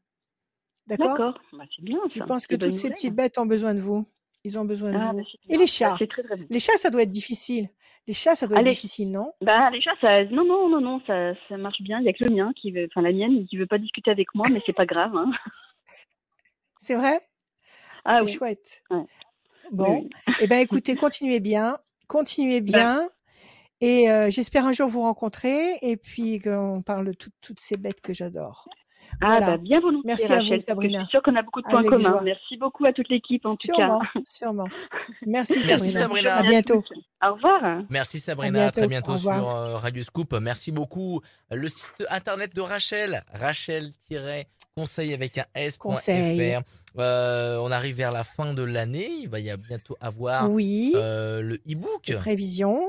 D'accord? 0.87 1.09
D'accord. 1.17 1.39
Bah, 1.53 1.65
c'est 1.75 1.83
bien 1.85 1.99
Je 2.11 2.19
ça. 2.19 2.25
pense 2.27 2.47
que 2.47 2.57
toutes 2.57 2.75
ces 2.75 2.91
petites 2.91 3.15
bêtes 3.15 3.39
ont 3.39 3.47
besoin 3.47 3.75
de 3.75 3.81
vous? 3.81 4.07
Ils 4.45 4.59
ont 4.59 4.65
besoin 4.65 4.93
de 4.93 4.99
Ah, 4.99 5.13
vous. 5.13 5.19
bah, 5.19 5.25
Et 5.49 5.57
les 5.57 5.67
chats? 5.67 5.95
Très 5.95 6.07
très. 6.07 6.23
Les 6.51 6.61
chats, 6.61 6.77
ça 6.77 6.91
doit 6.91 7.03
être 7.03 7.11
difficile. 7.11 7.71
Les 8.07 8.13
chats, 8.13 8.35
ça 8.35 8.47
doit 8.47 8.59
être 8.61 8.67
difficile, 8.67 9.09
non? 9.11 9.33
Bah, 9.41 9.71
les 9.71 9.81
chats, 9.81 9.97
ça, 10.01 10.25
non, 10.27 10.45
non, 10.45 10.69
non, 10.69 10.81
non, 10.83 11.01
ça, 11.07 11.33
ça 11.49 11.57
marche 11.57 11.81
bien. 11.81 11.99
Il 12.01 12.05
y 12.05 12.09
a 12.11 12.13
que 12.13 12.25
le 12.25 12.31
mien 12.35 12.53
qui 12.55 12.71
veut, 12.71 12.87
enfin 12.91 13.01
la 13.01 13.13
mienne, 13.13 13.47
qui 13.47 13.57
veut 13.57 13.67
pas 13.67 13.79
discuter 13.79 14.11
avec 14.11 14.35
moi, 14.35 14.47
mais 14.51 14.61
c'est 14.67 14.75
pas 14.75 14.85
grave. 14.87 15.17
Hein. 15.17 15.31
C'est 16.77 16.95
vrai? 16.95 17.21
Ah 18.05 18.19
C'est 18.19 18.25
oui. 18.27 18.33
chouette. 18.35 18.83
Ouais. 18.91 19.05
Bon, 19.71 20.01
Oui, 20.03 20.11
eh 20.43 20.47
ben 20.47 20.59
écoutez, 20.59 20.95
continuez 20.95 21.41
bien, 21.41 21.79
continuez 22.07 22.61
bien. 22.61 23.09
Et 23.81 24.11
euh, 24.11 24.31
j'espère 24.31 24.67
un 24.67 24.73
jour 24.73 24.89
vous 24.89 25.01
rencontrer 25.01 25.79
et 25.81 25.97
puis 25.97 26.39
qu'on 26.39 26.83
parle 26.83 27.07
de 27.07 27.13
tout- 27.15 27.31
toutes 27.41 27.61
ces 27.61 27.77
bêtes 27.79 28.03
que 28.03 28.13
j'adore. 28.13 28.69
Ah 29.21 29.27
Voilà. 29.39 29.47
bah 29.47 29.57
bien 29.59 29.81
volontiers, 29.81 30.03
Merci 30.07 30.25
à 30.25 30.29
vous, 30.37 30.43
Rachel. 30.43 30.61
Sabrina. 30.61 30.99
Je 31.01 31.05
suis 31.05 31.11
sûre 31.13 31.23
qu'on 31.23 31.37
a 31.37 31.43
beaucoup 31.43 31.61
de 31.63 31.67
points 31.67 31.79
Avec 31.79 31.91
communs. 31.91 32.11
joie. 32.11 32.23
Merci 32.23 32.57
beaucoup 32.57 32.85
à 32.85 32.93
toute 32.93 33.09
l'équipe 33.09 33.47
en 33.47 33.57
Sûrement, 33.57 34.01
tout 34.01 34.05
cas. 34.05 34.21
sûrement. 34.25 34.67
Merci 35.27 35.55
Merci, 35.67 35.91
Sabrina. 35.91 36.01
Sabrina. 36.01 36.35
À 36.37 36.43
bientôt. 36.43 36.83
Au 37.27 37.35
revoir. 37.35 37.83
Merci 37.91 38.19
Sabrina, 38.19 38.59
à 38.59 38.63
bientôt. 38.65 38.81
très 38.81 38.89
bientôt 38.89 39.17
sur 39.17 39.31
euh, 39.31 39.77
Radio 39.77 40.03
Scoop. 40.03 40.35
Merci 40.41 40.73
beaucoup. 40.73 41.21
Le 41.51 41.69
site 41.69 42.05
internet 42.11 42.55
de 42.55 42.61
Rachel, 42.61 43.23
rachel-conseil 43.33 45.15
avec 45.15 45.39
un 45.39 45.45
s.fr. 45.55 45.79
Conseil. 45.79 46.59
Euh, 46.99 47.59
on 47.61 47.71
arrive 47.71 47.97
vers 47.97 48.13
la 48.13 48.25
fin 48.25 48.55
de 48.55 48.63
l'année. 48.63 49.09
Il 49.21 49.29
va 49.29 49.41
y 49.41 49.51
a 49.51 49.57
bientôt 49.57 49.97
avoir 50.01 50.51
Oui, 50.51 50.93
euh, 50.97 51.41
le 51.43 51.57
e-book. 51.71 52.13
prévision. 52.19 52.81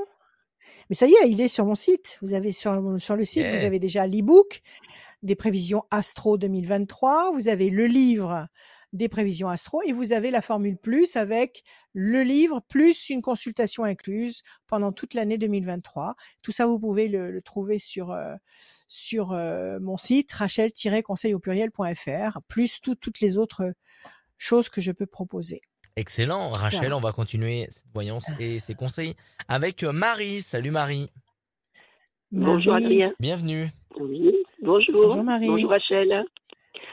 Mais 0.88 0.94
ça 0.96 1.06
y 1.06 1.12
est, 1.12 1.28
il 1.30 1.40
est 1.40 1.48
sur 1.48 1.64
mon 1.66 1.74
site. 1.74 2.18
Vous 2.22 2.32
avez 2.32 2.52
sur, 2.52 2.70
sur 3.00 3.16
le 3.16 3.24
site, 3.24 3.42
Yes. 3.42 3.58
vous 3.60 3.66
avez 3.66 3.80
déjà 3.80 4.06
l'e-book 4.06 4.60
des 5.26 5.36
prévisions 5.36 5.84
Astro 5.90 6.38
2023. 6.38 7.32
Vous 7.32 7.48
avez 7.48 7.68
le 7.68 7.86
livre 7.86 8.46
des 8.92 9.08
prévisions 9.08 9.48
Astro 9.48 9.82
et 9.82 9.92
vous 9.92 10.12
avez 10.12 10.30
la 10.30 10.40
formule 10.40 10.78
plus 10.78 11.16
avec 11.16 11.64
le 11.92 12.22
livre 12.22 12.60
plus 12.68 13.10
une 13.10 13.20
consultation 13.20 13.84
incluse 13.84 14.42
pendant 14.68 14.92
toute 14.92 15.12
l'année 15.12 15.36
2023. 15.36 16.14
Tout 16.40 16.52
ça, 16.52 16.66
vous 16.66 16.78
pouvez 16.78 17.08
le, 17.08 17.30
le 17.30 17.42
trouver 17.42 17.78
sur 17.78 18.12
euh, 18.12 18.34
sur 18.88 19.32
euh, 19.32 19.78
mon 19.80 19.96
site 19.98 20.32
rachel-conseil 20.32 21.34
au 21.34 21.40
pluriel.fr 21.40 22.38
plus 22.48 22.80
tout- 22.80 22.94
toutes 22.94 23.20
les 23.20 23.36
autres 23.36 23.74
choses 24.38 24.68
que 24.68 24.80
je 24.80 24.92
peux 24.92 25.06
proposer. 25.06 25.60
Excellent. 25.96 26.50
Rachel, 26.50 26.80
Voilà. 26.80 26.96
on 26.98 27.00
va 27.00 27.12
continuer 27.12 27.66
cette 27.70 27.82
voyance 27.92 28.30
et 28.38 28.58
ses 28.60 28.74
conseils 28.74 29.14
avec 29.48 29.82
Marie. 29.82 30.42
Salut 30.42 30.70
Marie. 30.70 31.10
Bonjour 32.30 32.74
Adrien. 32.74 33.12
Bienvenue. 33.18 33.68
Oui. 34.00 34.34
Bonjour. 34.62 35.06
Bonjour, 35.08 35.22
Marie. 35.24 35.46
Bonjour 35.48 35.70
Rachel. 35.70 36.24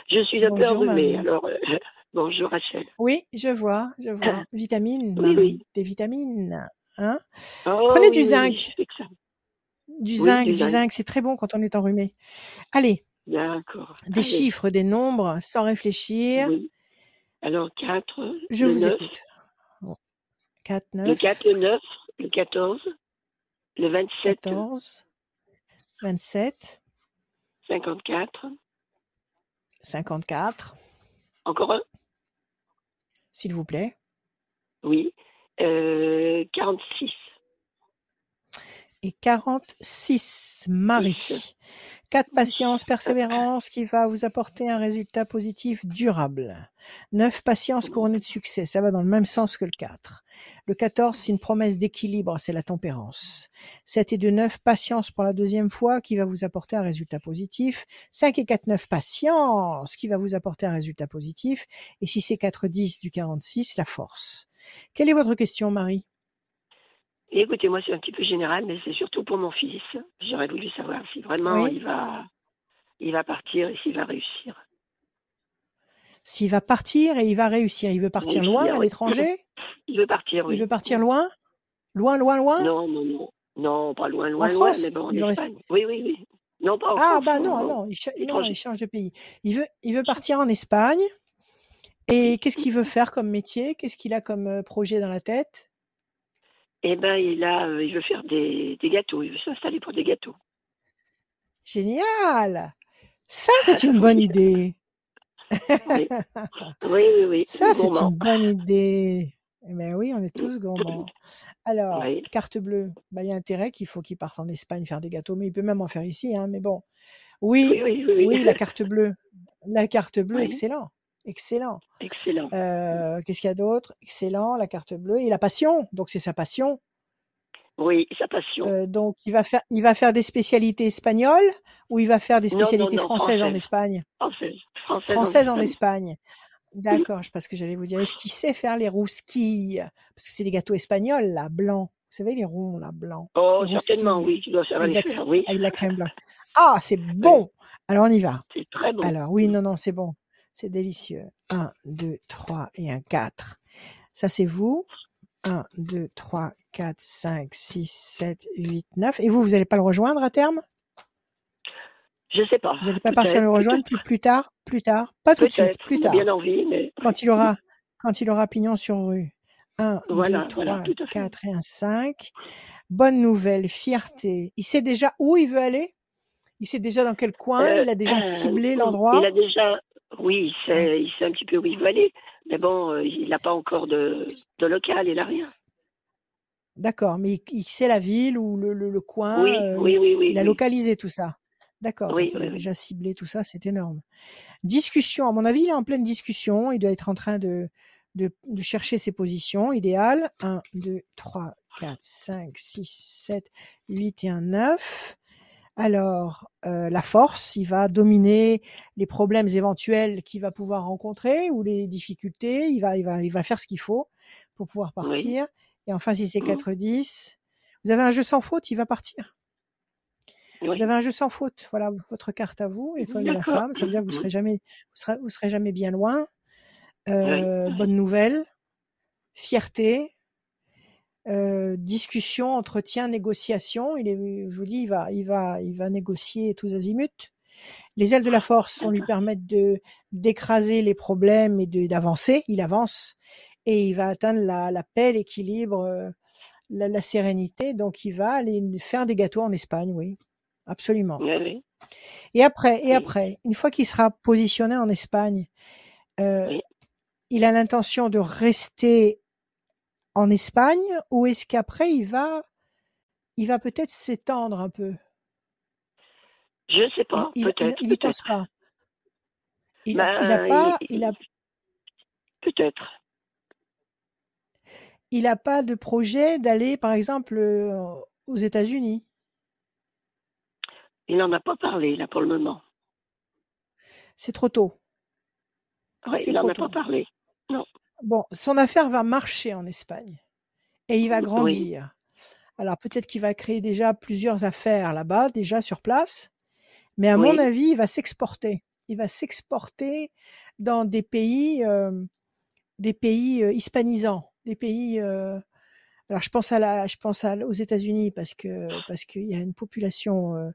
Je 0.10 0.24
suis 0.26 0.44
un 0.46 0.50
peu 0.50 0.66
enrhumée, 0.68 1.18
alors 1.18 1.46
euh, 1.46 1.56
bonjour 2.14 2.50
Rachel. 2.50 2.86
Oui, 3.00 3.24
je 3.34 3.50
vois, 3.50 3.92
je 4.00 4.10
vois. 4.12 4.44
Vitamines, 4.54 5.16
Oui, 5.20 5.34
Marie, 5.34 5.36
oui. 5.38 5.60
des 5.76 5.84
vitamines. 5.84 6.68
Hein 6.98 7.20
Oh, 7.66 7.88
Prenez 7.90 8.12
du 8.12 8.20
oui, 8.20 8.26
zinc. 8.26 8.74
que 8.78 8.84
ça. 8.98 9.06
du 10.00 10.16
zinc, 10.16 10.46
du 10.48 10.54
du 10.54 10.58
zinc. 10.60 10.70
zinc, 10.72 10.92
c'est 10.92 11.04
très 11.04 11.22
bon 11.22 11.36
quand 11.36 11.54
on 11.56 11.62
est 11.62 11.76
enrhumé. 11.76 12.14
Allez, 12.72 13.06
D'accord. 13.28 13.96
des 14.08 14.20
Allez. 14.20 14.24
chiffres, 14.24 14.70
des 14.70 14.84
nombres, 14.84 15.38
sans 15.42 15.64
réfléchir. 15.64 16.50
Alors 17.42 17.70
4, 17.76 18.36
Je 18.50 18.66
le 18.66 18.72
vous 18.72 18.80
9, 18.82 18.94
écoute. 18.94 19.24
Bon. 19.82 19.96
4, 20.64 20.86
le 20.94 21.04
9, 21.08 21.20
4, 21.20 21.46
le 21.46 21.60
9, 21.60 21.82
le 22.20 22.30
14, 22.30 22.80
le 23.78 23.88
27, 23.90 24.42
14, 24.42 25.06
27, 26.02 26.82
54, 27.74 28.46
54, 29.82 30.76
encore 31.46 31.72
un, 31.72 31.82
s'il 33.32 33.56
vous 33.56 33.66
plaît. 33.66 33.98
oui, 34.84 35.12
euh, 35.60 36.46
46. 36.54 37.10
Et 39.02 39.12
46, 39.12 40.68
Marie. 40.70 41.56
4, 42.14 42.30
patience, 42.36 42.84
persévérance 42.84 43.70
qui 43.70 43.86
va 43.86 44.06
vous 44.06 44.24
apporter 44.24 44.70
un 44.70 44.78
résultat 44.78 45.26
positif 45.26 45.84
durable. 45.84 46.70
9, 47.12 47.42
patience 47.42 47.90
couronnée 47.90 48.20
de 48.20 48.24
succès, 48.24 48.68
ça 48.68 48.82
va 48.82 48.92
dans 48.92 49.02
le 49.02 49.10
même 49.10 49.26
sens 49.26 49.58
que 49.58 49.66
le 49.66 49.72
4. 49.76 50.24
Le 50.68 50.76
14, 50.76 51.18
c'est 51.18 51.32
une 51.32 51.40
promesse 51.40 51.80
d'équilibre, 51.80 52.38
c'est 52.38 52.54
la 52.54 52.62
tempérance. 52.62 53.50
7 53.86 54.14
et 54.14 54.18
2, 54.20 54.30
9, 54.30 54.60
patience 54.60 55.10
pour 55.10 55.24
la 55.24 55.34
deuxième 55.34 55.72
fois 55.72 56.02
qui 56.02 56.16
va 56.16 56.26
vous 56.26 56.44
apporter 56.44 56.76
un 56.76 56.84
résultat 56.84 57.20
positif. 57.20 57.88
5 58.12 58.38
et 58.38 58.46
4, 58.46 58.68
9, 58.68 58.88
patience 58.88 59.96
qui 59.96 60.08
va 60.08 60.18
vous 60.18 60.36
apporter 60.36 60.68
un 60.68 60.74
résultat 60.74 61.08
positif. 61.08 61.66
Et 62.02 62.06
6 62.06 62.30
et 62.30 62.38
4, 62.38 62.68
10 62.68 63.00
du 63.00 63.10
46, 63.10 63.76
la 63.76 63.86
force. 63.86 64.48
Quelle 64.94 65.10
est 65.10 65.14
votre 65.14 65.34
question, 65.34 65.72
Marie? 65.72 66.06
Et 67.36 67.42
écoutez, 67.42 67.68
moi 67.68 67.82
c'est 67.84 67.92
un 67.94 67.98
petit 67.98 68.12
peu 68.12 68.24
général, 68.24 68.64
mais 68.66 68.78
c'est 68.86 68.94
surtout 68.94 69.24
pour 69.24 69.38
mon 69.38 69.50
fils. 69.50 69.82
J'aurais 70.22 70.48
voulu 70.48 70.70
savoir 70.72 71.02
si 71.12 71.22
vraiment 71.22 71.64
Oui. 71.64 71.72
il 71.74 71.84
va, 71.84 72.24
il 73.00 73.12
va 73.12 73.24
partir 73.24 73.70
et 73.70 73.78
s'il 73.82 73.96
va 73.96 74.06
réussir. 74.06 74.56
S'il 76.24 76.52
va 76.52 76.62
partir 76.62 77.18
et 77.18 77.26
il 77.26 77.36
va 77.36 77.48
réussir, 77.48 77.90
il 77.90 78.00
veut 78.00 78.12
partir 78.12 78.44
loin 78.44 78.66
à 78.66 78.78
oui. 78.78 78.86
l'étranger? 78.86 79.44
Il 79.88 80.00
veut 80.00 80.08
partir, 80.08 80.46
oui. 80.46 80.56
Il 80.56 80.62
veut 80.62 80.68
partir 80.68 80.98
loin? 80.98 81.28
Loin, 81.94 82.18
loin, 82.18 82.38
loin? 82.38 82.64
Non, 82.64 82.88
non, 82.88 83.04
non. 83.04 83.30
Non, 83.58 83.94
pas 83.94 84.08
loin, 84.08 84.30
loin, 84.30 84.48
En 84.48 84.54
loin, 84.54 84.68
France 84.72 84.82
mais 84.82 84.92
bon, 84.92 85.08
en 85.08 85.12
Il. 85.12 85.24
Oui, 85.70 85.86
oui, 85.86 86.02
oui. 86.06 86.26
Non, 86.62 86.78
pas 86.80 86.94
en 86.94 86.96
Ah 86.96 87.20
France. 87.20 87.26
bah 87.26 87.40
non, 87.40 87.68
non, 87.68 87.88
il, 87.90 87.96
cha- 87.96 88.14
non, 88.18 88.42
il 88.42 88.56
change 88.56 88.80
de 88.80 88.86
pays. 88.86 89.12
Il 89.44 89.58
veut, 89.58 89.68
il 89.84 89.94
veut 89.94 90.04
partir 90.04 90.40
en 90.40 90.48
Espagne. 90.48 91.02
Et 92.08 92.38
qu'est-ce 92.38 92.56
qu'il 92.58 92.72
veut 92.72 92.86
faire 92.86 93.12
comme 93.12 93.28
métier? 93.30 93.76
Qu'est-ce 93.76 93.98
qu'il 93.98 94.14
a 94.14 94.22
comme 94.22 94.48
euh, 94.48 94.64
projet 94.64 95.00
dans 95.02 95.10
la 95.10 95.20
tête? 95.20 95.70
Eh 96.84 96.96
ben, 96.98 97.16
il 97.16 97.44
a, 97.44 97.68
euh, 97.68 97.84
il 97.84 97.94
veut 97.96 98.02
faire 98.02 98.24
des, 98.26 98.78
des 98.82 98.90
gâteaux. 98.90 99.24
Il 99.24 99.32
veut 99.32 99.38
s'installer 99.46 99.80
pour 99.80 99.94
des 99.94 100.04
gâteaux. 100.04 100.36
Génial 101.64 102.74
Ça, 103.26 103.54
c'est 103.62 103.84
une 103.84 104.00
bonne 104.00 104.20
idée. 104.20 104.76
Oui, 105.88 106.08
oui, 106.86 107.04
oui. 107.20 107.26
oui. 107.30 107.44
Ça, 107.46 107.74
c'est 107.74 107.88
Gourmand. 107.90 108.10
une 108.10 108.16
bonne 108.18 108.44
idée. 108.44 109.34
Eh 109.70 109.74
ben 109.74 109.94
oui, 109.94 110.12
on 110.14 110.22
est 110.24 110.36
tous 110.36 110.60
gourmands. 110.60 111.06
Alors, 111.64 112.02
Oui. 112.02 112.22
carte 112.32 112.58
bleue, 112.58 112.92
bah, 113.12 113.24
il 113.24 113.30
y 113.30 113.32
a 113.32 113.36
intérêt 113.36 113.70
qu'il 113.72 113.88
faut 113.88 114.02
qu'il 114.02 114.18
parte 114.18 114.40
en 114.40 114.48
Espagne 114.50 114.84
faire 114.86 115.00
des 115.00 115.10
gâteaux, 115.10 115.36
mais 115.36 115.48
il 115.48 115.54
peut 115.54 115.62
même 115.62 115.80
en 115.82 115.88
faire 115.88 116.04
ici, 116.04 116.36
hein, 116.36 116.48
mais 116.48 116.60
bon. 116.60 116.82
Oui, 117.40 117.80
Oui, 117.84 118.04
oui, 118.08 118.44
la 118.44 118.54
carte 118.54 118.82
bleue. 118.84 119.14
La 119.68 119.88
carte 119.88 120.20
bleue, 120.20 120.42
excellent. 120.42 120.90
Excellent. 121.26 121.80
Excellent. 122.02 122.50
Euh, 122.54 123.22
Qu'est-ce 123.26 123.42
qu'il 123.42 123.48
y 123.48 123.52
a 123.52 123.56
d'autre? 123.56 123.94
Excellent, 124.02 124.56
la 124.58 124.68
carte 124.68 124.94
bleue. 124.94 125.22
Et 125.22 125.30
la 125.30 125.40
passion, 125.40 125.88
donc 125.94 126.10
c'est 126.10 126.20
sa 126.20 126.34
passion. 126.34 126.80
Oui, 127.78 128.08
sa 128.20 128.28
passion. 128.28 128.66
Euh, 128.68 128.86
donc 128.86 129.16
il 129.26 129.34
va 129.34 129.44
faire, 129.44 129.62
il 129.72 129.82
va 129.82 129.96
faire 129.96 130.14
des 130.14 130.22
spécialités 130.22 130.86
espagnoles 130.86 131.50
ou 131.90 131.98
il 132.00 132.08
va 132.08 132.20
faire 132.20 132.40
des 132.40 132.50
Non, 132.50 132.60
non, 132.60 132.66
spécialités 132.68 132.96
non, 132.98 133.04
françaises 133.04 133.42
en 133.42 133.46
françaises. 133.46 133.58
Espagne? 133.58 134.04
Française. 134.20 134.56
Française, 134.86 135.14
Françaises 135.16 135.50
en 135.50 135.60
Espagne. 135.60 136.10
Espagne. 136.10 136.18
D'accord, 136.76 137.22
je- 137.24 137.32
parce 137.32 137.48
que 137.48 137.56
j'allais 137.56 137.76
vous 137.76 137.86
dire, 137.86 138.00
est-ce 138.00 138.14
qu'il 138.16 138.32
sait 138.32 138.54
faire 138.54 138.78
les 138.78 138.90
rousquilles 138.90 139.78
Parce 140.16 140.28
que 140.28 140.34
c'est 140.34 140.44
des 140.44 140.52
gâteaux 140.52 140.74
espagnols, 140.74 141.26
là, 141.28 141.48
blancs. 141.50 141.90
Vous 141.90 142.18
savez, 142.18 142.36
les 142.36 142.46
ronds, 142.46 142.78
là, 142.78 142.90
blancs, 142.94 143.30
Oh, 143.36 143.66
certainement, 143.80 144.20
oui. 144.22 144.40
Tu 144.44 144.52
dois 144.52 144.66
savoir 144.66 144.88
les 144.88 145.02
faire, 145.02 145.28
oui. 145.28 145.44
avec 145.48 145.58
de 145.58 145.64
la 145.64 145.72
crème 145.72 145.96
blanche. 145.96 146.12
Ah, 146.56 146.76
c'est 146.80 146.98
bon 146.98 147.50
Alors 147.88 148.06
on 148.06 148.12
y 148.12 148.20
va. 148.20 148.40
C'est 148.54 148.68
très 148.70 148.94
bon. 148.94 149.02
Alors, 149.04 149.32
oui, 149.32 149.48
non, 149.48 149.62
non, 149.64 149.76
c'est 149.78 149.92
bon. 149.92 150.14
C'est 150.54 150.70
délicieux. 150.70 151.26
1, 151.50 151.72
2, 151.86 152.20
3 152.28 152.70
et 152.76 152.92
un 152.92 153.02
4. 153.02 153.58
Ça, 154.14 154.30
c'est 154.30 154.46
vous. 154.46 154.86
1, 155.44 155.66
2, 155.78 156.10
3, 156.16 156.52
4, 156.72 156.96
5, 157.00 157.50
6, 157.54 157.92
7, 157.92 158.48
8, 158.58 158.86
9. 158.98 159.20
Et 159.20 159.30
vous, 159.30 159.42
vous 159.42 159.50
n'allez 159.50 159.66
pas 159.66 159.76
le 159.76 159.82
rejoindre 159.82 160.22
à 160.24 160.30
terme? 160.30 160.62
Je 162.30 162.44
sais 162.50 162.60
pas. 162.60 162.76
Vous 162.82 162.88
n'allez 162.88 163.00
pas 163.00 163.12
partir 163.12 163.42
le 163.42 163.50
rejoindre 163.50 163.84
plus, 163.84 163.98
plus 164.04 164.20
tard 164.20 164.52
Plus 164.66 164.82
tard? 164.82 165.14
Pas 165.24 165.36
tout 165.36 165.46
de 165.46 165.52
suite, 165.52 165.78
plus 165.84 166.00
tard. 166.00 166.12
bien 166.12 166.28
envie, 166.28 166.66
mais 166.66 166.92
Quand 167.02 167.22
il 167.22 167.30
aura, 167.30 167.58
quand 167.98 168.22
il 168.22 168.30
aura 168.30 168.48
pignon 168.48 168.76
sur 168.76 168.98
rue. 169.08 169.36
1, 169.80 170.02
Voilà, 170.10 170.44
2, 170.44 170.48
3, 170.48 170.66
voilà, 170.66 170.84
tout 170.84 170.96
à 171.04 171.08
fait. 171.08 171.14
4 171.14 171.46
et 171.46 171.52
un 171.52 171.62
5. 171.62 172.32
Bonne 172.90 173.20
nouvelle, 173.22 173.68
fierté. 173.68 174.54
Il 174.56 174.64
sait 174.64 174.82
déjà 174.82 175.14
où 175.20 175.36
il 175.36 175.50
veut 175.50 175.58
aller? 175.60 175.94
Il 176.60 176.68
sait 176.68 176.80
déjà 176.80 177.04
dans 177.04 177.16
quel 177.16 177.34
coin? 177.34 177.62
Euh, 177.64 177.84
Il 177.84 177.90
a 177.90 177.96
déjà 177.96 178.18
euh, 178.18 178.22
ciblé 178.22 178.72
il 178.74 178.78
l'endroit? 178.78 179.18
A 179.26 179.32
déjà, 179.32 179.80
oui, 180.20 180.52
il 180.52 180.56
sait, 180.66 181.02
il 181.02 181.12
sait 181.18 181.26
un 181.26 181.32
petit 181.32 181.46
peu 181.46 181.58
où 181.58 181.66
il 181.66 181.78
veut 181.78 181.88
aller, 181.88 182.14
mais 182.50 182.58
bon, 182.58 182.92
euh, 182.92 183.04
il 183.04 183.30
n'a 183.30 183.40
pas 183.40 183.54
encore 183.54 183.88
de, 183.88 184.28
de 184.60 184.66
local, 184.66 185.08
il 185.08 185.16
n'a 185.16 185.24
rien. 185.24 185.48
D'accord, 186.76 187.18
mais 187.20 187.34
il, 187.34 187.42
il 187.52 187.64
sait 187.64 187.88
la 187.88 188.00
ville 188.00 188.38
ou 188.38 188.58
le, 188.58 188.74
le, 188.74 188.90
le 188.90 189.02
coin. 189.02 189.44
Oui, 189.44 189.56
euh, 189.56 189.78
oui, 189.78 189.98
oui, 189.98 190.16
oui. 190.18 190.30
il 190.32 190.38
a 190.38 190.42
oui. 190.42 190.48
localisé 190.48 190.96
tout 190.96 191.10
ça. 191.10 191.38
D'accord, 191.82 192.14
Oui, 192.14 192.32
il 192.34 192.42
a 192.42 192.50
déjà 192.50 192.74
ciblé 192.74 193.14
tout 193.14 193.26
ça, 193.26 193.44
c'est 193.44 193.66
énorme. 193.66 194.02
Discussion, 194.64 195.28
à 195.28 195.34
mon 195.34 195.44
avis, 195.44 195.64
il 195.64 195.70
est 195.70 195.74
en 195.74 195.84
pleine 195.84 196.04
discussion. 196.04 196.72
Il 196.72 196.80
doit 196.80 196.92
être 196.92 197.10
en 197.10 197.14
train 197.14 197.40
de, 197.40 197.68
de, 198.16 198.32
de 198.48 198.62
chercher 198.62 198.98
ses 198.98 199.12
positions 199.12 199.74
idéales. 199.74 200.30
1, 200.42 200.62
2, 200.76 201.02
3, 201.18 201.54
4, 201.82 201.98
5, 202.00 202.58
6, 202.58 202.90
7, 202.90 203.52
8 203.90 204.24
et 204.24 204.30
un 204.30 204.40
9. 204.40 205.18
Alors, 205.76 206.52
euh, 206.66 206.90
la 206.90 207.02
force, 207.02 207.56
il 207.56 207.66
va 207.66 207.88
dominer 207.88 208.62
les 208.96 209.08
problèmes 209.08 209.48
éventuels 209.48 210.22
qu'il 210.24 210.42
va 210.42 210.52
pouvoir 210.52 210.86
rencontrer 210.86 211.50
ou 211.50 211.64
les 211.64 211.88
difficultés. 211.88 212.68
Il 212.70 212.80
va, 212.82 212.96
il 212.98 213.04
va, 213.04 213.24
il 213.24 213.32
va 213.32 213.42
faire 213.44 213.60
ce 213.60 213.66
qu'il 213.68 213.80
faut 213.80 214.08
pour 214.56 214.68
pouvoir 214.68 214.94
Oui. 215.02 215.34
partir. 215.34 215.48
Et 215.88 215.94
enfin, 215.94 216.14
si 216.14 216.30
c'est 216.30 216.42
Mhm. 216.42 216.44
4-10, 216.44 217.38
vous 217.84 217.92
avez 217.92 218.04
un 218.04 218.12
jeu 218.12 218.24
sans 218.24 218.42
faute, 218.42 218.70
il 218.72 218.76
va 218.76 218.86
partir. 218.86 219.36
Oui. 220.62 220.78
Vous 220.78 220.82
avez 220.82 220.94
un 220.94 221.02
jeu 221.02 221.12
sans 221.12 221.30
faute. 221.30 221.68
Voilà 221.72 221.92
votre 222.10 222.32
carte 222.32 222.62
à 222.62 222.68
vous, 222.68 222.96
l'étoile 222.98 223.26
de 223.26 223.32
la 223.32 223.44
femme. 223.44 223.74
Ça 223.74 223.86
veut 223.86 223.92
dire 223.92 224.02
que 224.02 224.06
vous 224.06 224.12
Mhm. 224.12 224.12
serez 224.12 224.30
jamais, 224.30 224.56
vous 224.56 224.60
serez, 224.96 225.18
vous 225.22 225.30
serez 225.30 225.50
jamais 225.50 225.72
bien 225.72 225.92
loin. 225.92 226.28
Euh, 227.10 227.70
oui. 227.70 227.72
bonne 227.72 227.96
nouvelle, 227.96 228.46
fierté, 229.36 230.13
euh, 231.28 231.76
discussion, 231.78 232.56
entretien, 232.56 233.08
négociation. 233.08 233.98
Il 233.98 234.08
est, 234.08 234.50
je 234.50 234.56
vous 234.56 234.66
dis, 234.66 234.82
il 234.84 234.88
va, 234.88 235.12
il 235.12 235.24
va, 235.26 235.62
il 235.62 235.76
va 235.78 235.90
négocier 235.90 236.54
tous 236.56 236.74
azimuts. 236.74 237.32
Les 237.98 238.14
ailes 238.14 238.24
de 238.24 238.30
la 238.32 238.42
force 238.42 238.82
vont 238.82 238.90
lui 238.90 239.00
D'accord. 239.02 239.16
permettre 239.18 239.42
de 239.46 239.82
d'écraser 240.12 240.82
les 240.82 240.94
problèmes 240.96 241.60
et 241.60 241.68
de 241.68 241.88
d'avancer. 241.88 242.44
Il 242.48 242.62
avance 242.62 243.16
et 243.66 243.88
il 243.88 243.94
va 243.94 244.10
atteindre 244.10 244.40
la, 244.42 244.72
la 244.72 244.84
paix, 244.84 245.14
l'équilibre, 245.14 245.82
euh, 245.86 246.10
la, 246.70 246.88
la 246.90 247.02
sérénité. 247.02 247.74
Donc 247.74 248.06
il 248.06 248.14
va 248.14 248.34
aller 248.34 248.62
faire 248.80 249.06
des 249.06 249.16
gâteaux 249.16 249.42
en 249.44 249.52
Espagne, 249.52 249.92
oui, 249.94 250.18
absolument. 250.68 251.20
Et 252.34 252.44
après, 252.44 252.82
et 252.86 252.90
Oui. 252.90 252.96
après, 252.96 253.40
une 253.46 253.54
fois 253.54 253.72
qu'il 253.72 253.86
sera 253.86 254.12
positionné 254.12 254.76
en 254.78 254.90
Espagne, 254.90 255.48
euh, 256.20 256.48
Oui. 256.50 256.62
il 257.30 257.44
a 257.44 257.52
l'intention 257.52 258.10
de 258.10 258.20
rester 258.20 259.20
en 260.16 260.30
Espagne 260.30 260.80
ou 261.12 261.26
est-ce 261.26 261.46
qu'après 261.46 261.92
il 261.92 262.06
va, 262.06 262.44
il 263.38 263.48
va 263.48 263.60
peut-être 263.60 263.90
s'étendre 263.90 264.60
un 264.60 264.70
peu? 264.70 264.96
Je 266.70 266.90
sais 266.96 267.06
Il, 267.16 267.28
pas, 267.28 267.32
il, 267.36 267.46
peut-être, 267.46 267.82
il 267.82 267.92
y 267.92 267.98
pense 267.98 268.22
peut-être. 268.22 268.28
pas. 268.28 268.46
Il, 269.86 270.00
a, 270.02 270.22
il 270.22 270.32
a 270.32 270.38
Ben, 270.40 270.48
pas, 270.48 270.78
il- 270.82 270.98
il 270.98 271.04
a, 271.04 271.12
peut-être. 272.42 272.84
il 275.12 275.28
a 275.28 275.36
pas 275.38 275.64
de 275.64 275.76
projet 275.76 276.40
d'aller, 276.40 276.76
par 276.76 276.92
exemple, 276.92 277.38
euh, 277.38 277.94
aux 278.28 278.36
États-Unis? 278.36 279.06
Il 281.08 281.16
n'en 281.16 281.32
a 281.32 281.40
pas 281.40 281.56
parlé, 281.56 281.96
là, 281.96 282.10
pour 282.10 282.20
le 282.20 282.28
moment. 282.28 282.62
C'est 284.16 284.32
trop 284.32 284.50
tôt. 284.50 284.80
Oui, 286.08 286.18
il 286.28 286.34
n'en 286.34 286.48
a 286.48 286.54
pas 286.54 286.70
parlé. 286.70 287.06
Non. 287.50 287.66
Bon, 288.04 288.26
son 288.32 288.58
affaire 288.58 288.90
va 288.90 289.04
marcher 289.04 289.54
en 289.54 289.66
Espagne 289.66 290.18
et 290.90 291.00
il 291.00 291.10
va 291.10 291.22
Oui. 291.36 291.68
grandir. 291.68 291.96
Alors 292.58 292.78
peut-être 292.78 293.08
qu'il 293.08 293.22
va 293.22 293.34
créer 293.34 293.62
déjà 293.62 293.94
plusieurs 293.94 294.44
affaires 294.46 294.94
là-bas, 294.94 295.30
déjà 295.30 295.62
sur 295.62 295.82
place, 295.82 296.32
mais 296.98 297.10
à 297.10 297.18
mon 297.18 297.38
avis, 297.40 297.72
il 297.72 297.78
va 297.78 297.88
s'exporter. 297.88 298.64
Il 298.90 298.98
va 298.98 299.08
s'exporter 299.10 300.12
dans 300.60 300.86
des 300.86 301.04
pays, 301.04 301.66
euh, 301.66 301.92
des 302.80 302.94
pays 302.94 303.44
euh, 303.44 303.54
hispanisants, 303.54 304.32
des 304.46 304.56
pays. 304.56 305.00
euh, 305.02 305.40
alors 306.10 306.22
je 306.24 306.30
pense 306.30 306.52
à 306.54 306.60
la, 306.60 306.88
je 306.88 306.98
pense 306.98 307.24
à, 307.26 307.36
aux 307.38 307.54
États-Unis 307.54 308.12
parce 308.12 308.34
que 308.36 308.82
parce 308.88 309.06
qu'il 309.06 309.28
y 309.28 309.36
a 309.36 309.40
une 309.40 309.54
population 309.56 310.54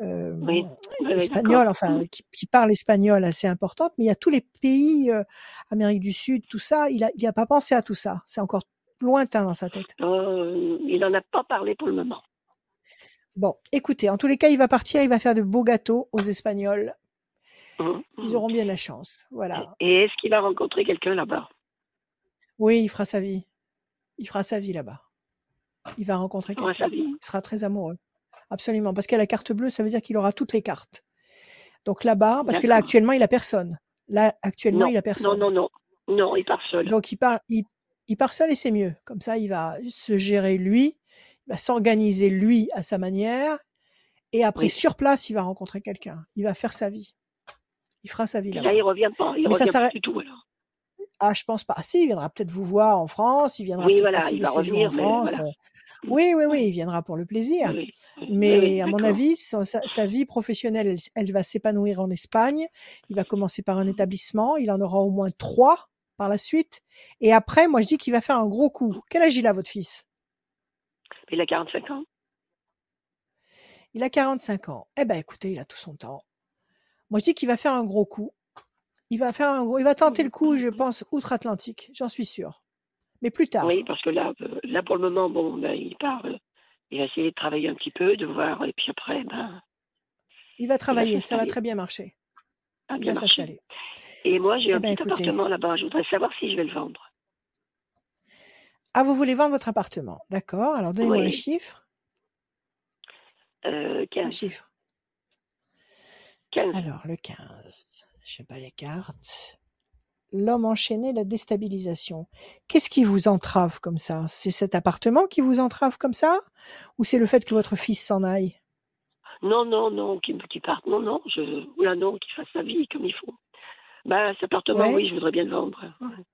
euh, 0.00 0.32
Oui. 0.40 0.64
Espagnole, 1.10 1.68
enfin 1.68 1.98
Mhm. 1.98 2.08
qui, 2.08 2.24
qui 2.32 2.46
parle 2.46 2.70
espagnol 2.72 3.24
assez 3.24 3.46
importante, 3.46 3.92
mais 3.98 4.04
il 4.04 4.08
y 4.08 4.10
a 4.10 4.14
tous 4.14 4.30
les 4.30 4.40
pays 4.62 5.10
euh, 5.10 5.22
Amérique 5.70 6.00
du 6.00 6.12
Sud, 6.12 6.46
tout 6.48 6.58
ça. 6.58 6.88
Il 6.90 7.04
a, 7.04 7.10
il 7.16 7.26
a 7.26 7.32
pas 7.32 7.46
pensé 7.46 7.74
à 7.74 7.82
tout 7.82 7.94
ça. 7.94 8.22
C'est 8.26 8.40
encore 8.40 8.62
lointain 9.00 9.44
dans 9.44 9.54
sa 9.54 9.68
tête. 9.68 9.94
Euh, 10.00 10.78
il 10.86 10.98
n'en 11.00 11.12
a 11.14 11.20
pas 11.20 11.44
parlé 11.44 11.74
pour 11.74 11.88
le 11.88 11.94
moment. 11.94 12.22
Bon, 13.36 13.54
écoutez, 13.72 14.10
en 14.10 14.16
tous 14.16 14.26
les 14.26 14.36
cas, 14.36 14.48
il 14.48 14.58
va 14.58 14.68
partir, 14.68 15.02
il 15.02 15.08
va 15.08 15.18
faire 15.18 15.34
de 15.34 15.42
beaux 15.42 15.64
gâteaux 15.64 16.08
aux 16.12 16.20
Espagnols. 16.20 16.94
Mhm. 17.78 18.02
Ils 18.22 18.36
auront 18.36 18.48
bien 18.48 18.64
la 18.64 18.76
chance. 18.76 19.26
Voilà. 19.30 19.74
Et 19.80 20.04
est-ce 20.04 20.12
qu'il 20.20 20.30
va 20.30 20.40
rencontrer 20.40 20.84
quelqu'un 20.84 21.14
là-bas? 21.14 21.48
Oui, 22.58 22.82
il 22.82 22.88
fera 22.88 23.04
sa 23.06 23.20
vie. 23.20 23.46
Il 24.18 24.26
fera 24.26 24.42
sa 24.42 24.60
vie 24.60 24.74
là-bas. 24.74 25.00
Il 25.96 26.04
va 26.04 26.16
rencontrer 26.16 26.54
quelqu'un. 26.54 26.88
Il 26.92 27.16
sera 27.22 27.40
très 27.40 27.64
amoureux. 27.64 27.96
Absolument. 28.50 28.92
Parce 28.94 29.06
qu'il 29.06 29.14
a 29.16 29.18
la 29.18 29.26
carte 29.26 29.52
bleue, 29.52 29.70
ça 29.70 29.82
veut 29.82 29.88
dire 29.90 30.00
qu'il 30.02 30.16
aura 30.16 30.32
toutes 30.32 30.52
les 30.52 30.62
cartes. 30.62 31.04
Donc 31.84 32.04
là-bas, 32.04 32.42
parce 32.44 32.58
que 32.58 32.66
là, 32.66 32.76
actuellement, 32.76 33.12
il 33.12 33.22
a 33.22 33.28
personne. 33.28 33.78
Là, 34.08 34.34
actuellement, 34.42 34.80
Non, 34.80 34.86
il 34.88 34.96
a 34.96 34.98
non, 34.98 35.02
personne. 35.02 35.38
non, 35.38 35.50
non. 35.50 35.68
Non, 36.08 36.36
il 36.36 36.44
part 36.44 36.60
seul. 36.70 36.88
Donc 36.88 37.12
il 37.12 37.16
part, 37.16 37.38
il, 37.48 37.64
il 38.08 38.16
part 38.16 38.32
seul 38.32 38.50
et 38.50 38.56
c'est 38.56 38.72
mieux. 38.72 38.92
Comme 39.04 39.20
ça, 39.20 39.38
il 39.38 39.48
va 39.48 39.76
se 39.88 40.18
gérer 40.18 40.58
lui, 40.58 40.98
il 41.46 41.50
va 41.50 41.56
s'organiser 41.56 42.28
lui 42.28 42.68
à 42.74 42.82
sa 42.82 42.98
manière. 42.98 43.58
Et 44.32 44.44
après, 44.44 44.64
Oui. 44.64 44.70
sur 44.70 44.96
place, 44.96 45.30
il 45.30 45.34
va 45.34 45.42
rencontrer 45.42 45.80
quelqu'un. 45.80 46.24
Il 46.36 46.42
va 46.44 46.54
faire 46.54 46.72
sa 46.72 46.90
vie. 46.90 47.14
Il 48.02 48.10
fera 48.10 48.26
sa 48.26 48.40
vie 48.40 48.50
Et 48.50 48.52
là-bas. 48.54 48.68
là, 48.68 48.74
il 48.74 48.82
revient 48.82 49.10
pas. 49.16 49.34
Il 49.36 49.44
Mais 49.48 49.54
ça 49.54 49.60
revient 49.60 49.66
pas 49.66 49.72
s'arrête. 49.72 49.92
du 49.92 50.00
tout, 50.00 50.18
alors. 50.18 50.46
Ah, 51.20 51.32
je 51.34 51.44
pense 51.44 51.64
pas. 51.64 51.74
Ah, 51.76 51.82
si, 51.82 52.02
il 52.02 52.06
viendra 52.06 52.28
peut-être 52.30 52.50
vous 52.50 52.64
voir 52.64 52.98
en 52.98 53.06
France. 53.06 53.58
Il 53.58 53.64
viendra 53.64 53.86
Oui, 53.86 54.00
voilà, 54.00 54.28
il 54.30 54.40
va 54.42 54.50
revenir, 54.50 54.88
en 54.88 54.92
France. 54.92 55.30
voilà. 55.32 55.50
Oui, 56.08 56.32
oui, 56.34 56.44
oui, 56.48 56.66
il 56.66 56.70
viendra 56.70 57.02
pour 57.02 57.16
le 57.16 57.26
plaisir. 57.26 57.72
Oui, 57.74 57.92
Mais 58.30 58.58
oui, 58.58 58.80
à 58.80 58.86
mon 58.86 59.02
avis, 59.02 59.36
sa, 59.36 59.64
sa 59.64 60.06
vie 60.06 60.24
professionnelle, 60.24 60.86
elle, 60.86 60.98
elle 61.14 61.32
va 61.32 61.42
s'épanouir 61.42 62.00
en 62.00 62.10
Espagne. 62.10 62.66
Il 63.08 63.16
va 63.16 63.24
commencer 63.24 63.62
par 63.62 63.78
un 63.78 63.86
établissement. 63.86 64.56
Il 64.56 64.70
en 64.70 64.80
aura 64.80 64.98
au 64.98 65.10
moins 65.10 65.30
trois 65.30 65.90
par 66.16 66.28
la 66.28 66.38
suite. 66.38 66.82
Et 67.20 67.32
après, 67.32 67.66
moi, 67.66 67.80
je 67.80 67.86
dis 67.86 67.98
qu'il 67.98 68.12
va 68.12 68.20
faire 68.20 68.36
un 68.36 68.46
gros 68.46 68.70
coup. 68.70 69.00
Quel 69.08 69.22
âge 69.22 69.36
il 69.36 69.46
a, 69.46 69.52
votre 69.52 69.70
fils? 69.70 70.06
Il 71.30 71.40
a 71.40 71.46
45 71.46 71.90
ans. 71.90 72.04
Il 73.94 74.02
a 74.02 74.10
45 74.10 74.68
ans. 74.68 74.88
Eh 74.98 75.04
ben, 75.04 75.16
écoutez, 75.16 75.52
il 75.52 75.58
a 75.58 75.64
tout 75.64 75.76
son 75.76 75.96
temps. 75.96 76.22
Moi, 77.08 77.20
je 77.20 77.24
dis 77.24 77.34
qu'il 77.34 77.48
va 77.48 77.56
faire 77.56 77.72
un 77.72 77.84
gros 77.84 78.04
coup. 78.04 78.32
Il 79.10 79.18
va 79.18 79.32
faire 79.32 79.50
un 79.50 79.64
gros, 79.64 79.78
il 79.78 79.84
va 79.84 79.94
tenter 79.94 80.22
le 80.22 80.30
coup, 80.30 80.56
je 80.56 80.68
pense, 80.68 81.04
outre-Atlantique. 81.10 81.90
J'en 81.94 82.08
suis 82.08 82.26
sûre. 82.26 82.62
Mais 83.22 83.30
plus 83.30 83.48
tard. 83.48 83.66
Oui, 83.66 83.84
parce 83.84 84.00
que 84.02 84.10
là, 84.10 84.32
euh, 84.40 84.60
là 84.64 84.82
pour 84.82 84.96
le 84.96 85.02
moment, 85.10 85.28
bon, 85.28 85.56
ben, 85.58 85.72
il 85.74 85.96
part. 85.96 86.24
euh, 86.24 86.36
Il 86.90 86.98
va 86.98 87.04
essayer 87.04 87.30
de 87.30 87.34
travailler 87.34 87.68
un 87.68 87.74
petit 87.74 87.90
peu, 87.90 88.16
de 88.16 88.26
voir, 88.26 88.64
et 88.64 88.72
puis 88.72 88.86
après, 88.90 89.22
ben, 89.24 89.62
Il 90.58 90.68
va 90.68 90.78
travailler. 90.78 91.20
Ça 91.20 91.36
va 91.36 91.46
très 91.46 91.60
bien 91.60 91.74
marcher. 91.74 92.16
ça 92.88 92.94
a 92.94 92.96
Il 92.96 93.00
bien 93.02 93.12
va 93.12 93.20
s'installer. 93.20 93.60
Et 94.24 94.38
moi, 94.38 94.58
j'ai 94.58 94.70
Eh 94.70 94.74
un 94.74 94.80
ben, 94.80 94.94
petit 94.94 95.02
écoutez. 95.02 95.12
appartement 95.28 95.48
là-bas. 95.48 95.76
Je 95.76 95.84
voudrais 95.84 96.04
savoir 96.04 96.30
si 96.38 96.50
je 96.50 96.56
vais 96.56 96.64
le 96.64 96.72
vendre. 96.74 97.00
Ah, 98.94 99.02
vous 99.04 99.14
voulez 99.14 99.34
vendre 99.36 99.50
votre 99.52 99.68
appartement. 99.68 100.20
D'accord. 100.30 100.74
Alors, 100.74 100.92
donnez-moi 100.94 101.18
un 101.18 101.24
Oui. 101.26 101.30
chiffre. 101.30 101.86
Euh, 103.66 104.02
Un 104.02 104.06
15. 104.06 104.34
chiffre. 104.34 104.68
15. 106.50 106.74
Alors, 106.74 107.00
le 107.06 107.16
15. 107.16 108.08
Je 108.24 108.32
sais 108.32 108.44
pas 108.44 108.58
les 108.58 108.72
cartes. 108.72 109.59
L'homme 110.32 110.64
enchaîné, 110.64 111.12
la 111.12 111.24
déstabilisation. 111.24 112.26
Qu'est-ce 112.68 112.88
qui 112.88 113.04
vous 113.04 113.26
entrave 113.26 113.80
comme 113.80 113.98
ça? 113.98 114.26
C'est 114.28 114.52
cet 114.52 114.74
appartement 114.76 115.26
qui 115.26 115.40
vous 115.40 115.58
entrave 115.58 115.98
comme 115.98 116.12
ça? 116.12 116.38
Ou 116.98 117.04
c'est 117.04 117.18
le 117.18 117.26
fait 117.26 117.44
que 117.44 117.54
votre 117.54 117.74
fils 117.76 118.04
s'en 118.06 118.22
aille? 118.22 118.54
Non, 119.42 119.64
non, 119.64 119.90
non, 119.90 120.20
qu'il 120.20 120.40
qu'il 120.48 120.60
parte. 120.60 120.86
Non, 120.86 121.00
non, 121.00 121.20
je, 121.26 121.40
oula, 121.78 121.96
non, 121.96 122.16
qu'il 122.18 122.32
fasse 122.34 122.46
sa 122.52 122.62
vie 122.62 122.86
comme 122.88 123.04
il 123.06 123.14
faut. 123.14 123.34
Ben, 124.04 124.32
cet 124.34 124.44
appartement, 124.44 124.80
Ouais. 124.88 124.94
oui, 124.94 125.08
je 125.08 125.14
voudrais 125.14 125.32
bien 125.32 125.44
le 125.44 125.50
vendre. 125.50 125.82
Ouais. 126.00 126.24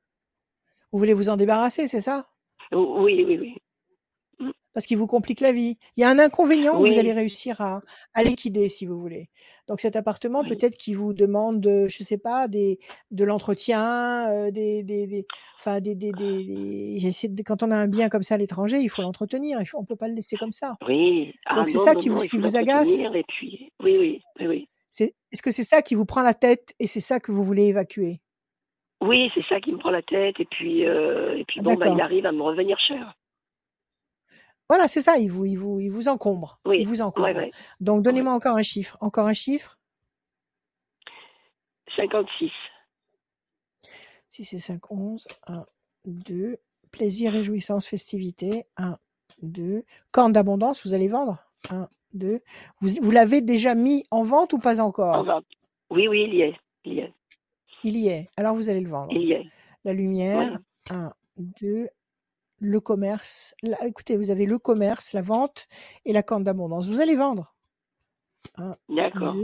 Vous 0.93 0.99
voulez 0.99 1.15
vous 1.15 1.29
en 1.29 1.37
débarrasser, 1.37 1.87
c'est 1.87 2.01
ça? 2.01 2.29
Oui, 2.73 3.25
oui, 3.25 3.39
oui. 3.39 4.51
Parce 4.75 4.85
qu'il 4.87 4.99
vous 4.99 5.07
complique 5.07 5.41
la 5.41 5.53
vie. 5.53 5.79
Il 5.97 6.03
y 6.03 6.05
a 6.05 6.11
un 6.11 6.19
inconvénient 6.19 6.79
Oui. 6.79 6.93
vous 6.93 6.99
allez 6.99 7.13
réussir 7.13 7.61
à, 7.63 7.81
à 8.13 8.23
liquider, 8.23 8.69
si 8.69 8.85
vous 8.85 9.01
voulez. 9.01 9.31
Donc 9.69 9.81
cet 9.81 9.97
appartement, 9.97 10.41
Oui. 10.43 10.49
peut-être 10.49 10.77
qu'il 10.77 10.97
vous 10.97 11.13
demande, 11.13 11.61
de, 11.61 11.89
je 11.89 12.05
sais 12.05 12.19
pas, 12.19 12.47
des, 12.49 12.79
de 13.11 13.25
l'entretien, 13.25 14.31
euh, 14.31 14.51
des, 14.51 14.83
des, 14.83 15.07
des, 15.07 15.27
enfin 15.59 15.81
des, 15.81 15.95
des, 15.95 16.13
quand 17.45 17.63
on 17.63 17.71
a 17.73 17.77
un 17.77 17.89
bien 17.89 18.09
comme 18.09 18.23
ça 18.23 18.37
à 18.37 18.39
l'étranger, 18.39 18.79
il 18.79 18.89
faut 18.89 19.03
l'entretenir. 19.03 19.59
On 19.75 19.85
peut 19.85 19.97
pas 19.97 20.09
le 20.09 20.15
laisser 20.15 20.37
comme 20.37 20.53
ça. 20.53 20.77
Oui. 20.87 21.35
Ah, 21.47 21.57
Donc 21.57 21.69
c'est 21.69 21.79
ça 21.79 21.95
non, 21.95 22.01
qui 22.01 22.09
vous, 22.09 22.21
qui 22.21 22.37
agace? 22.37 22.89
l'entretenir, 23.01 23.17
Et 23.17 23.25
puis, 23.27 23.73
oui, 23.83 23.99
oui, 23.99 24.47
oui, 24.47 24.69
est-ce 24.99 25.43
que 25.43 25.51
c'est 25.51 25.65
ça 25.65 25.83
qui 25.83 25.95
vous 25.95 26.07
prend 26.07 26.23
la 26.23 26.35
tête 26.35 26.75
et 26.79 26.87
c'est 26.87 27.01
ça 27.01 27.21
que 27.21 27.33
vous 27.33 27.43
voulez 27.43 27.65
évacuer? 27.65 28.21
Oui, 29.03 29.31
c'est 29.35 29.45
ça 29.49 29.61
qui 29.61 29.73
me 29.73 29.79
prend 29.79 29.91
la 29.91 30.03
tête. 30.03 30.41
Et 30.41 30.47
puis, 30.47 30.87
euh, 30.87 31.37
et 31.37 31.45
puis 31.45 31.61
bon, 31.61 31.75
D'accord. 31.75 31.97
il 31.97 32.01
arrive 32.01 32.27
à 32.27 32.33
me 32.33 32.43
revenir 32.43 32.79
cher. 32.79 33.15
Voilà, 34.69 34.89
c'est 34.89 35.03
ça. 35.03 35.17
Il 35.19 35.31
vous, 35.31 35.45
il 35.45 35.57
vous, 35.57 35.81
il 35.81 35.91
vous 35.91 36.09
encombre. 36.09 36.59
Oui. 36.65 36.79
Il 36.81 36.89
vous 36.89 37.03
encombre. 37.03 37.27
Ouais, 37.27 37.37
ouais. 37.37 37.51
Donc 37.81 38.03
donnez-moi 38.03 38.33
encore 38.33 38.57
un 38.57 38.63
chiffre. 38.63 38.97
Encore 39.01 39.27
un 39.27 39.33
chiffre. 39.33 39.79
56. 41.97 42.51
Si 44.29 44.45
c'est 44.45 44.59
5, 44.59 44.91
11, 44.91 45.29
1, 45.47 45.65
2. 46.05 46.59
Plaisir, 46.91 47.33
réjouissance, 47.33 47.87
festivité. 47.87 48.65
1, 48.77 48.99
2. 49.43 49.85
Corne 50.11 50.33
d'abondance, 50.33 50.87
vous 50.87 50.95
allez 50.95 51.09
vendre? 51.09 51.39
1, 51.71 51.89
2. 52.15 52.41
Vous, 52.81 52.89
vous 53.01 53.11
l'avez 53.11 53.41
déjà 53.41 53.75
mis 53.75 54.05
en 54.11 54.25
vente 54.25 54.53
ou 54.53 54.59
pas 54.59 54.81
En 54.81 54.87
encore 54.87 55.23
vente. 55.23 55.47
Oui, 55.91 56.09
oui, 56.09 56.25
il 56.29 56.35
y 56.35 56.43
est. 56.43 56.57
Il 56.85 56.93
y 56.95 56.99
est. 57.01 57.13
Il 57.85 57.97
y 57.97 58.09
est. 58.09 58.29
Alors 58.37 58.55
vous 58.55 58.69
allez 58.69 58.81
le 58.81 58.91
vendre. 58.91 59.13
Il 59.13 59.23
y 59.23 59.33
est. 59.33 59.47
La 59.85 59.93
lumière. 59.93 60.59
1, 60.91 61.13
2. 61.37 61.89
Le 62.59 62.81
commerce. 62.81 63.55
Là, 63.63 63.77
écoutez, 63.87 64.17
vous 64.17 64.31
avez 64.31 64.47
le 64.47 64.59
commerce, 64.59 65.13
la 65.13 65.23
vente 65.23 65.67
et 66.05 66.13
la 66.13 66.23
corne 66.23 66.45
d'abondance. 66.45 66.89
Vous 66.89 67.01
allez 67.01 67.17
vendre. 67.17 67.55
D'accord. 68.89 69.37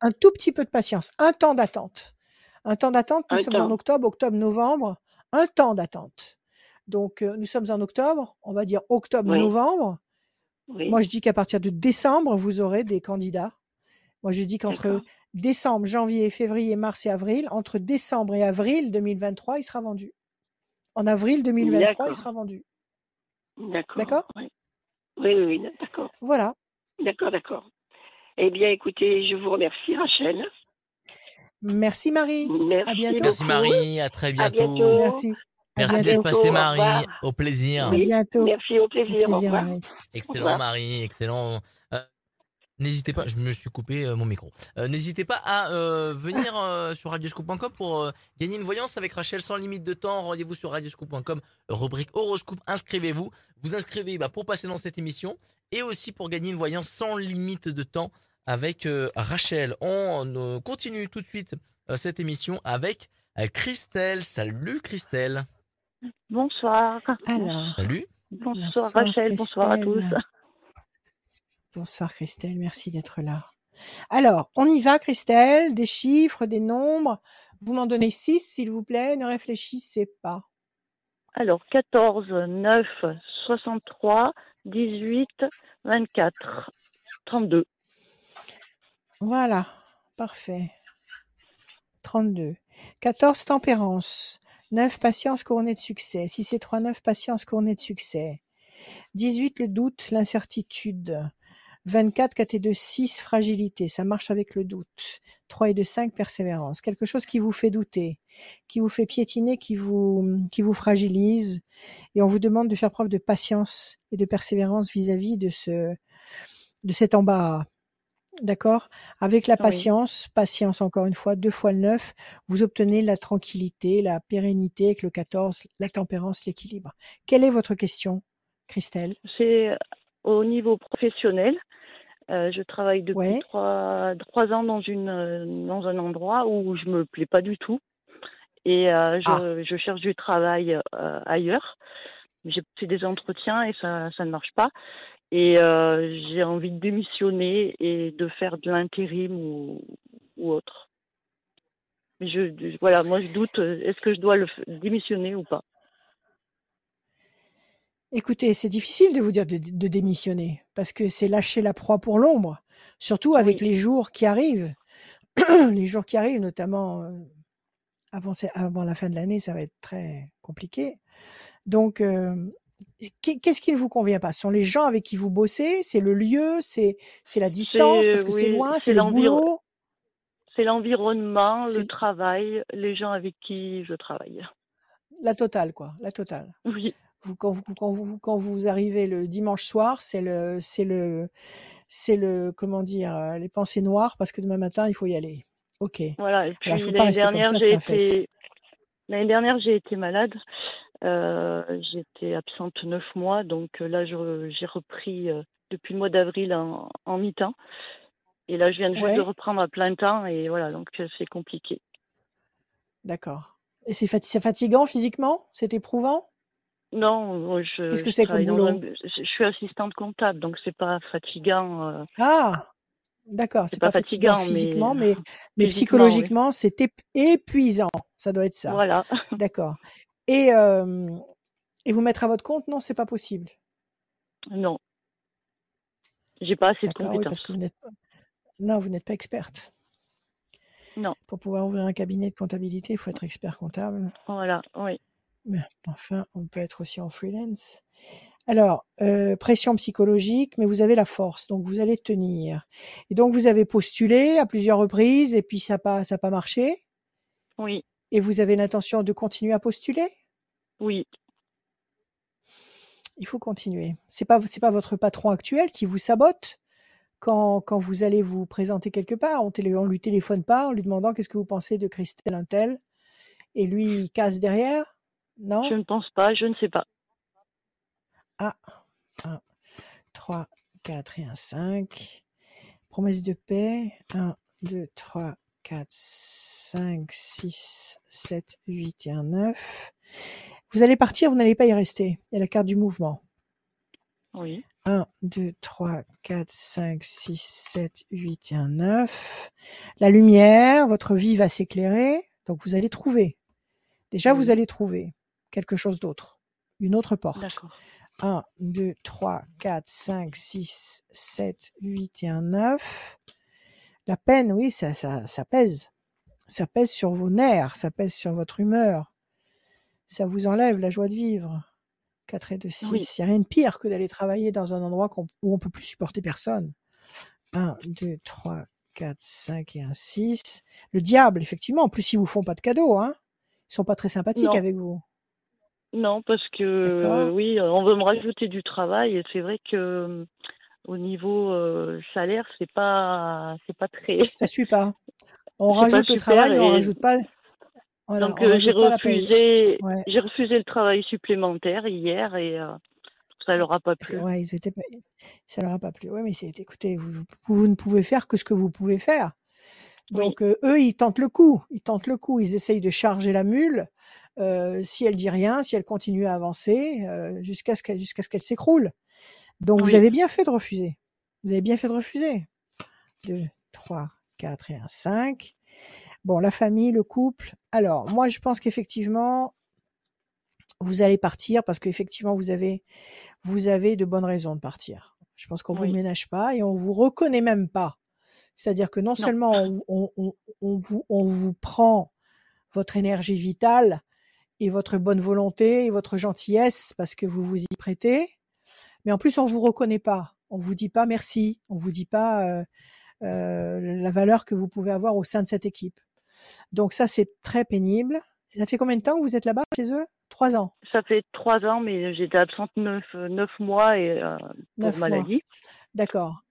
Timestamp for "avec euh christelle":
62.64-64.24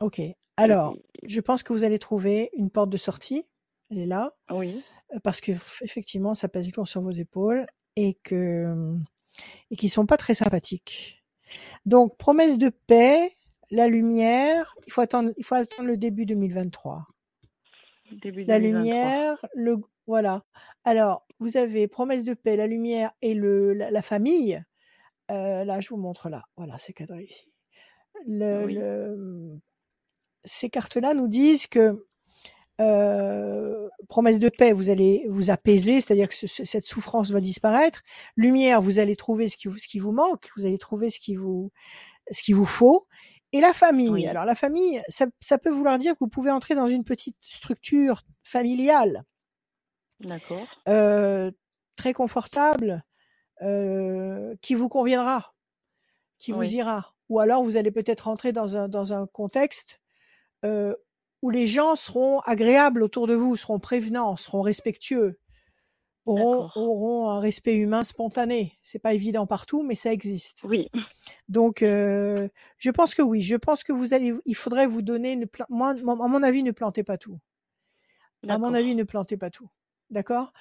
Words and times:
Ok. 0.00 0.20
Alors, 0.56 0.96
je 1.26 1.40
pense 1.40 1.62
que 1.62 1.72
vous 1.72 1.84
allez 1.84 1.98
trouver 1.98 2.50
une 2.56 2.70
porte 2.70 2.90
de 2.90 2.96
sortie. 2.96 3.44
Elle 3.92 3.98
est 3.98 4.06
là. 4.06 4.34
Oui, 4.50 4.82
euh, 5.14 5.18
Parce 5.22 5.40
que 5.42 5.52
effectivement, 5.82 6.32
ça 6.34 6.48
pèse 6.48 6.74
lourd 6.74 6.88
sur 6.88 7.02
vos 7.02 7.10
épaules 7.10 7.66
et 7.96 8.14
que 8.22 8.94
et 9.70 9.76
qu'ils 9.76 9.90
sont 9.90 10.06
pas 10.06 10.16
très 10.16 10.34
sympathiques. 10.34 11.22
Donc, 11.84 12.16
promesse 12.16 12.56
de 12.58 12.70
paix, 12.70 13.30
la 13.70 13.88
lumière. 13.88 14.74
Il 14.86 14.92
faut 14.92 15.02
attendre. 15.02 15.32
Il 15.36 15.44
faut 15.44 15.54
attendre 15.54 15.88
le 15.88 15.96
début 15.98 16.24
2023. 16.26 17.06
début 18.22 18.44
La 18.44 18.58
2023. 18.58 18.60
lumière, 18.80 19.46
le 19.54 19.76
voilà. 20.06 20.44
Alors, 20.84 21.26
vous 21.38 21.56
avez 21.58 21.86
promesse 21.88 22.24
de 22.24 22.34
paix, 22.34 22.56
la 22.56 22.66
lumière 22.66 23.12
et 23.20 23.34
le 23.34 23.74
la, 23.74 23.90
la 23.90 24.02
famille. 24.02 24.62
Euh, 25.30 25.64
là, 25.64 25.80
je 25.80 25.88
vous 25.90 25.96
montre 25.98 26.28
là. 26.30 26.44
Voilà, 26.56 26.78
c'est 26.78 26.92
cadré 26.94 27.24
ici. 27.24 27.52
Le, 28.26 28.64
Oui. 28.66 28.74
le- 28.74 29.58
ces 30.44 30.70
cartes-là 30.70 31.14
nous 31.14 31.28
disent 31.28 31.66
que 31.66 32.06
euh, 32.80 33.88
promesse 34.08 34.38
de 34.40 34.48
paix, 34.48 34.72
vous 34.72 34.90
allez 34.90 35.26
vous 35.28 35.50
apaiser, 35.50 36.00
c'est-à-dire 36.00 36.28
que 36.28 36.34
ce- 36.34 36.46
ce- 36.46 36.64
cette 36.64 36.84
souffrance 36.84 37.30
va 37.30 37.40
disparaître. 37.40 38.02
Lumière, 38.36 38.80
vous 38.82 38.98
allez 38.98 39.16
trouver 39.16 39.48
ce 39.48 39.56
qui 39.56 39.68
vous, 39.68 39.78
ce 39.78 39.86
qui 39.88 39.98
vous 39.98 40.12
manque, 40.12 40.50
vous 40.56 40.64
allez 40.66 40.78
trouver 40.78 41.10
ce 41.10 41.18
qui 41.20 41.36
vous, 41.36 41.70
ce 42.30 42.42
qui 42.42 42.52
vous 42.52 42.66
faut. 42.66 43.06
Et 43.52 43.60
la 43.60 43.74
famille. 43.74 44.08
Oui. 44.08 44.26
Alors 44.26 44.44
la 44.46 44.54
famille, 44.54 45.02
ça, 45.08 45.26
ça 45.40 45.58
peut 45.58 45.70
vouloir 45.70 45.98
dire 45.98 46.14
que 46.14 46.18
vous 46.20 46.28
pouvez 46.28 46.50
entrer 46.50 46.74
dans 46.74 46.88
une 46.88 47.04
petite 47.04 47.36
structure 47.40 48.22
familiale 48.42 49.24
D'accord. 50.20 50.66
euh, 50.88 51.50
très 51.96 52.14
confortable, 52.14 53.04
euh, 53.60 54.54
qui 54.62 54.74
vous 54.74 54.88
conviendra, 54.88 55.52
qui 56.38 56.52
vous 56.52 56.64
ira. 56.74 57.14
Ou 57.28 57.40
alors 57.40 57.62
vous 57.62 57.76
allez 57.76 57.90
peut-être 57.90 58.22
rentrer 58.22 58.52
dans 58.52 58.76
un, 58.76 58.88
dans 58.88 59.12
un 59.14 59.26
contexte 59.26 60.00
euh, 60.64 60.94
où 61.42 61.50
les 61.50 61.66
gens 61.66 61.96
seront 61.96 62.40
agréables 62.40 63.02
autour 63.02 63.26
de 63.26 63.34
vous, 63.34 63.56
seront 63.56 63.78
prévenants, 63.78 64.36
seront 64.36 64.62
respectueux, 64.62 65.38
auront, 66.24 67.28
un 67.30 67.40
respect 67.40 67.76
humain 67.76 68.04
spontané. 68.04 68.78
C'est 68.82 69.00
pas 69.00 69.12
évident 69.12 69.46
partout, 69.46 69.82
mais 69.82 69.96
ça 69.96 70.12
existe. 70.12 70.60
Oui, 70.64 70.88
Donc, 71.48 71.82
euh, 71.82 72.48
je 72.78 72.90
pense 72.90 73.14
que 73.14 73.22
oui. 73.22 73.42
Je 73.42 73.56
pense 73.56 73.82
que 73.82 73.92
vous 73.92 74.14
allez. 74.14 74.32
Il 74.46 74.54
faudrait 74.54 74.86
vous 74.86 75.02
donner. 75.02 75.32
Une 75.32 75.46
moi, 75.68 75.90
à 75.90 76.28
mon 76.28 76.42
avis, 76.42 76.62
ne 76.62 76.70
plantez 76.70 77.02
pas 77.02 77.18
tout. 77.18 77.38
À 78.48 78.58
mon 78.58 78.70
d'accord. 78.70 78.74
avis, 78.76 78.94
ne 78.94 79.02
plantez 79.04 79.36
pas 79.36 79.50
tout. 79.50 79.68
D'accord? 80.10 80.52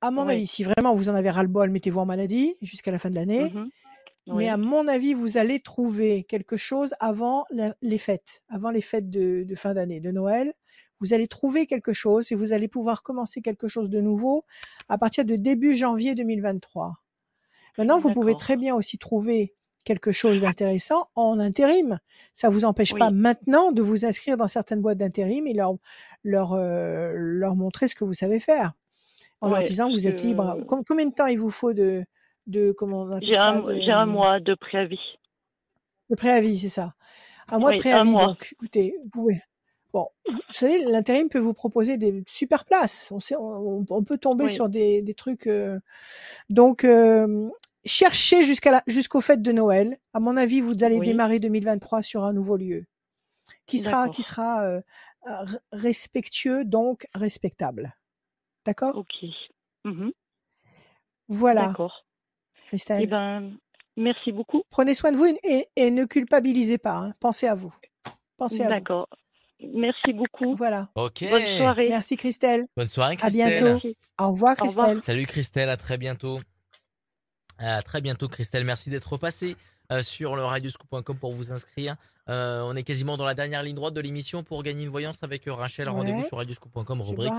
À 0.00 0.12
mon 0.12 0.26
Oui. 0.26 0.34
avis, 0.34 0.46
si 0.46 0.62
vraiment 0.62 0.94
vous 0.94 1.08
en 1.08 1.14
avez 1.14 1.30
ras-le-bol, 1.30 1.70
mettez-vous 1.70 1.98
en 2.00 2.06
maladie 2.06 2.56
jusqu'à 2.62 2.92
la 2.92 3.00
fin 3.00 3.10
de 3.10 3.16
l'année. 3.16 3.50
Mais 3.52 3.60
Oui. 4.36 4.48
à 4.48 4.56
mon 4.56 4.88
avis, 4.88 5.14
vous 5.14 5.36
allez 5.38 5.60
trouver 5.60 6.24
quelque 6.24 6.56
chose 6.56 6.94
avant 7.00 7.44
la- 7.50 7.74
les 7.82 7.98
fêtes, 7.98 8.42
avant 8.48 8.70
les 8.70 8.80
fêtes 8.80 9.08
de, 9.10 9.42
de 9.44 9.54
fin 9.54 9.74
d'année, 9.74 10.00
de 10.00 10.10
Noël. 10.10 10.54
Vous 11.00 11.14
allez 11.14 11.28
trouver 11.28 11.66
quelque 11.66 11.92
chose 11.92 12.32
et 12.32 12.34
vous 12.34 12.52
allez 12.52 12.66
pouvoir 12.68 13.02
commencer 13.02 13.40
quelque 13.40 13.68
chose 13.68 13.88
de 13.88 14.00
nouveau 14.00 14.44
à 14.88 14.98
partir 14.98 15.24
de 15.24 15.36
début 15.36 15.74
janvier 15.74 16.14
2023. 16.14 16.94
Maintenant, 17.78 17.98
vous 18.00 18.12
pouvez 18.12 18.32
très 18.36 18.56
bien 18.56 18.74
aussi 18.74 18.98
trouver 18.98 19.54
quelque 19.84 20.10
chose 20.12 20.40
d'intéressant 20.42 21.08
en 21.14 21.38
intérim. 21.38 21.98
Ça 22.32 22.50
vous 22.50 22.64
empêche 22.64 22.92
Oui. 22.92 22.98
pas 22.98 23.10
maintenant 23.12 23.70
de 23.72 23.80
vous 23.80 24.04
inscrire 24.04 24.36
dans 24.36 24.48
certaines 24.48 24.80
boîtes 24.80 24.98
d'intérim 24.98 25.46
et 25.46 25.54
leur, 25.54 25.76
leur, 26.24 26.52
euh, 26.54 27.12
leur 27.14 27.54
montrer 27.54 27.86
ce 27.88 27.94
que 27.94 28.04
vous 28.04 28.12
savez 28.14 28.40
faire. 28.40 28.72
En 29.40 29.48
leur 29.50 29.62
disant 29.68 29.88
vous 29.88 30.06
êtes 30.08 30.22
libre. 30.24 30.64
Com- 30.66 30.82
Combien 30.86 31.06
de 31.06 31.14
temps 31.14 31.26
il 31.28 31.38
vous 31.38 31.50
faut 31.50 31.72
de, 31.72 32.04
de 32.48 32.72
comment 32.72 33.20
J'ai 33.20 33.34
ça, 33.34 33.50
un, 33.50 33.60
de- 33.60 33.90
un 33.90 34.06
mois 34.06 34.40
de 34.40 34.54
préavis. 34.54 35.00
de 36.10 36.16
préavis, 36.16 36.58
c'est 36.58 36.68
ça. 36.68 36.94
Un 37.48 37.58
mois 37.58 37.70
de 37.70 37.76
Oui, 37.76 37.80
préavis, 37.80 38.10
mois. 38.10 38.26
donc 38.28 38.48
écoutez, 38.52 38.96
vous 39.04 39.08
pouvez. 39.10 39.40
Bon, 39.92 40.08
vous 40.28 40.40
savez, 40.50 40.84
l'intérim 40.84 41.28
peut 41.28 41.38
vous 41.38 41.54
proposer 41.54 41.96
des 41.96 42.22
super 42.26 42.64
places. 42.64 43.10
On, 43.10 43.20
sait, 43.20 43.36
on, 43.36 43.84
on 43.88 44.04
peut 44.04 44.18
tomber 44.18 44.44
Oui. 44.44 44.50
sur 44.52 44.68
des, 44.68 45.00
des 45.02 45.14
trucs. 45.14 45.46
euh, 45.46 45.78
Donc, 46.50 46.84
euh, 46.84 47.48
cherchez 47.86 48.44
jusqu'à 48.44 48.70
la, 48.70 48.82
jusqu'aux 48.86 49.22
fêtes 49.22 49.40
de 49.42 49.52
Noël. 49.52 49.98
À 50.12 50.20
mon 50.20 50.36
avis, 50.36 50.60
vous 50.60 50.84
allez 50.84 50.98
Oui. 50.98 51.06
démarrer 51.06 51.38
2023 51.40 52.02
sur 52.02 52.24
un 52.24 52.32
nouveau 52.34 52.56
lieu 52.58 52.84
qui 53.66 53.78
sera, 53.78 54.08
qui 54.10 54.22
sera 54.22 54.62
euh, 54.64 54.80
respectueux, 55.72 56.64
donc 56.64 57.06
respectable. 57.14 57.96
D'accord? 58.66 58.96
Ok. 58.96 59.24
Mhm. 59.84 60.12
Voilà, 61.28 61.68
D'accord. 61.68 62.04
Christelle. 62.68 63.02
Eh 63.02 63.06
ben, 63.06 63.50
merci 63.96 64.30
beaucoup. 64.32 64.62
Prenez 64.70 64.94
soin 64.94 65.10
de 65.12 65.16
vous 65.16 65.26
et, 65.42 65.66
et 65.76 65.90
ne 65.90 66.04
culpabilisez 66.04 66.78
pas. 66.78 66.96
hein. 66.98 67.14
Pensez 67.20 67.46
à 67.48 67.54
vous. 67.54 67.74
Pensez 68.36 68.60
à 68.62 68.64
vous. 68.66 68.70
D'accord. 68.70 69.08
Merci 69.74 70.12
beaucoup. 70.12 70.54
Voilà. 70.54 70.88
Ok. 70.94 71.24
Bonne 71.28 71.42
soirée. 71.58 71.88
Merci 71.88 72.16
Christelle. 72.16 72.66
Bonne 72.76 72.86
soirée, 72.86 73.14
À 73.14 73.16
Christelle. 73.16 73.58
bientôt. 73.58 73.72
Merci. 73.72 73.96
Au 74.20 74.28
revoir 74.30 74.56
Au 74.60 74.64
revoir. 74.66 74.86
Christelle. 74.86 75.04
Salut 75.04 75.26
Christelle, 75.26 75.68
à 75.68 75.76
très 75.76 75.98
bientôt. 75.98 76.38
À 77.58 77.82
très 77.82 78.00
bientôt 78.00 78.28
Christelle, 78.28 78.62
merci 78.64 78.88
d'être 78.88 79.16
passée 79.16 79.56
euh, 79.92 80.02
sur 80.02 80.36
le 80.36 80.44
radioscoop.com 80.44 81.18
pour 81.18 81.32
vous 81.32 81.52
inscrire. 81.52 81.96
Euh, 82.28 82.62
on 82.62 82.76
est 82.76 82.82
quasiment 82.82 83.16
dans 83.16 83.24
la 83.24 83.34
dernière 83.34 83.62
ligne 83.62 83.74
droite 83.74 83.94
de 83.94 84.00
l'émission 84.00 84.42
pour 84.42 84.62
gagner 84.62 84.84
une 84.84 84.90
voyance 84.90 85.22
avec 85.22 85.48
euh, 85.48 85.54
Rachel. 85.54 85.88
Ouais. 85.88 85.94
Rendez-vous 85.94 86.26
sur 86.26 86.36
radioscoop.com, 86.36 87.00
rubrique 87.00 87.32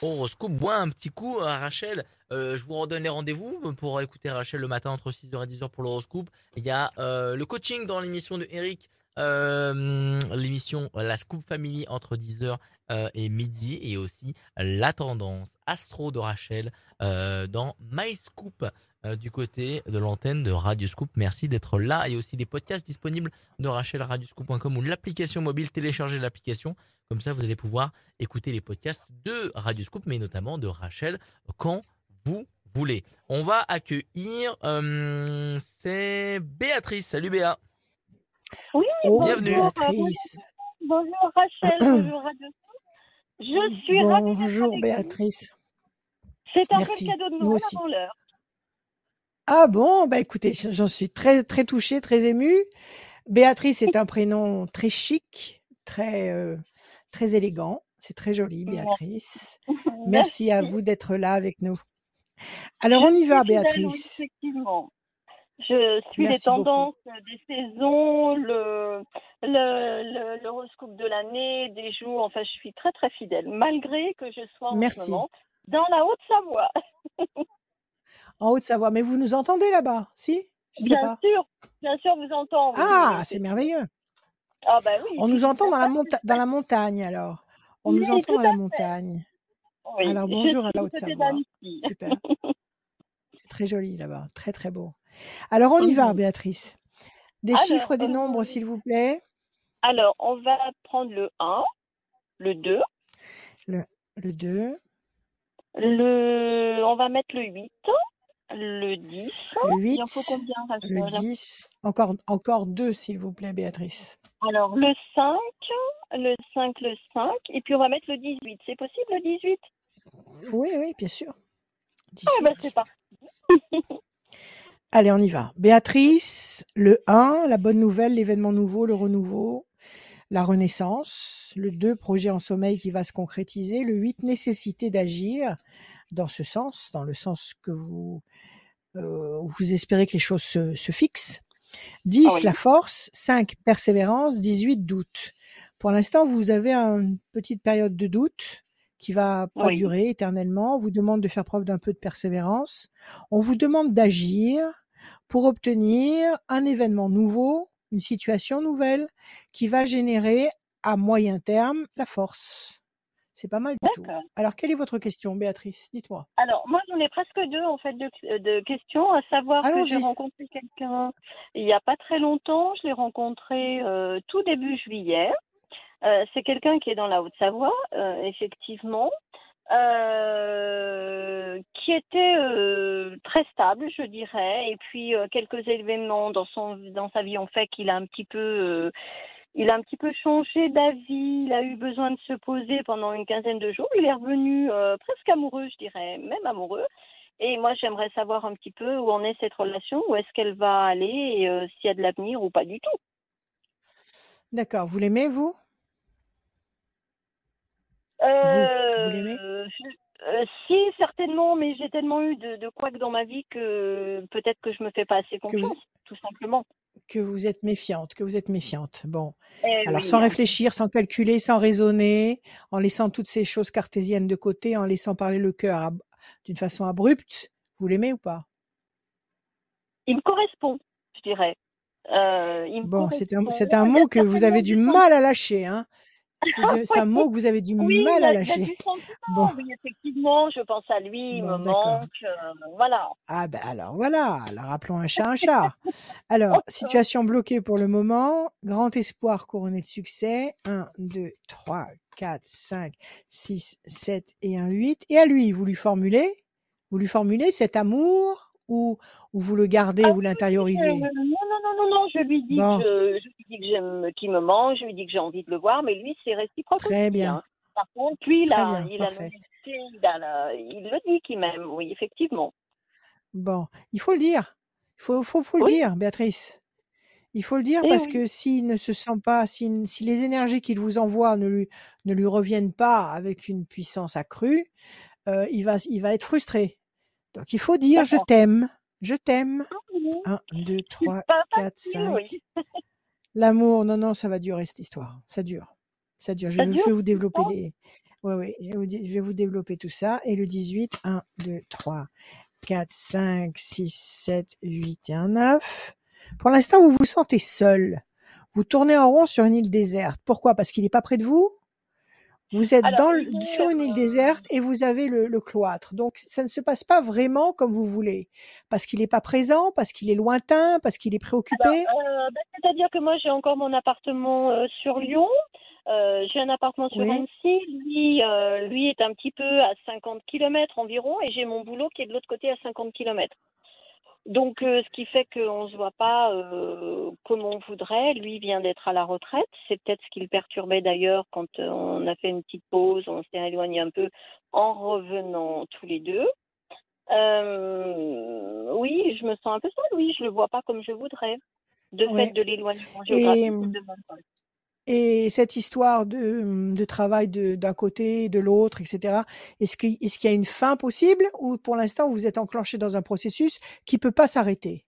horoscope. 0.00 0.52
Bois 0.52 0.76
un 0.76 0.88
petit 0.88 1.10
coup, 1.10 1.38
euh, 1.38 1.44
Rachel. 1.44 2.04
Euh, 2.32 2.56
je 2.56 2.64
vous 2.64 2.74
redonne 2.74 3.02
les 3.02 3.10
rendez-vous 3.10 3.74
pour 3.76 4.00
écouter 4.00 4.30
Rachel 4.30 4.60
le 4.60 4.68
matin 4.68 4.90
entre 4.90 5.10
6h 5.10 5.44
et 5.44 5.46
10h 5.46 5.68
pour 5.68 5.82
l'horoscope. 5.82 6.30
Il 6.56 6.64
y 6.64 6.70
a 6.70 6.90
le 6.96 7.44
coaching 7.44 7.84
dans 7.86 8.00
l'émission 8.00 8.38
de 8.38 8.46
Eric, 8.50 8.90
l'émission 9.18 10.88
La 10.94 11.18
Scoop 11.18 11.44
Family 11.46 11.84
entre 11.88 12.16
10h 12.16 12.56
euh, 12.90 13.08
et 13.12 13.28
midi, 13.28 13.78
et 13.82 13.98
aussi 13.98 14.34
la 14.56 14.94
tendance 14.94 15.58
astro 15.66 16.10
de 16.10 16.18
Rachel 16.18 16.72
dans 17.00 17.76
My 17.90 18.16
Scoop 18.16 18.64
euh, 19.04 19.16
du 19.16 19.30
côté 19.30 19.82
de 19.86 19.98
l'antenne 19.98 20.42
de 20.42 20.50
Radio 20.50 20.86
Scoop. 20.88 21.10
Merci 21.16 21.48
d'être 21.48 21.78
là. 21.78 22.06
Il 22.08 22.12
y 22.12 22.16
a 22.16 22.18
aussi 22.18 22.36
des 22.36 22.46
podcasts 22.46 22.86
disponibles 22.86 23.30
de 23.58 23.68
Rachel 23.68 24.02
radioscoop.com 24.02 24.76
ou 24.76 24.82
l'application 24.82 25.40
mobile. 25.42 25.70
Téléchargez 25.70 26.18
l'application. 26.18 26.76
Comme 27.08 27.20
ça, 27.20 27.32
vous 27.32 27.42
allez 27.44 27.56
pouvoir 27.56 27.90
écouter 28.20 28.52
les 28.52 28.60
podcasts 28.60 29.04
de 29.24 29.52
Radio 29.54 29.84
Scoop, 29.84 30.04
mais 30.06 30.18
notamment 30.18 30.56
de 30.58 30.66
Rachel 30.66 31.18
quand 31.58 31.82
vous 32.24 32.46
voulez. 32.74 33.04
On 33.28 33.42
va 33.42 33.64
accueillir, 33.68 34.56
euh, 34.64 35.58
c'est 35.78 36.40
Béatrice. 36.40 37.06
Salut 37.06 37.28
Béa. 37.30 37.58
Oui, 38.74 38.84
Oh, 39.04 39.22
Bienvenue. 39.22 39.54
bonjour, 39.56 39.72
Béatrice. 39.72 40.38
bonjour 40.86 41.32
Rachel, 41.34 41.78
bonjour 41.80 42.22
Radio 42.22 42.48
Scoop. 42.48 42.58
Je 43.40 43.74
suis 43.84 44.00
Bonjour. 44.04 44.80
Béatrice. 44.80 45.50
C'est 46.54 46.72
un 46.72 46.78
Merci. 46.78 47.06
cadeau 47.06 47.28
de 47.30 47.34
Nous 47.34 47.44
Noël 47.46 47.54
aussi. 47.56 47.76
avant 47.76 47.86
l'heure. 47.88 48.14
Ah 49.46 49.66
bon, 49.66 50.06
bah 50.06 50.18
écoutez, 50.20 50.52
j'en 50.54 50.88
suis 50.88 51.10
très 51.10 51.42
très 51.42 51.64
touchée, 51.64 52.00
très 52.00 52.24
émue. 52.24 52.64
Béatrice 53.28 53.82
est 53.82 53.96
un 53.96 54.06
prénom 54.06 54.66
très 54.66 54.88
chic, 54.90 55.62
très 55.84 56.30
euh, 56.30 56.56
très 57.10 57.34
élégant. 57.34 57.82
C'est 57.98 58.14
très 58.14 58.34
joli, 58.34 58.64
Béatrice. 58.64 59.58
Merci 60.06 60.50
à 60.50 60.62
vous 60.62 60.80
d'être 60.82 61.16
là 61.16 61.32
avec 61.34 61.60
nous. 61.60 61.78
Alors 62.82 63.02
on 63.04 63.14
y 63.14 63.26
va, 63.26 63.42
Béatrice. 63.44 64.20
effectivement. 64.20 64.90
Je 65.58 66.00
suis 66.12 66.22
les 66.24 66.30
Merci 66.30 66.48
beaucoup. 66.50 66.64
tendances 66.64 66.94
des 67.04 67.54
saisons, 67.54 68.34
le 68.34 69.02
le- 69.42 70.02
le- 70.02 70.42
l'horoscope 70.42 70.96
de 70.96 71.06
l'année, 71.06 71.68
des 71.70 71.92
jours. 71.92 72.22
Enfin, 72.24 72.42
je 72.42 72.50
suis 72.50 72.72
très 72.72 72.90
très 72.92 73.10
fidèle, 73.10 73.46
malgré 73.48 74.14
que 74.14 74.30
je 74.32 74.40
sois 74.56 74.70
en 74.70 74.76
Merci. 74.76 75.00
ce 75.06 75.10
moment 75.10 75.30
dans 75.68 75.84
la 75.90 76.04
Haute-Savoie. 76.04 76.68
En 78.42 78.50
Haute-Savoie, 78.50 78.90
mais 78.90 79.02
vous 79.02 79.18
nous 79.18 79.34
entendez 79.34 79.70
là-bas, 79.70 80.08
si? 80.14 80.48
Je 80.76 80.82
sais 80.82 80.88
Bien 80.88 81.00
pas. 81.00 81.18
sûr, 81.22 81.46
bien 81.80 81.96
sûr, 81.98 82.16
vous 82.16 82.34
entend. 82.34 82.70
oui, 82.72 82.76
Ah, 82.80 83.22
c'est 83.24 83.38
merveilleux. 83.38 83.86
Ah 84.66 84.80
bah 84.84 84.90
oui. 85.04 85.16
On 85.20 85.28
nous 85.28 85.44
entend 85.44 85.70
dans 85.70 85.78
la, 85.78 85.88
dans 86.24 86.46
montagne 86.48 87.04
alors. 87.04 87.46
On 87.84 87.92
nous 87.92 88.10
entend 88.10 88.34
dans 88.34 88.40
la 88.40 88.52
montagne. 88.56 89.24
Oui, 89.96 90.10
Alors, 90.10 90.26
bonjour 90.26 90.66
à 90.66 90.70
la 90.74 90.82
Haute-Savoie. 90.82 91.30
Super. 91.86 92.10
C'est 93.34 93.48
très 93.48 93.68
joli 93.68 93.96
là-bas, 93.96 94.26
très 94.34 94.50
très 94.50 94.72
beau. 94.72 94.92
Alors 95.52 95.72
on 95.72 95.78
y 95.84 95.94
va. 95.94 96.12
Béatrice. 96.12 96.76
Des 97.44 97.52
Alors, 97.52 97.64
chiffres, 97.64 97.94
des 97.94 98.06
euh, 98.06 98.08
nombres, 98.08 98.42
s'il 98.42 98.66
vous 98.66 98.80
plaît. 98.80 99.22
Alors, 99.82 100.16
on 100.18 100.34
va 100.42 100.58
prendre 100.82 101.12
le 101.12 101.30
1, 101.38 101.62
le 102.38 102.54
2, 102.56 102.80
Le 103.68 103.84
2, 104.32 104.78
le... 105.76 106.82
on 106.84 106.96
va 106.96 107.08
mettre 107.08 107.36
le 107.36 107.44
8, 107.44 107.72
le 108.54 108.96
10. 108.96 109.30
le 109.70 109.76
8, 109.76 109.94
Il 109.94 110.02
en 110.02 110.06
faut 110.06 110.22
combien, 110.26 110.54
le 110.82 111.02
Rachel 111.02 111.20
10. 111.20 111.68
Encore, 111.82 112.14
encore 112.26 112.66
deux, 112.66 112.92
s'il 112.92 113.18
vous 113.18 113.32
plaît, 113.32 113.52
Béatrice. 113.52 114.18
Alors, 114.48 114.76
le 114.76 114.92
5, 115.14 115.38
le 116.12 116.34
5, 116.54 116.80
le 116.80 116.94
5, 117.14 117.30
et 117.50 117.60
puis 117.60 117.74
on 117.74 117.78
va 117.78 117.88
mettre 117.88 118.06
le 118.08 118.18
18. 118.18 118.60
C'est 118.66 118.76
possible, 118.76 119.06
le 119.10 119.20
18 119.22 119.60
Oui, 120.52 120.68
oui, 120.76 120.92
bien 120.98 121.08
sûr. 121.08 121.34
Ah, 122.26 122.30
ben 122.42 122.52
18. 122.54 122.60
c'est 122.60 122.74
pas. 122.74 122.84
Allez, 124.92 125.10
on 125.10 125.18
y 125.18 125.28
va. 125.28 125.52
Béatrice, 125.56 126.66
le 126.74 126.98
1, 127.06 127.46
la 127.48 127.56
bonne 127.56 127.80
nouvelle, 127.80 128.14
l'événement 128.14 128.52
nouveau, 128.52 128.84
le 128.84 128.94
renouveau, 128.94 129.66
la 130.30 130.44
renaissance. 130.44 131.52
Le 131.56 131.70
2, 131.70 131.96
projet 131.96 132.30
en 132.30 132.38
sommeil 132.38 132.78
qui 132.78 132.90
va 132.90 133.04
se 133.04 133.12
concrétiser. 133.12 133.84
Le 133.84 133.94
8, 133.94 134.22
nécessité 134.22 134.90
d'agir 134.90 135.56
dans 136.12 136.26
ce 136.28 136.44
sens, 136.44 136.90
dans 136.92 137.04
le 137.04 137.14
sens 137.14 137.54
que 137.62 137.70
vous, 137.72 138.22
euh, 138.96 139.38
vous 139.58 139.72
espérez 139.72 140.06
que 140.06 140.12
les 140.12 140.18
choses 140.18 140.42
se, 140.42 140.74
se 140.74 140.92
fixent. 140.92 141.40
10, 142.04 142.26
Ah 142.28 142.34
oui. 142.36 142.42
la 142.42 142.52
force. 142.52 143.10
5, 143.12 143.54
persévérance. 143.64 144.40
18, 144.40 144.84
doute. 144.84 145.32
Pour 145.78 145.90
l'instant, 145.90 146.26
vous 146.26 146.50
avez 146.50 146.72
une 146.74 147.18
petite 147.32 147.62
période 147.62 147.96
de 147.96 148.06
doute 148.06 148.64
qui 148.98 149.12
va 149.12 149.48
pas 149.54 149.66
Oui. 149.66 149.76
durer 149.76 150.08
éternellement. 150.10 150.76
On 150.76 150.78
vous 150.78 150.90
demande 150.92 151.20
de 151.22 151.28
faire 151.28 151.44
preuve 151.44 151.64
d'un 151.64 151.78
peu 151.78 151.92
de 151.92 151.98
persévérance. 151.98 152.88
On 153.30 153.40
vous 153.40 153.56
demande 153.56 153.92
d'agir 153.94 154.62
pour 155.28 155.46
obtenir 155.46 156.38
un 156.48 156.64
événement 156.66 157.08
nouveau, 157.08 157.70
une 157.90 158.00
situation 158.00 158.60
nouvelle 158.62 159.08
qui 159.50 159.66
va 159.66 159.86
générer 159.86 160.48
à 160.84 160.96
moyen 160.96 161.40
terme 161.40 161.86
la 161.96 162.06
force. 162.06 162.81
C'est 163.42 163.50
pas 163.50 163.58
mal 163.58 163.72
du 163.72 163.88
tout. 163.96 164.04
Alors, 164.36 164.54
quelle 164.54 164.70
est 164.70 164.76
votre 164.76 164.98
question, 164.98 165.34
Béatrice? 165.34 165.90
Dites-moi. 165.92 166.26
Alors, 166.36 166.62
moi, 166.68 166.80
j'en 166.88 166.96
ai 167.00 167.08
presque 167.08 167.40
deux, 167.50 167.64
en 167.64 167.76
fait, 167.76 167.92
de, 167.94 168.08
de 168.38 168.60
questions, 168.60 169.12
à 169.12 169.20
savoir 169.30 169.64
que 169.64 169.82
j'ai 169.82 169.96
rencontré 169.96 170.46
quelqu'un 170.46 171.10
il 171.56 171.64
n'y 171.64 171.72
a 171.72 171.80
pas 171.80 171.96
très 171.96 172.20
longtemps. 172.20 172.72
Je 172.76 172.86
l'ai 172.86 172.92
rencontré 172.92 173.82
euh, 173.82 174.20
tout 174.28 174.44
début 174.44 174.76
juillet. 174.76 175.32
Euh, 176.04 176.24
c'est 176.32 176.44
quelqu'un 176.44 176.78
qui 176.78 176.90
est 176.90 176.94
dans 176.94 177.08
la 177.08 177.20
Haute-Savoie, 177.20 177.74
euh, 177.94 178.22
effectivement, 178.22 179.10
euh, 179.72 181.60
qui 181.74 181.90
était 181.94 182.36
euh, 182.38 183.16
très 183.24 183.42
stable, 183.52 183.88
je 183.90 184.02
dirais. 184.02 184.70
Et 184.70 184.76
puis, 184.76 185.16
euh, 185.16 185.26
quelques 185.32 185.66
événements 185.66 186.30
dans, 186.30 186.44
son, 186.44 186.76
dans 186.76 187.10
sa 187.10 187.22
vie 187.22 187.38
ont 187.38 187.48
fait 187.48 187.66
qu'il 187.66 187.90
a 187.90 187.96
un 187.96 188.06
petit 188.06 188.24
peu... 188.24 188.92
il 189.54 189.68
a 189.70 189.74
un 189.74 189.82
petit 189.82 189.96
peu 189.96 190.12
changé 190.22 190.68
d'avis, 190.70 191.44
il 191.46 191.52
a 191.52 191.62
eu 191.62 191.76
besoin 191.76 192.10
de 192.10 192.18
se 192.20 192.32
poser 192.34 192.82
pendant 192.84 193.12
une 193.12 193.26
quinzaine 193.26 193.58
de 193.58 193.72
jours. 193.72 193.88
Il 193.96 194.04
est 194.04 194.12
revenu 194.12 194.70
euh, 194.70 194.96
presque 194.98 195.28
amoureux, 195.28 195.68
je 195.70 195.76
dirais, 195.78 196.18
même 196.18 196.46
amoureux. 196.46 196.86
Et 197.40 197.58
moi, 197.58 197.74
j'aimerais 197.74 198.10
savoir 198.14 198.44
un 198.44 198.54
petit 198.54 198.70
peu 198.70 198.98
où 198.98 199.10
en 199.10 199.22
est 199.24 199.36
cette 199.40 199.54
relation, 199.54 200.02
où 200.08 200.16
est-ce 200.16 200.32
qu'elle 200.34 200.54
va 200.54 200.84
aller, 200.84 201.34
et 201.38 201.48
euh, 201.48 201.66
s'il 201.68 201.88
y 201.88 201.90
a 201.90 201.94
de 201.94 202.02
l'avenir 202.02 202.42
ou 202.42 202.50
pas 202.50 202.64
du 202.64 202.78
tout. 202.80 202.98
D'accord. 204.52 204.86
Vous 204.86 204.98
l'aimez, 204.98 205.28
vous? 205.28 205.54
Euh, 208.22 209.10
l'aimez? 209.10 209.36
je- 209.38 210.01
euh, 210.28 210.44
Si, 210.66 210.76
certainement, 210.98 211.56
mais 211.56 211.74
j'ai 211.76 211.88
tellement 211.90 212.22
eu 212.22 212.36
de, 212.36 212.56
de 212.56 212.68
couacs 212.68 212.98
dans 212.98 213.10
ma 213.10 213.24
vie 213.24 213.44
que 213.50 214.24
peut-être 214.30 214.60
que 214.62 214.72
je 214.72 214.82
me 214.82 214.90
fais 214.90 215.04
pas 215.04 215.16
assez 215.16 215.38
vous- 215.42 215.48
confiance, 215.48 215.78
tout 216.04 216.16
simplement. 216.16 216.64
Que 217.08 217.18
vous 217.18 217.46
êtes 217.46 217.62
méfiante, 217.62 218.14
que 218.14 218.22
vous 218.22 218.36
êtes 218.36 218.48
méfiante. 218.48 219.02
Bon. 219.06 219.34
Eh 219.64 219.88
Alors, 219.88 220.00
oui, 220.00 220.06
sans 220.06 220.18
hein. 220.18 220.22
réfléchir, 220.22 220.72
sans 220.72 220.88
calculer, 220.88 221.38
sans 221.38 221.58
raisonner, 221.58 222.40
en 222.70 222.78
laissant 222.78 223.10
toutes 223.10 223.26
ces 223.26 223.44
choses 223.44 223.70
cartésiennes 223.70 224.26
de 224.26 224.36
côté, 224.36 224.76
en 224.76 224.84
laissant 224.84 225.14
parler 225.14 225.38
le 225.38 225.52
cœur 225.52 225.78
ab- 225.80 226.02
d'une 226.44 226.56
façon 226.56 226.84
abrupte, 226.84 227.50
vous 227.78 227.88
l'aimez 227.88 228.12
ou 228.12 228.18
pas? 228.18 228.46
Il 230.06 230.16
me 230.16 230.20
correspond, 230.20 230.78
je 231.16 231.22
dirais. 231.22 231.56
Euh, 232.18 232.66
il 232.68 232.82
me 232.82 232.86
Bon, 232.86 233.08
c'est 233.10 233.32
un, 233.34 233.44
un 233.82 233.84
mot 233.84 234.06
que 234.06 234.18
vous 234.18 234.44
avez 234.44 234.62
du 234.62 234.76
mal 234.76 235.12
à 235.12 235.20
lâcher. 235.20 235.66
Hein 235.66 235.86
c'est, 236.46 236.98
un 236.98 237.04
mot 237.06 237.28
que 237.28 237.34
vous 237.34 237.46
avez 237.46 237.60
du 237.60 237.74
Oui, 237.74 238.02
mal 238.04 238.24
à 238.24 238.32
lâcher. 238.32 238.60
du 238.60 238.76
sentiment, 238.82 239.02
Bon. 239.36 239.48
oui, 239.56 239.64
effectivement, 239.72 240.50
je 240.50 240.60
pense 240.60 240.84
à 240.90 241.00
lui, 241.00 241.38
il 241.38 241.42
Bon, 241.42 241.48
me 241.58 241.58
manque, 241.58 242.08
euh, 242.24 242.52
voilà. 242.76 243.08
Ah 243.28 243.46
ben 243.48 243.60
alors 243.64 243.94
voilà, 243.94 244.42
alors 244.48 244.64
rappelons 244.64 244.98
un 244.98 245.06
chat 245.06 245.26
un 245.28 245.36
chat. 245.36 245.74
Alors, 246.28 246.62
situation 246.68 247.24
bloquée 247.24 247.60
pour 247.60 247.78
le 247.78 247.86
moment, 247.88 248.50
grand 248.64 248.94
espoir 248.96 249.46
couronné 249.46 249.80
de 249.80 249.86
succès, 249.86 250.54
1, 250.64 250.88
2, 250.98 251.32
3, 251.48 251.88
4, 252.16 252.40
5, 252.44 252.94
6, 253.28 253.78
7 253.86 254.34
et 254.42 254.58
un 254.58 254.68
8. 254.68 255.04
Et 255.10 255.18
à 255.18 255.26
lui, 255.26 255.52
vous 255.52 255.64
lui 255.64 255.74
formulez, 255.74 256.44
vous 256.90 256.98
lui 256.98 257.06
formulez 257.06 257.50
cet 257.50 257.76
amour 257.76 258.52
ou, 258.68 258.98
ou 259.32 259.40
vous 259.40 259.56
le 259.56 259.66
gardez, 259.66 260.04
Ah 260.04 260.12
vous 260.12 260.20
oui, 260.20 260.24
l'intériorisez? 260.24 260.88
Euh, 260.88 260.92
non, 260.92 261.00
non, 261.14 261.58
non, 261.62 261.84
non, 261.84 261.90
non, 261.90 262.08
je 262.14 262.20
lui 262.20 262.42
dis 262.44 262.56
Bon. 262.56 262.78
que 262.78 263.18
je, 263.18 263.28
dis 263.52 263.60
que 263.60 263.66
j'aime, 263.66 264.12
qu'il 264.16 264.30
me 264.30 264.40
manque, 264.40 264.76
je 264.78 264.84
lui 264.84 264.94
dis 264.94 265.06
que 265.06 265.12
j'ai 265.12 265.18
envie 265.18 265.42
de 265.44 265.50
le 265.50 265.58
voir, 265.58 265.82
mais 265.82 265.94
lui, 265.94 266.16
c'est 266.24 266.34
réciproque 266.34 266.80
Très 266.80 267.08
aussi, 267.08 267.10
bien. 267.10 267.36
hein. 267.36 267.42
Par 267.74 267.86
contre, 267.94 268.28
lui, 268.28 268.44
bien, 268.44 268.56
il 268.56 269.02
a 269.02 269.06
il, 269.66 270.06
a 270.06 270.18
la- 270.18 270.54
il 270.54 270.82
le 270.90 271.10
dit 271.10 271.20
qu'il 271.22 271.38
m'aime, 271.38 271.70
oui, 271.72 271.90
effectivement. 271.92 272.52
Bon, 273.34 273.66
il 273.92 274.00
faut 274.00 274.12
le 274.12 274.18
dire. 274.18 274.56
Il 274.98 275.02
faut, 275.04 275.22
faut, 275.22 275.42
faut 275.42 275.58
le 275.58 275.64
dire, 275.64 275.96
Béatrice. 275.96 276.60
Il 277.34 277.42
faut 277.42 277.56
le 277.56 277.62
dire 277.62 277.80
Eh 277.84 277.88
parce 277.88 278.06
oui. 278.06 278.12
que 278.12 278.26
s'il 278.26 278.66
ne 278.66 278.76
se 278.76 278.92
sent 278.92 279.18
pas, 279.24 279.46
si, 279.46 279.70
si 279.86 280.04
les 280.04 280.22
énergies 280.22 280.60
qu'il 280.60 280.78
vous 280.78 280.98
envoie 280.98 281.36
ne 281.36 281.46
lui, 281.48 281.68
ne 282.04 282.12
lui 282.14 282.26
reviennent 282.26 282.74
pas 282.74 283.10
avec 283.10 283.48
une 283.48 283.64
puissance 283.64 284.16
accrue, 284.16 284.70
euh, 285.28 285.46
il, 285.50 285.64
va, 285.64 285.76
il 285.88 286.00
va 286.02 286.12
être 286.12 286.24
frustré. 286.24 286.78
Donc 287.34 287.52
il 287.54 287.58
faut 287.58 287.78
dire 287.78 288.04
je 288.04 288.16
t'aime, 288.26 288.68
je 289.00 289.14
t'aime. 289.14 289.64
Mhm. 289.94 290.20
1, 290.26 290.40
2, 290.52 290.76
C'est 290.76 290.88
3, 290.90 291.22
pas 291.26 291.44
4, 291.50 291.72
facile, 291.78 292.02
5. 292.02 292.36
L'amour, 293.34 293.84
non, 293.84 293.96
non, 293.96 294.14
ça 294.14 294.28
va 294.28 294.38
durer 294.38 294.66
cette 294.66 294.78
histoire. 294.78 295.20
Ça 295.26 295.42
dure. 295.42 295.74
Ça 296.18 296.34
dure. 296.34 296.50
Je 296.50 296.56
Ça 296.58 296.64
vais, 296.64 296.72
je 296.72 296.76
dure, 296.76 296.86
vais 296.86 296.92
vous 296.92 297.02
développer 297.02 297.42
les. 297.50 297.74
Oui, 298.22 298.34
oui, 298.34 298.54
je 298.60 298.68
vais, 298.68 298.76
vous, 298.76 298.84
je 298.90 299.12
vais 299.12 299.20
vous 299.20 299.32
développer 299.32 299.76
tout 299.76 299.88
ça. 299.88 300.20
Et 300.24 300.36
le 300.36 300.46
18, 300.46 301.00
1, 301.02 301.22
2, 301.38 301.62
3, 301.68 302.06
4, 302.66 302.88
5, 302.92 303.58
6, 303.58 303.94
7, 303.94 304.56
8 304.62 305.10
et 305.10 305.14
un 305.14 305.28
9. 305.28 305.96
Pour 306.38 306.50
l'instant, 306.50 306.80
vous 306.82 306.96
vous 306.98 307.04
sentez 307.04 307.38
seul. 307.38 308.02
Vous 308.54 308.64
tournez 308.64 308.96
en 308.96 309.10
rond 309.10 309.26
sur 309.26 309.44
une 309.44 309.54
île 309.54 309.70
déserte. 309.70 310.20
Pourquoi? 310.24 310.54
Parce 310.54 310.70
qu'il 310.70 310.84
n'est 310.84 310.90
pas 310.90 311.02
près 311.02 311.16
de 311.16 311.24
vous? 311.24 311.50
Vous 312.52 312.74
êtes 312.74 312.84
Alors, 312.84 312.98
dans 312.98 313.12
le- 313.12 313.22
il 313.22 313.42
est, 313.42 313.44
sur 313.44 313.70
une 313.70 313.80
île 313.80 313.94
déserte 313.94 314.44
et 314.50 314.60
vous 314.60 314.82
avez 314.84 315.08
le, 315.08 315.26
le 315.26 315.40
cloître. 315.40 315.94
Donc, 315.94 316.16
ça 316.18 316.42
ne 316.42 316.48
se 316.48 316.60
passe 316.60 316.84
pas 316.84 317.00
vraiment 317.00 317.52
comme 317.52 317.72
vous 317.72 317.86
voulez. 317.86 318.28
Parce 318.68 318.84
qu'il 318.86 319.00
n'est 319.00 319.06
pas 319.06 319.20
présent, 319.20 319.72
parce 319.74 319.92
qu'il 319.92 320.10
est 320.10 320.14
lointain, 320.14 320.78
parce 320.80 320.98
qu'il 320.98 321.14
est 321.14 321.18
préoccupé. 321.18 321.66
Euh, 321.68 322.30
bah, 322.34 322.40
C'est-à-dire 322.62 322.88
que 322.92 322.98
moi, 322.98 323.16
j'ai 323.18 323.30
encore 323.30 323.56
mon 323.56 323.72
appartement 323.72 324.50
euh, 324.50 324.66
sur 324.82 324.98
Lyon. 324.98 325.28
Euh, 325.88 326.24
j'ai 326.32 326.40
un 326.40 326.48
appartement 326.48 326.88
sur 326.90 327.00
Oui. 327.02 327.10
Annecy. 327.10 327.60
Lui, 327.84 328.22
lui 328.68 328.88
est 328.88 329.00
un 329.00 329.12
petit 329.14 329.32
peu 329.32 329.60
à 329.62 329.72
50 329.86 330.22
km 330.26 330.78
environ 330.78 331.20
et 331.22 331.32
j'ai 331.32 331.44
mon 331.44 331.62
boulot 331.62 331.88
qui 331.94 332.02
est 332.02 332.06
de 332.06 332.12
l'autre 332.12 332.28
côté 332.28 332.50
à 332.50 332.56
50 332.62 332.92
km. 332.92 333.34
Donc, 334.26 334.62
euh, 334.62 334.82
ce 334.84 334.90
qui 334.90 335.04
fait 335.06 335.26
qu'on 335.32 335.64
ne 335.64 335.68
se 335.68 335.76
voit 335.76 335.90
pas 335.90 336.32
euh, 336.32 337.10
comme 337.24 337.44
on 337.44 337.58
voudrait. 337.66 338.14
Lui 338.14 338.38
vient 338.38 338.60
d'être 338.60 338.86
à 338.86 338.92
la 338.92 339.04
retraite. 339.04 339.48
C'est 339.66 339.82
peut-être 339.82 340.00
ce 340.04 340.10
qui 340.10 340.20
le 340.20 340.28
perturbait 340.28 340.80
d'ailleurs 340.80 341.24
quand 341.30 341.58
euh, 341.58 341.68
on 341.68 342.06
a 342.06 342.14
fait 342.16 342.28
une 342.28 342.42
petite 342.44 342.64
pause, 342.70 343.04
on 343.08 343.22
s'est 343.24 343.48
éloigné 343.48 343.80
un 343.80 343.90
peu 343.90 344.08
en 344.52 344.74
revenant 344.74 345.66
tous 345.66 345.86
les 345.86 345.98
deux. 346.00 346.26
Oui, 347.10 349.16
je 349.18 349.24
me 349.26 349.34
sens 349.36 349.56
un 349.56 349.60
peu 349.60 349.70
seule. 349.74 349.98
Oui, 349.98 350.14
je 350.16 350.24
le 350.24 350.30
vois 350.30 350.48
pas 350.48 350.62
comme 350.62 350.82
je 350.82 350.92
voudrais. 350.92 351.36
De 351.90 352.06
Ouais. 352.06 352.26
fait 352.26 352.32
de 352.32 352.42
l'éloignement 352.42 353.02
Et, 353.06 353.06
géographique. 353.06 353.72
de. 353.72 353.80
Et 354.86 355.30
cette 355.30 355.56
histoire 355.56 356.06
de, 356.06 356.72
de 356.74 356.84
travail 356.84 357.28
d'un 357.28 357.74
côté, 357.74 358.28
de 358.28 358.38
l'autre, 358.40 358.80
etc., 358.80 359.22
est-ce 359.60 359.76
qu'il 359.76 359.96
est 360.00 360.24
y 360.24 360.28
a 360.28 360.32
une 360.32 360.44
fin 360.44 360.76
possible 360.76 361.24
ou 361.38 361.56
pour 361.58 361.76
l'instant 361.76 362.08
vous 362.10 362.26
êtes 362.26 362.38
enclenché 362.38 362.78
dans 362.78 362.96
un 362.96 363.02
processus 363.02 363.60
qui 363.86 363.98
peut 363.98 364.12
pas 364.12 364.26
s'arrêter? 364.28 364.84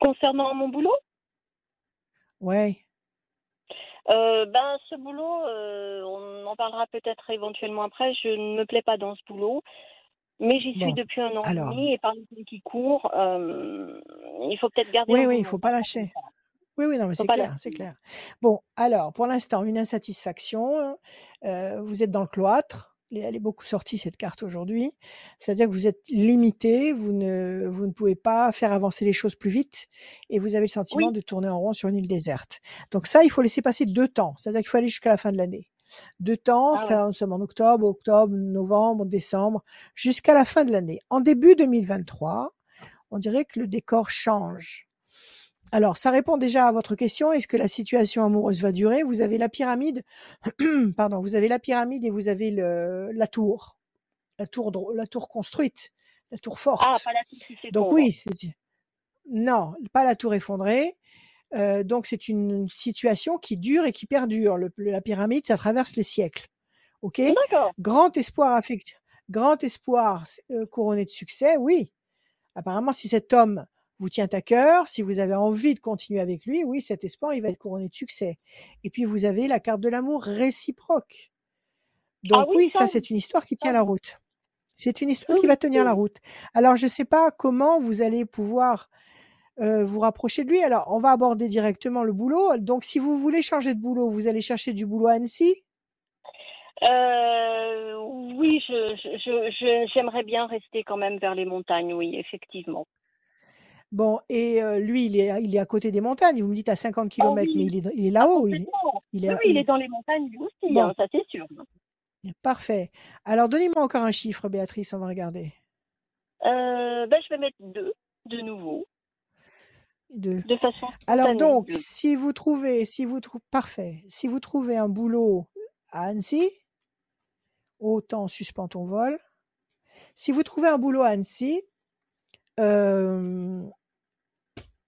Concernant 0.00 0.54
mon 0.54 0.68
boulot, 0.68 0.94
Ouais. 2.40 2.84
euh, 4.10 4.44
ben 4.46 4.78
ce 4.90 4.96
boulot, 4.96 5.44
euh, 5.46 6.02
on 6.04 6.46
en 6.46 6.56
parlera 6.56 6.86
peut-être 6.88 7.30
éventuellement 7.30 7.82
après. 7.84 8.12
Je 8.14 8.28
ne 8.28 8.58
me 8.58 8.66
plais 8.66 8.82
pas 8.82 8.96
dans 8.98 9.14
ce 9.14 9.20
boulot, 9.26 9.62
mais 10.40 10.60
j'y 10.60 10.74
suis 10.74 10.80
Bon, 10.80 10.94
depuis 10.94 11.20
un 11.22 11.36
an 11.36 11.42
alors. 11.44 11.72
et 11.72 11.74
demi 11.74 11.92
et 11.92 11.98
par 11.98 12.14
le 12.14 12.20
temps 12.22 12.42
qui 12.46 12.60
court, 12.62 13.10
euh, 13.14 14.00
il 14.50 14.58
faut 14.58 14.68
peut-être 14.70 14.90
garder. 14.90 15.12
Oui, 15.12 15.20
oui, 15.26 15.38
il 15.38 15.38
boulot, 15.38 15.50
faut 15.50 15.58
pas 15.58 15.72
lâcher. 15.72 16.12
Oui, 16.76 16.86
oui, 16.86 16.98
non, 16.98 17.06
mais 17.06 17.14
c'est 17.14 17.24
clair, 17.34 17.54
c'est 17.58 17.70
clair. 17.70 17.94
Bon, 18.42 18.60
alors, 18.76 19.12
pour 19.12 19.26
l'instant, 19.26 19.62
une 19.64 19.78
insatisfaction. 19.78 20.96
euh, 21.44 21.80
vous 21.82 22.02
êtes 22.02 22.10
dans 22.10 22.22
le 22.22 22.26
cloître. 22.26 22.96
Elle 23.10 23.18
est- 23.18 23.20
Elle 23.22 23.36
est 23.36 23.40
beaucoup 23.40 23.64
sortie, 23.64 23.96
cette 23.98 24.16
carte, 24.16 24.42
aujourd'hui. 24.42 24.90
C'est-à-dire 25.38 25.66
que 25.68 25.72
vous 25.72 25.86
êtes 25.86 26.00
limité, 26.08 26.92
vous 26.92 27.12
ne, 27.12 27.64
vous 27.66 27.86
ne 27.86 27.92
pouvez 27.92 28.14
pas 28.16 28.50
faire 28.50 28.72
avancer 28.72 29.04
les 29.04 29.12
choses 29.12 29.36
plus 29.36 29.50
vite 29.50 29.86
et 30.30 30.38
vous 30.40 30.54
avez 30.56 30.64
le 30.64 30.70
sentiment 30.72 31.08
Oui. 31.08 31.12
de 31.12 31.20
tourner 31.20 31.48
en 31.48 31.60
rond 31.60 31.72
sur 31.74 31.88
une 31.88 31.96
île 31.96 32.08
déserte. 32.08 32.60
Donc 32.90 33.06
ça, 33.06 33.22
il 33.22 33.30
faut 33.30 33.42
laisser 33.42 33.62
passer 33.62 33.84
deux 33.86 34.08
temps. 34.08 34.34
C'est-à-dire 34.36 34.62
qu'il 34.62 34.68
faut 34.68 34.78
aller 34.78 34.88
jusqu'à 34.88 35.10
la 35.10 35.16
fin 35.16 35.30
de 35.30 35.36
l'année. 35.36 35.70
Deux 36.18 36.36
temps, 36.38 36.72
Ah 36.74 36.76
ça, 36.78 37.06
nous 37.06 37.12
sommes 37.12 37.32
en 37.34 37.40
octobre, 37.40 37.86
octobre, 37.86 38.34
novembre, 38.34 39.04
décembre, 39.04 39.62
jusqu'à 39.94 40.34
la 40.34 40.44
fin 40.44 40.64
de 40.64 40.72
l'année. 40.72 40.98
En 41.10 41.20
début 41.20 41.54
2023, 41.54 42.52
on 43.12 43.18
dirait 43.18 43.44
que 43.44 43.60
le 43.60 43.68
décor 43.68 44.10
change. 44.10 44.88
Alors, 45.74 45.96
ça 45.96 46.12
répond 46.12 46.36
déjà 46.36 46.68
à 46.68 46.72
votre 46.72 46.94
question. 46.94 47.32
Est-ce 47.32 47.48
que 47.48 47.56
la 47.56 47.66
situation 47.66 48.24
amoureuse 48.24 48.62
va 48.62 48.70
durer? 48.70 49.02
Vous 49.02 49.22
avez 49.22 49.38
la 49.38 49.48
pyramide, 49.48 50.04
pardon, 50.96 51.20
vous 51.20 51.34
avez 51.34 51.48
la 51.48 51.58
pyramide 51.58 52.04
et 52.04 52.10
vous 52.10 52.28
avez 52.28 52.52
le, 52.52 53.10
la 53.12 53.26
tour, 53.26 53.76
la 54.38 54.46
tour, 54.46 54.70
dro- 54.70 54.92
la 54.94 55.08
tour 55.08 55.28
construite, 55.28 55.90
la 56.30 56.38
tour 56.38 56.60
forte. 56.60 56.84
Ah, 56.86 56.96
pas 57.04 57.12
la 57.12 57.24
tour 57.28 57.38
qui 57.60 57.70
Donc 57.72 57.90
oui, 57.90 58.16
non, 59.28 59.74
pas 59.92 60.04
la 60.04 60.14
tour 60.14 60.32
effondrée. 60.34 60.96
Euh, 61.56 61.82
donc 61.82 62.06
c'est 62.06 62.28
une 62.28 62.68
situation 62.68 63.36
qui 63.36 63.56
dure 63.56 63.84
et 63.84 63.90
qui 63.90 64.06
perdure. 64.06 64.56
Le- 64.56 64.72
la 64.76 65.00
pyramide, 65.00 65.44
ça 65.44 65.56
traverse 65.56 65.96
les 65.96 66.04
siècles. 66.04 66.46
Ok? 67.02 67.20
D'accord. 67.20 67.72
Grand 67.80 68.16
espoir 68.16 68.54
affectif, 68.54 69.00
grand 69.28 69.60
espoir 69.64 70.22
euh, 70.52 70.66
couronné 70.66 71.02
de 71.04 71.10
succès, 71.10 71.56
oui. 71.56 71.90
Apparemment, 72.54 72.92
si 72.92 73.08
cet 73.08 73.32
homme 73.32 73.66
vous 73.98 74.08
tient 74.08 74.28
à 74.32 74.40
cœur, 74.40 74.88
si 74.88 75.02
vous 75.02 75.18
avez 75.20 75.34
envie 75.34 75.74
de 75.74 75.80
continuer 75.80 76.20
avec 76.20 76.46
lui, 76.46 76.64
oui, 76.64 76.80
cet 76.80 77.04
espoir, 77.04 77.34
il 77.34 77.42
va 77.42 77.48
être 77.48 77.58
couronné 77.58 77.88
de 77.88 77.94
succès. 77.94 78.38
Et 78.82 78.90
puis, 78.90 79.04
vous 79.04 79.24
avez 79.24 79.46
la 79.48 79.60
carte 79.60 79.80
de 79.80 79.88
l'amour 79.88 80.22
réciproque. 80.22 81.32
Donc 82.24 82.38
Ah 82.42 82.46
oui, 82.48 82.56
oui, 82.56 82.70
ça, 82.70 82.86
c'est 82.86 83.10
une 83.10 83.16
histoire 83.16 83.44
qui 83.44 83.56
tient 83.56 83.72
la 83.72 83.82
route. 83.82 84.18
C'est 84.76 85.00
une 85.00 85.10
histoire 85.10 85.36
Oui, 85.36 85.42
qui 85.42 85.46
va 85.46 85.52
oui, 85.54 85.58
tenir 85.58 85.84
la 85.84 85.92
route. 85.92 86.16
Alors, 86.54 86.74
je 86.76 86.84
ne 86.86 86.90
sais 86.90 87.04
pas 87.04 87.30
comment 87.30 87.78
vous 87.78 88.02
allez 88.02 88.24
pouvoir 88.24 88.90
euh, 89.60 89.84
vous 89.84 90.00
rapprocher 90.00 90.42
de 90.42 90.50
lui. 90.50 90.62
Alors, 90.62 90.86
on 90.88 90.98
va 90.98 91.10
aborder 91.10 91.46
directement 91.48 92.02
le 92.02 92.12
boulot. 92.12 92.56
Donc, 92.58 92.82
si 92.82 92.98
vous 92.98 93.18
voulez 93.18 93.42
changer 93.42 93.74
de 93.74 93.80
boulot, 93.80 94.10
vous 94.10 94.26
allez 94.26 94.40
chercher 94.40 94.72
du 94.72 94.86
boulot 94.86 95.06
à 95.06 95.12
Annecy? 95.12 95.64
Euh, 96.82 97.96
oui, 98.36 98.60
je, 98.66 98.88
je, 98.96 99.18
je- 99.18 99.50
je- 99.60 99.90
j'aimerais 99.94 100.24
bien 100.24 100.46
rester 100.46 100.82
quand 100.82 100.96
même 100.96 101.18
vers 101.18 101.34
les 101.34 101.44
montagnes, 101.44 101.94
oui, 101.94 102.16
effectivement. 102.16 102.86
Bon, 103.94 104.18
et 104.28 104.60
euh, 104.60 104.80
lui, 104.80 105.06
il 105.06 105.16
est, 105.20 105.40
il 105.44 105.54
est 105.54 105.58
à 105.60 105.66
côté 105.66 105.92
des 105.92 106.00
montagnes. 106.00 106.42
Vous 106.42 106.48
me 106.48 106.54
dites 106.54 106.68
à 106.68 106.74
50 106.74 107.06
Ah 107.06 107.08
km, 107.14 107.34
mais 107.36 107.42
oui, 107.62 107.66
il 107.70 107.76
est, 107.76 107.92
il 107.94 108.06
est 108.06 108.10
là-haut. 108.10 108.48
Il, 108.48 108.54
est- 108.56 108.66
il 109.12 109.22
Oui, 109.22 109.28
est, 109.28 109.34
oui, 109.34 109.40
il 109.50 109.56
est 109.56 109.62
dans 109.64 109.76
les 109.76 109.86
montagnes 109.86 110.28
lui 110.28 110.38
aussi, 110.38 110.74
Bon, 110.74 110.82
hein, 110.86 110.94
ça 110.96 111.04
c'est 111.12 111.24
sûr. 111.28 111.46
parfait. 112.42 112.90
Alors, 113.24 113.48
donnez-moi 113.48 113.80
encore 113.84 114.02
un 114.02 114.10
chiffre, 114.10 114.48
Béatrice, 114.48 114.92
on 114.94 114.98
va 114.98 115.06
regarder. 115.06 115.52
Euh, 116.44 117.06
ben, 117.06 117.22
je 117.22 117.28
vais 117.34 117.38
mettre 117.38 117.56
deux, 117.60 117.94
de 118.26 118.40
nouveau, 118.40 118.84
Deux. 120.10 120.42
de 120.42 120.56
façon 120.56 120.88
Alors 121.06 121.36
donc, 121.36 121.68
deux. 121.68 121.74
si 121.76 122.16
vous 122.16 122.32
trouvez, 122.32 122.84
si 122.86 123.04
vous 123.04 123.20
trouvez, 123.20 123.44
parfait, 123.52 124.02
si 124.08 124.26
vous 124.26 124.40
trouvez 124.40 124.76
un 124.76 124.88
boulot 124.88 125.46
à 125.92 126.06
Annecy, 126.06 126.50
autant 127.78 128.26
suspend 128.26 128.66
ton 128.66 128.84
vol. 128.84 129.20
Si 130.16 130.32
vous 130.32 130.42
trouvez 130.42 130.66
un 130.68 130.78
boulot 130.78 131.02
à 131.02 131.10
Annecy, 131.10 131.62
euh, 132.60 133.62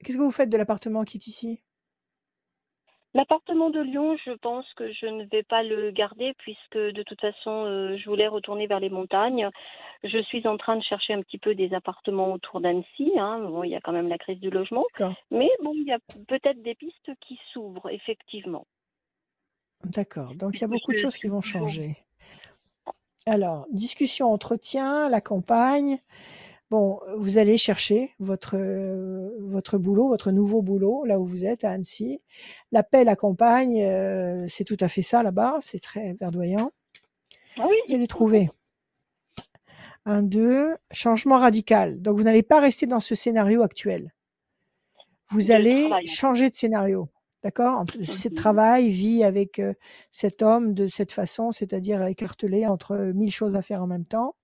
qu'est-ce 0.04 0.16
que 0.16 0.22
vous 0.22 0.30
faites 0.30 0.50
de 0.50 0.56
l'appartement 0.56 1.04
qui 1.04 1.16
est 1.18 1.26
ici? 1.26 1.62
L'appartement 3.16 3.70
de 3.70 3.80
Lyon, 3.80 4.14
je 4.26 4.32
pense 4.32 4.66
que 4.74 4.92
je 4.92 5.06
ne 5.06 5.24
vais 5.32 5.42
pas 5.42 5.62
le 5.62 5.90
garder 5.90 6.34
puisque 6.36 6.76
de 6.76 7.02
toute 7.02 7.18
façon, 7.18 7.64
euh, 7.64 7.96
je 7.96 8.04
voulais 8.10 8.28
retourner 8.28 8.66
vers 8.66 8.78
les 8.78 8.90
montagnes. 8.90 9.48
Je 10.04 10.22
suis 10.24 10.46
en 10.46 10.58
train 10.58 10.76
de 10.76 10.82
chercher 10.82 11.14
un 11.14 11.22
petit 11.22 11.38
peu 11.38 11.54
des 11.54 11.72
appartements 11.72 12.30
autour 12.34 12.60
d'Annecy. 12.60 13.12
Hein. 13.16 13.40
Bon, 13.48 13.64
il 13.64 13.70
y 13.70 13.74
a 13.74 13.80
quand 13.80 13.92
même 13.92 14.08
la 14.08 14.18
crise 14.18 14.38
du 14.38 14.50
logement, 14.50 14.84
mais 15.30 15.48
bon, 15.62 15.72
il 15.72 15.84
y 15.84 15.92
a 15.92 15.98
peut-être 16.28 16.60
des 16.62 16.74
pistes 16.74 17.10
qui 17.22 17.40
s'ouvrent, 17.54 17.88
effectivement. 17.88 18.66
d'accord. 19.82 20.34
Donc 20.34 20.56
il 20.56 20.60
y 20.60 20.64
a 20.64 20.68
beaucoup 20.68 20.92
de 20.92 20.98
choses 20.98 21.16
qui 21.16 21.28
vont 21.28 21.40
changer. 21.40 21.96
Alors, 23.24 23.66
discussion, 23.72 24.30
entretien, 24.30 25.08
la 25.08 25.22
campagne. 25.22 26.00
Bon, 26.70 26.98
vous 27.16 27.38
allez 27.38 27.58
chercher 27.58 28.12
votre 28.18 28.56
euh, 28.56 29.30
votre 29.38 29.78
boulot, 29.78 30.08
votre 30.08 30.32
nouveau 30.32 30.62
boulot, 30.62 31.04
là 31.04 31.20
où 31.20 31.24
vous 31.24 31.44
êtes 31.44 31.62
à 31.62 31.70
Annecy. 31.70 32.20
L'appel 32.72 33.08
à 33.08 33.14
campagne, 33.14 33.82
euh, 33.82 34.46
c'est 34.48 34.64
tout 34.64 34.76
à 34.80 34.88
fait 34.88 35.02
ça 35.02 35.22
là-bas, 35.22 35.58
c'est 35.60 35.78
très 35.78 36.14
verdoyant. 36.14 36.72
Ah 37.58 37.66
oui, 37.68 37.76
Vous 37.88 37.94
allez 37.94 38.08
trouver 38.08 38.50
un, 40.04 40.22
deux, 40.22 40.76
changement 40.90 41.36
radical. 41.36 42.02
Donc 42.02 42.16
vous 42.18 42.24
n'allez 42.24 42.42
pas 42.42 42.60
rester 42.60 42.86
dans 42.86 43.00
ce 43.00 43.14
scénario 43.14 43.62
actuel. 43.62 44.12
Vous 45.30 45.50
allez 45.50 45.88
changer 46.06 46.50
de 46.50 46.54
scénario. 46.54 47.08
D'accord? 47.42 47.84
Plus, 47.86 48.06
C'est 48.06 48.30
Mhm. 48.30 48.36
travail, 48.36 48.90
vie 48.90 49.22
avec 49.22 49.60
euh, 49.60 49.72
cet 50.10 50.42
homme 50.42 50.74
de 50.74 50.88
cette 50.88 51.12
façon, 51.12 51.52
c'est-à-dire 51.52 52.02
écartelé 52.04 52.66
entre 52.66 53.12
mille 53.14 53.30
choses 53.30 53.54
à 53.54 53.62
faire 53.62 53.82
en 53.82 53.86
même 53.86 54.04
temps. 54.04 54.34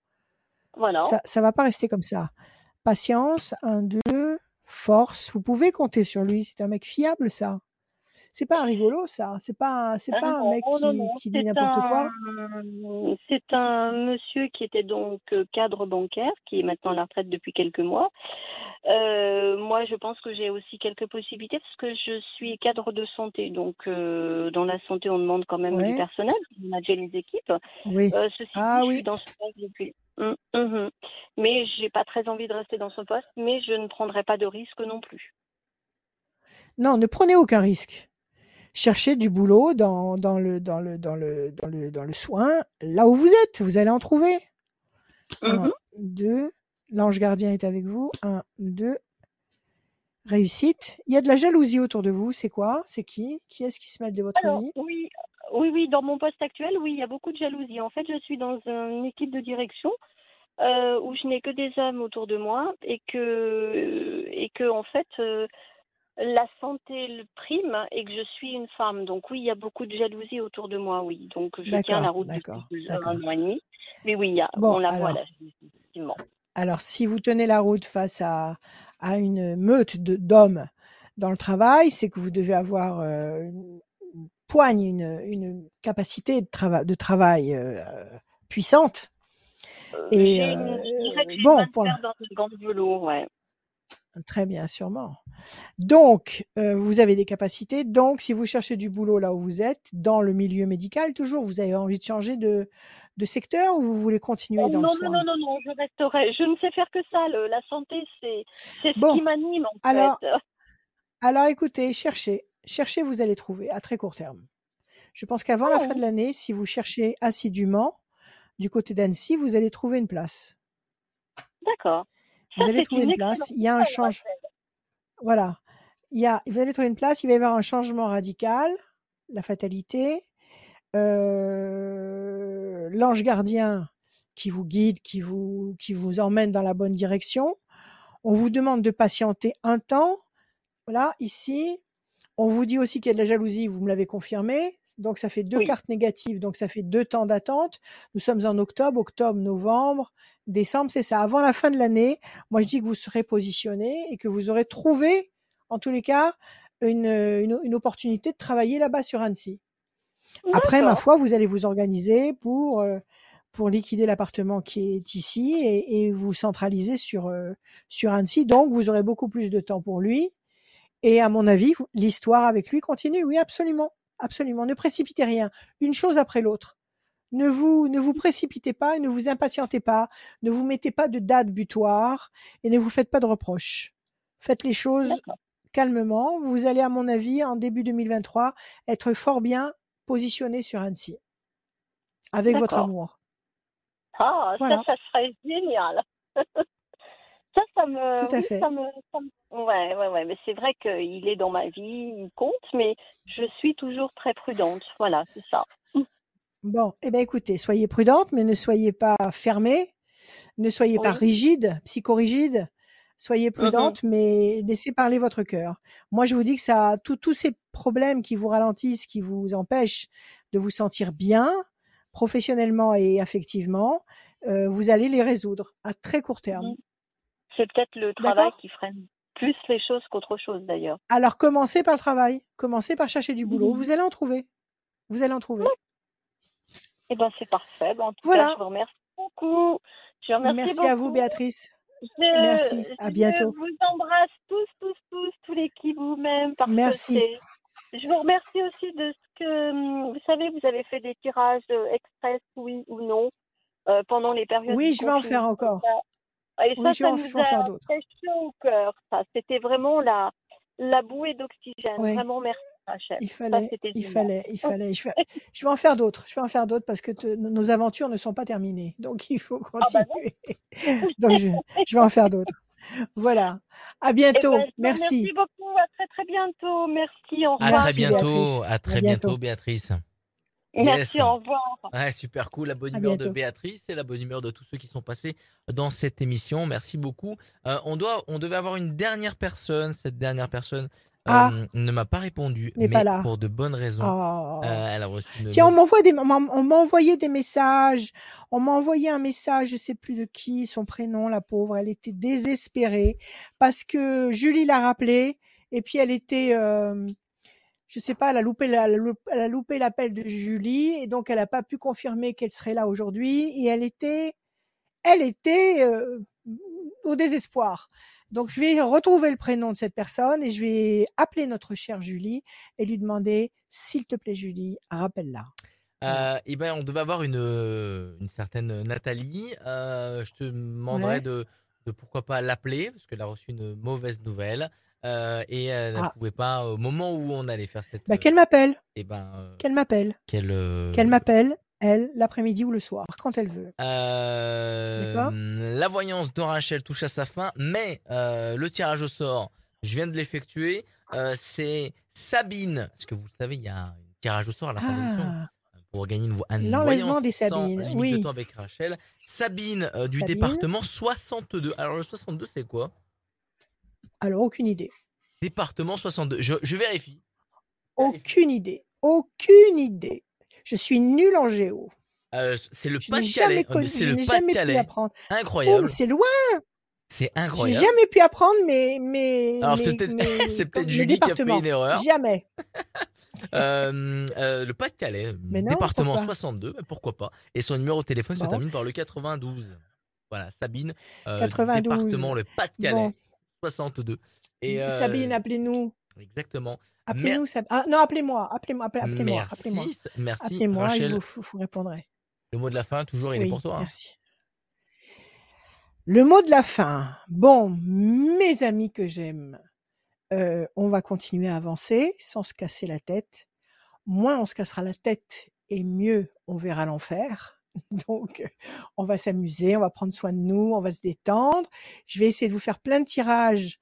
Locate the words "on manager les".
26.58-27.10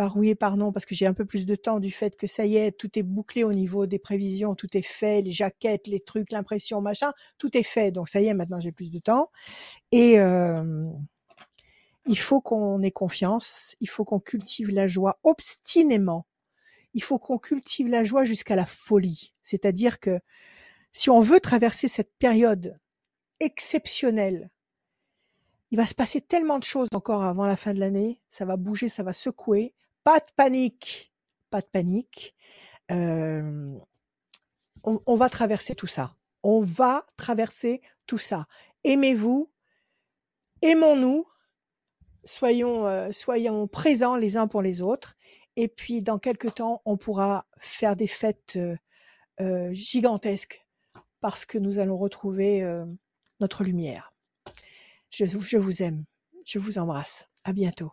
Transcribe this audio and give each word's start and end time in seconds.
par 0.00 0.16
oui 0.16 0.30
et 0.30 0.34
par 0.34 0.56
non 0.56 0.72
parce 0.72 0.86
que 0.86 0.94
j'ai 0.94 1.04
un 1.04 1.12
peu 1.12 1.26
plus 1.26 1.44
de 1.44 1.54
temps 1.54 1.78
du 1.78 1.90
fait 1.90 2.16
que 2.16 2.26
ça 2.26 2.46
y 2.46 2.56
est, 2.56 2.72
tout 2.72 2.98
est 2.98 3.02
bouclé 3.02 3.44
au 3.44 3.52
niveau 3.52 3.84
des 3.84 3.98
prévisions, 3.98 4.54
tout 4.54 4.74
est 4.74 4.80
fait, 4.80 5.20
les 5.20 5.30
jaquettes, 5.30 5.86
les 5.88 6.00
trucs, 6.00 6.32
l'impression, 6.32 6.80
machin, 6.80 7.12
tout 7.36 7.54
est 7.54 7.62
fait. 7.62 7.92
Donc 7.92 8.08
ça 8.08 8.22
y 8.22 8.26
est, 8.28 8.32
maintenant 8.32 8.58
j'ai 8.58 8.72
plus 8.72 8.90
de 8.90 8.98
temps. 8.98 9.30
Et 9.92 10.14
il 12.06 12.18
faut 12.18 12.40
qu'on 12.40 12.80
ait 12.80 12.90
confiance, 12.90 13.76
il 13.80 13.90
faut 13.90 14.06
qu'on 14.06 14.20
cultive 14.20 14.70
la 14.70 14.88
joie 14.88 15.18
obstinément. 15.22 16.24
Il 16.94 17.02
faut 17.02 17.18
qu'on 17.18 17.36
cultive 17.36 17.88
la 17.88 18.02
joie 18.02 18.24
jusqu'à 18.24 18.56
la 18.56 18.64
folie. 18.64 19.34
C'est-à-dire 19.42 20.00
que 20.00 20.18
si 20.92 21.10
on 21.10 21.20
veut 21.20 21.40
traverser 21.40 21.88
cette 21.88 22.14
période 22.18 22.80
exceptionnelle, 23.38 24.48
il 25.70 25.76
va 25.76 25.84
se 25.84 25.94
passer 25.94 26.22
tellement 26.22 26.58
de 26.58 26.64
choses 26.64 26.88
encore 26.94 27.22
avant 27.22 27.44
la 27.44 27.56
fin 27.56 27.74
de 27.74 27.80
l'année, 27.80 28.22
ça 28.30 28.46
va 28.46 28.56
bouger, 28.56 28.88
ça 28.88 29.02
va 29.02 29.12
secouer. 29.12 29.74
Pas 30.04 30.20
de 30.20 30.32
panique, 30.36 31.12
pas 31.50 31.60
de 31.60 31.66
panique. 31.66 32.34
On, 34.82 35.16
va 35.16 35.28
traverser 35.28 35.74
tout 35.74 35.86
ça. 35.86 36.16
On 36.42 36.60
va 36.60 37.06
traverser 37.16 37.82
tout 38.06 38.18
ça. 38.18 38.46
Aimez-vous, 38.84 39.50
aimons-nous, 40.62 41.26
soyons, 42.24 42.86
euh, 42.86 43.66
présents 43.66 44.16
les 44.16 44.36
uns 44.36 44.46
pour 44.46 44.62
les 44.62 44.82
autres. 44.82 45.16
Et 45.56 45.68
puis, 45.68 46.00
dans 46.00 46.18
quelques 46.18 46.54
temps, 46.54 46.80
on 46.84 46.96
pourra 46.96 47.46
faire 47.58 47.96
des 47.96 48.06
fêtes 48.06 48.54
euh, 48.56 48.76
euh, 49.40 49.72
gigantesques 49.72 50.66
parce 51.20 51.44
que 51.44 51.58
nous 51.58 51.78
allons 51.78 51.98
retrouver 51.98 52.64
notre 53.40 53.62
lumière. 53.62 54.14
Je, 55.10 55.26
je 55.26 55.58
vous 55.58 55.82
aime. 55.82 56.04
Je 56.46 56.58
vous 56.58 56.78
embrasse. 56.78 57.28
À 57.44 57.52
bientôt. 57.52 57.92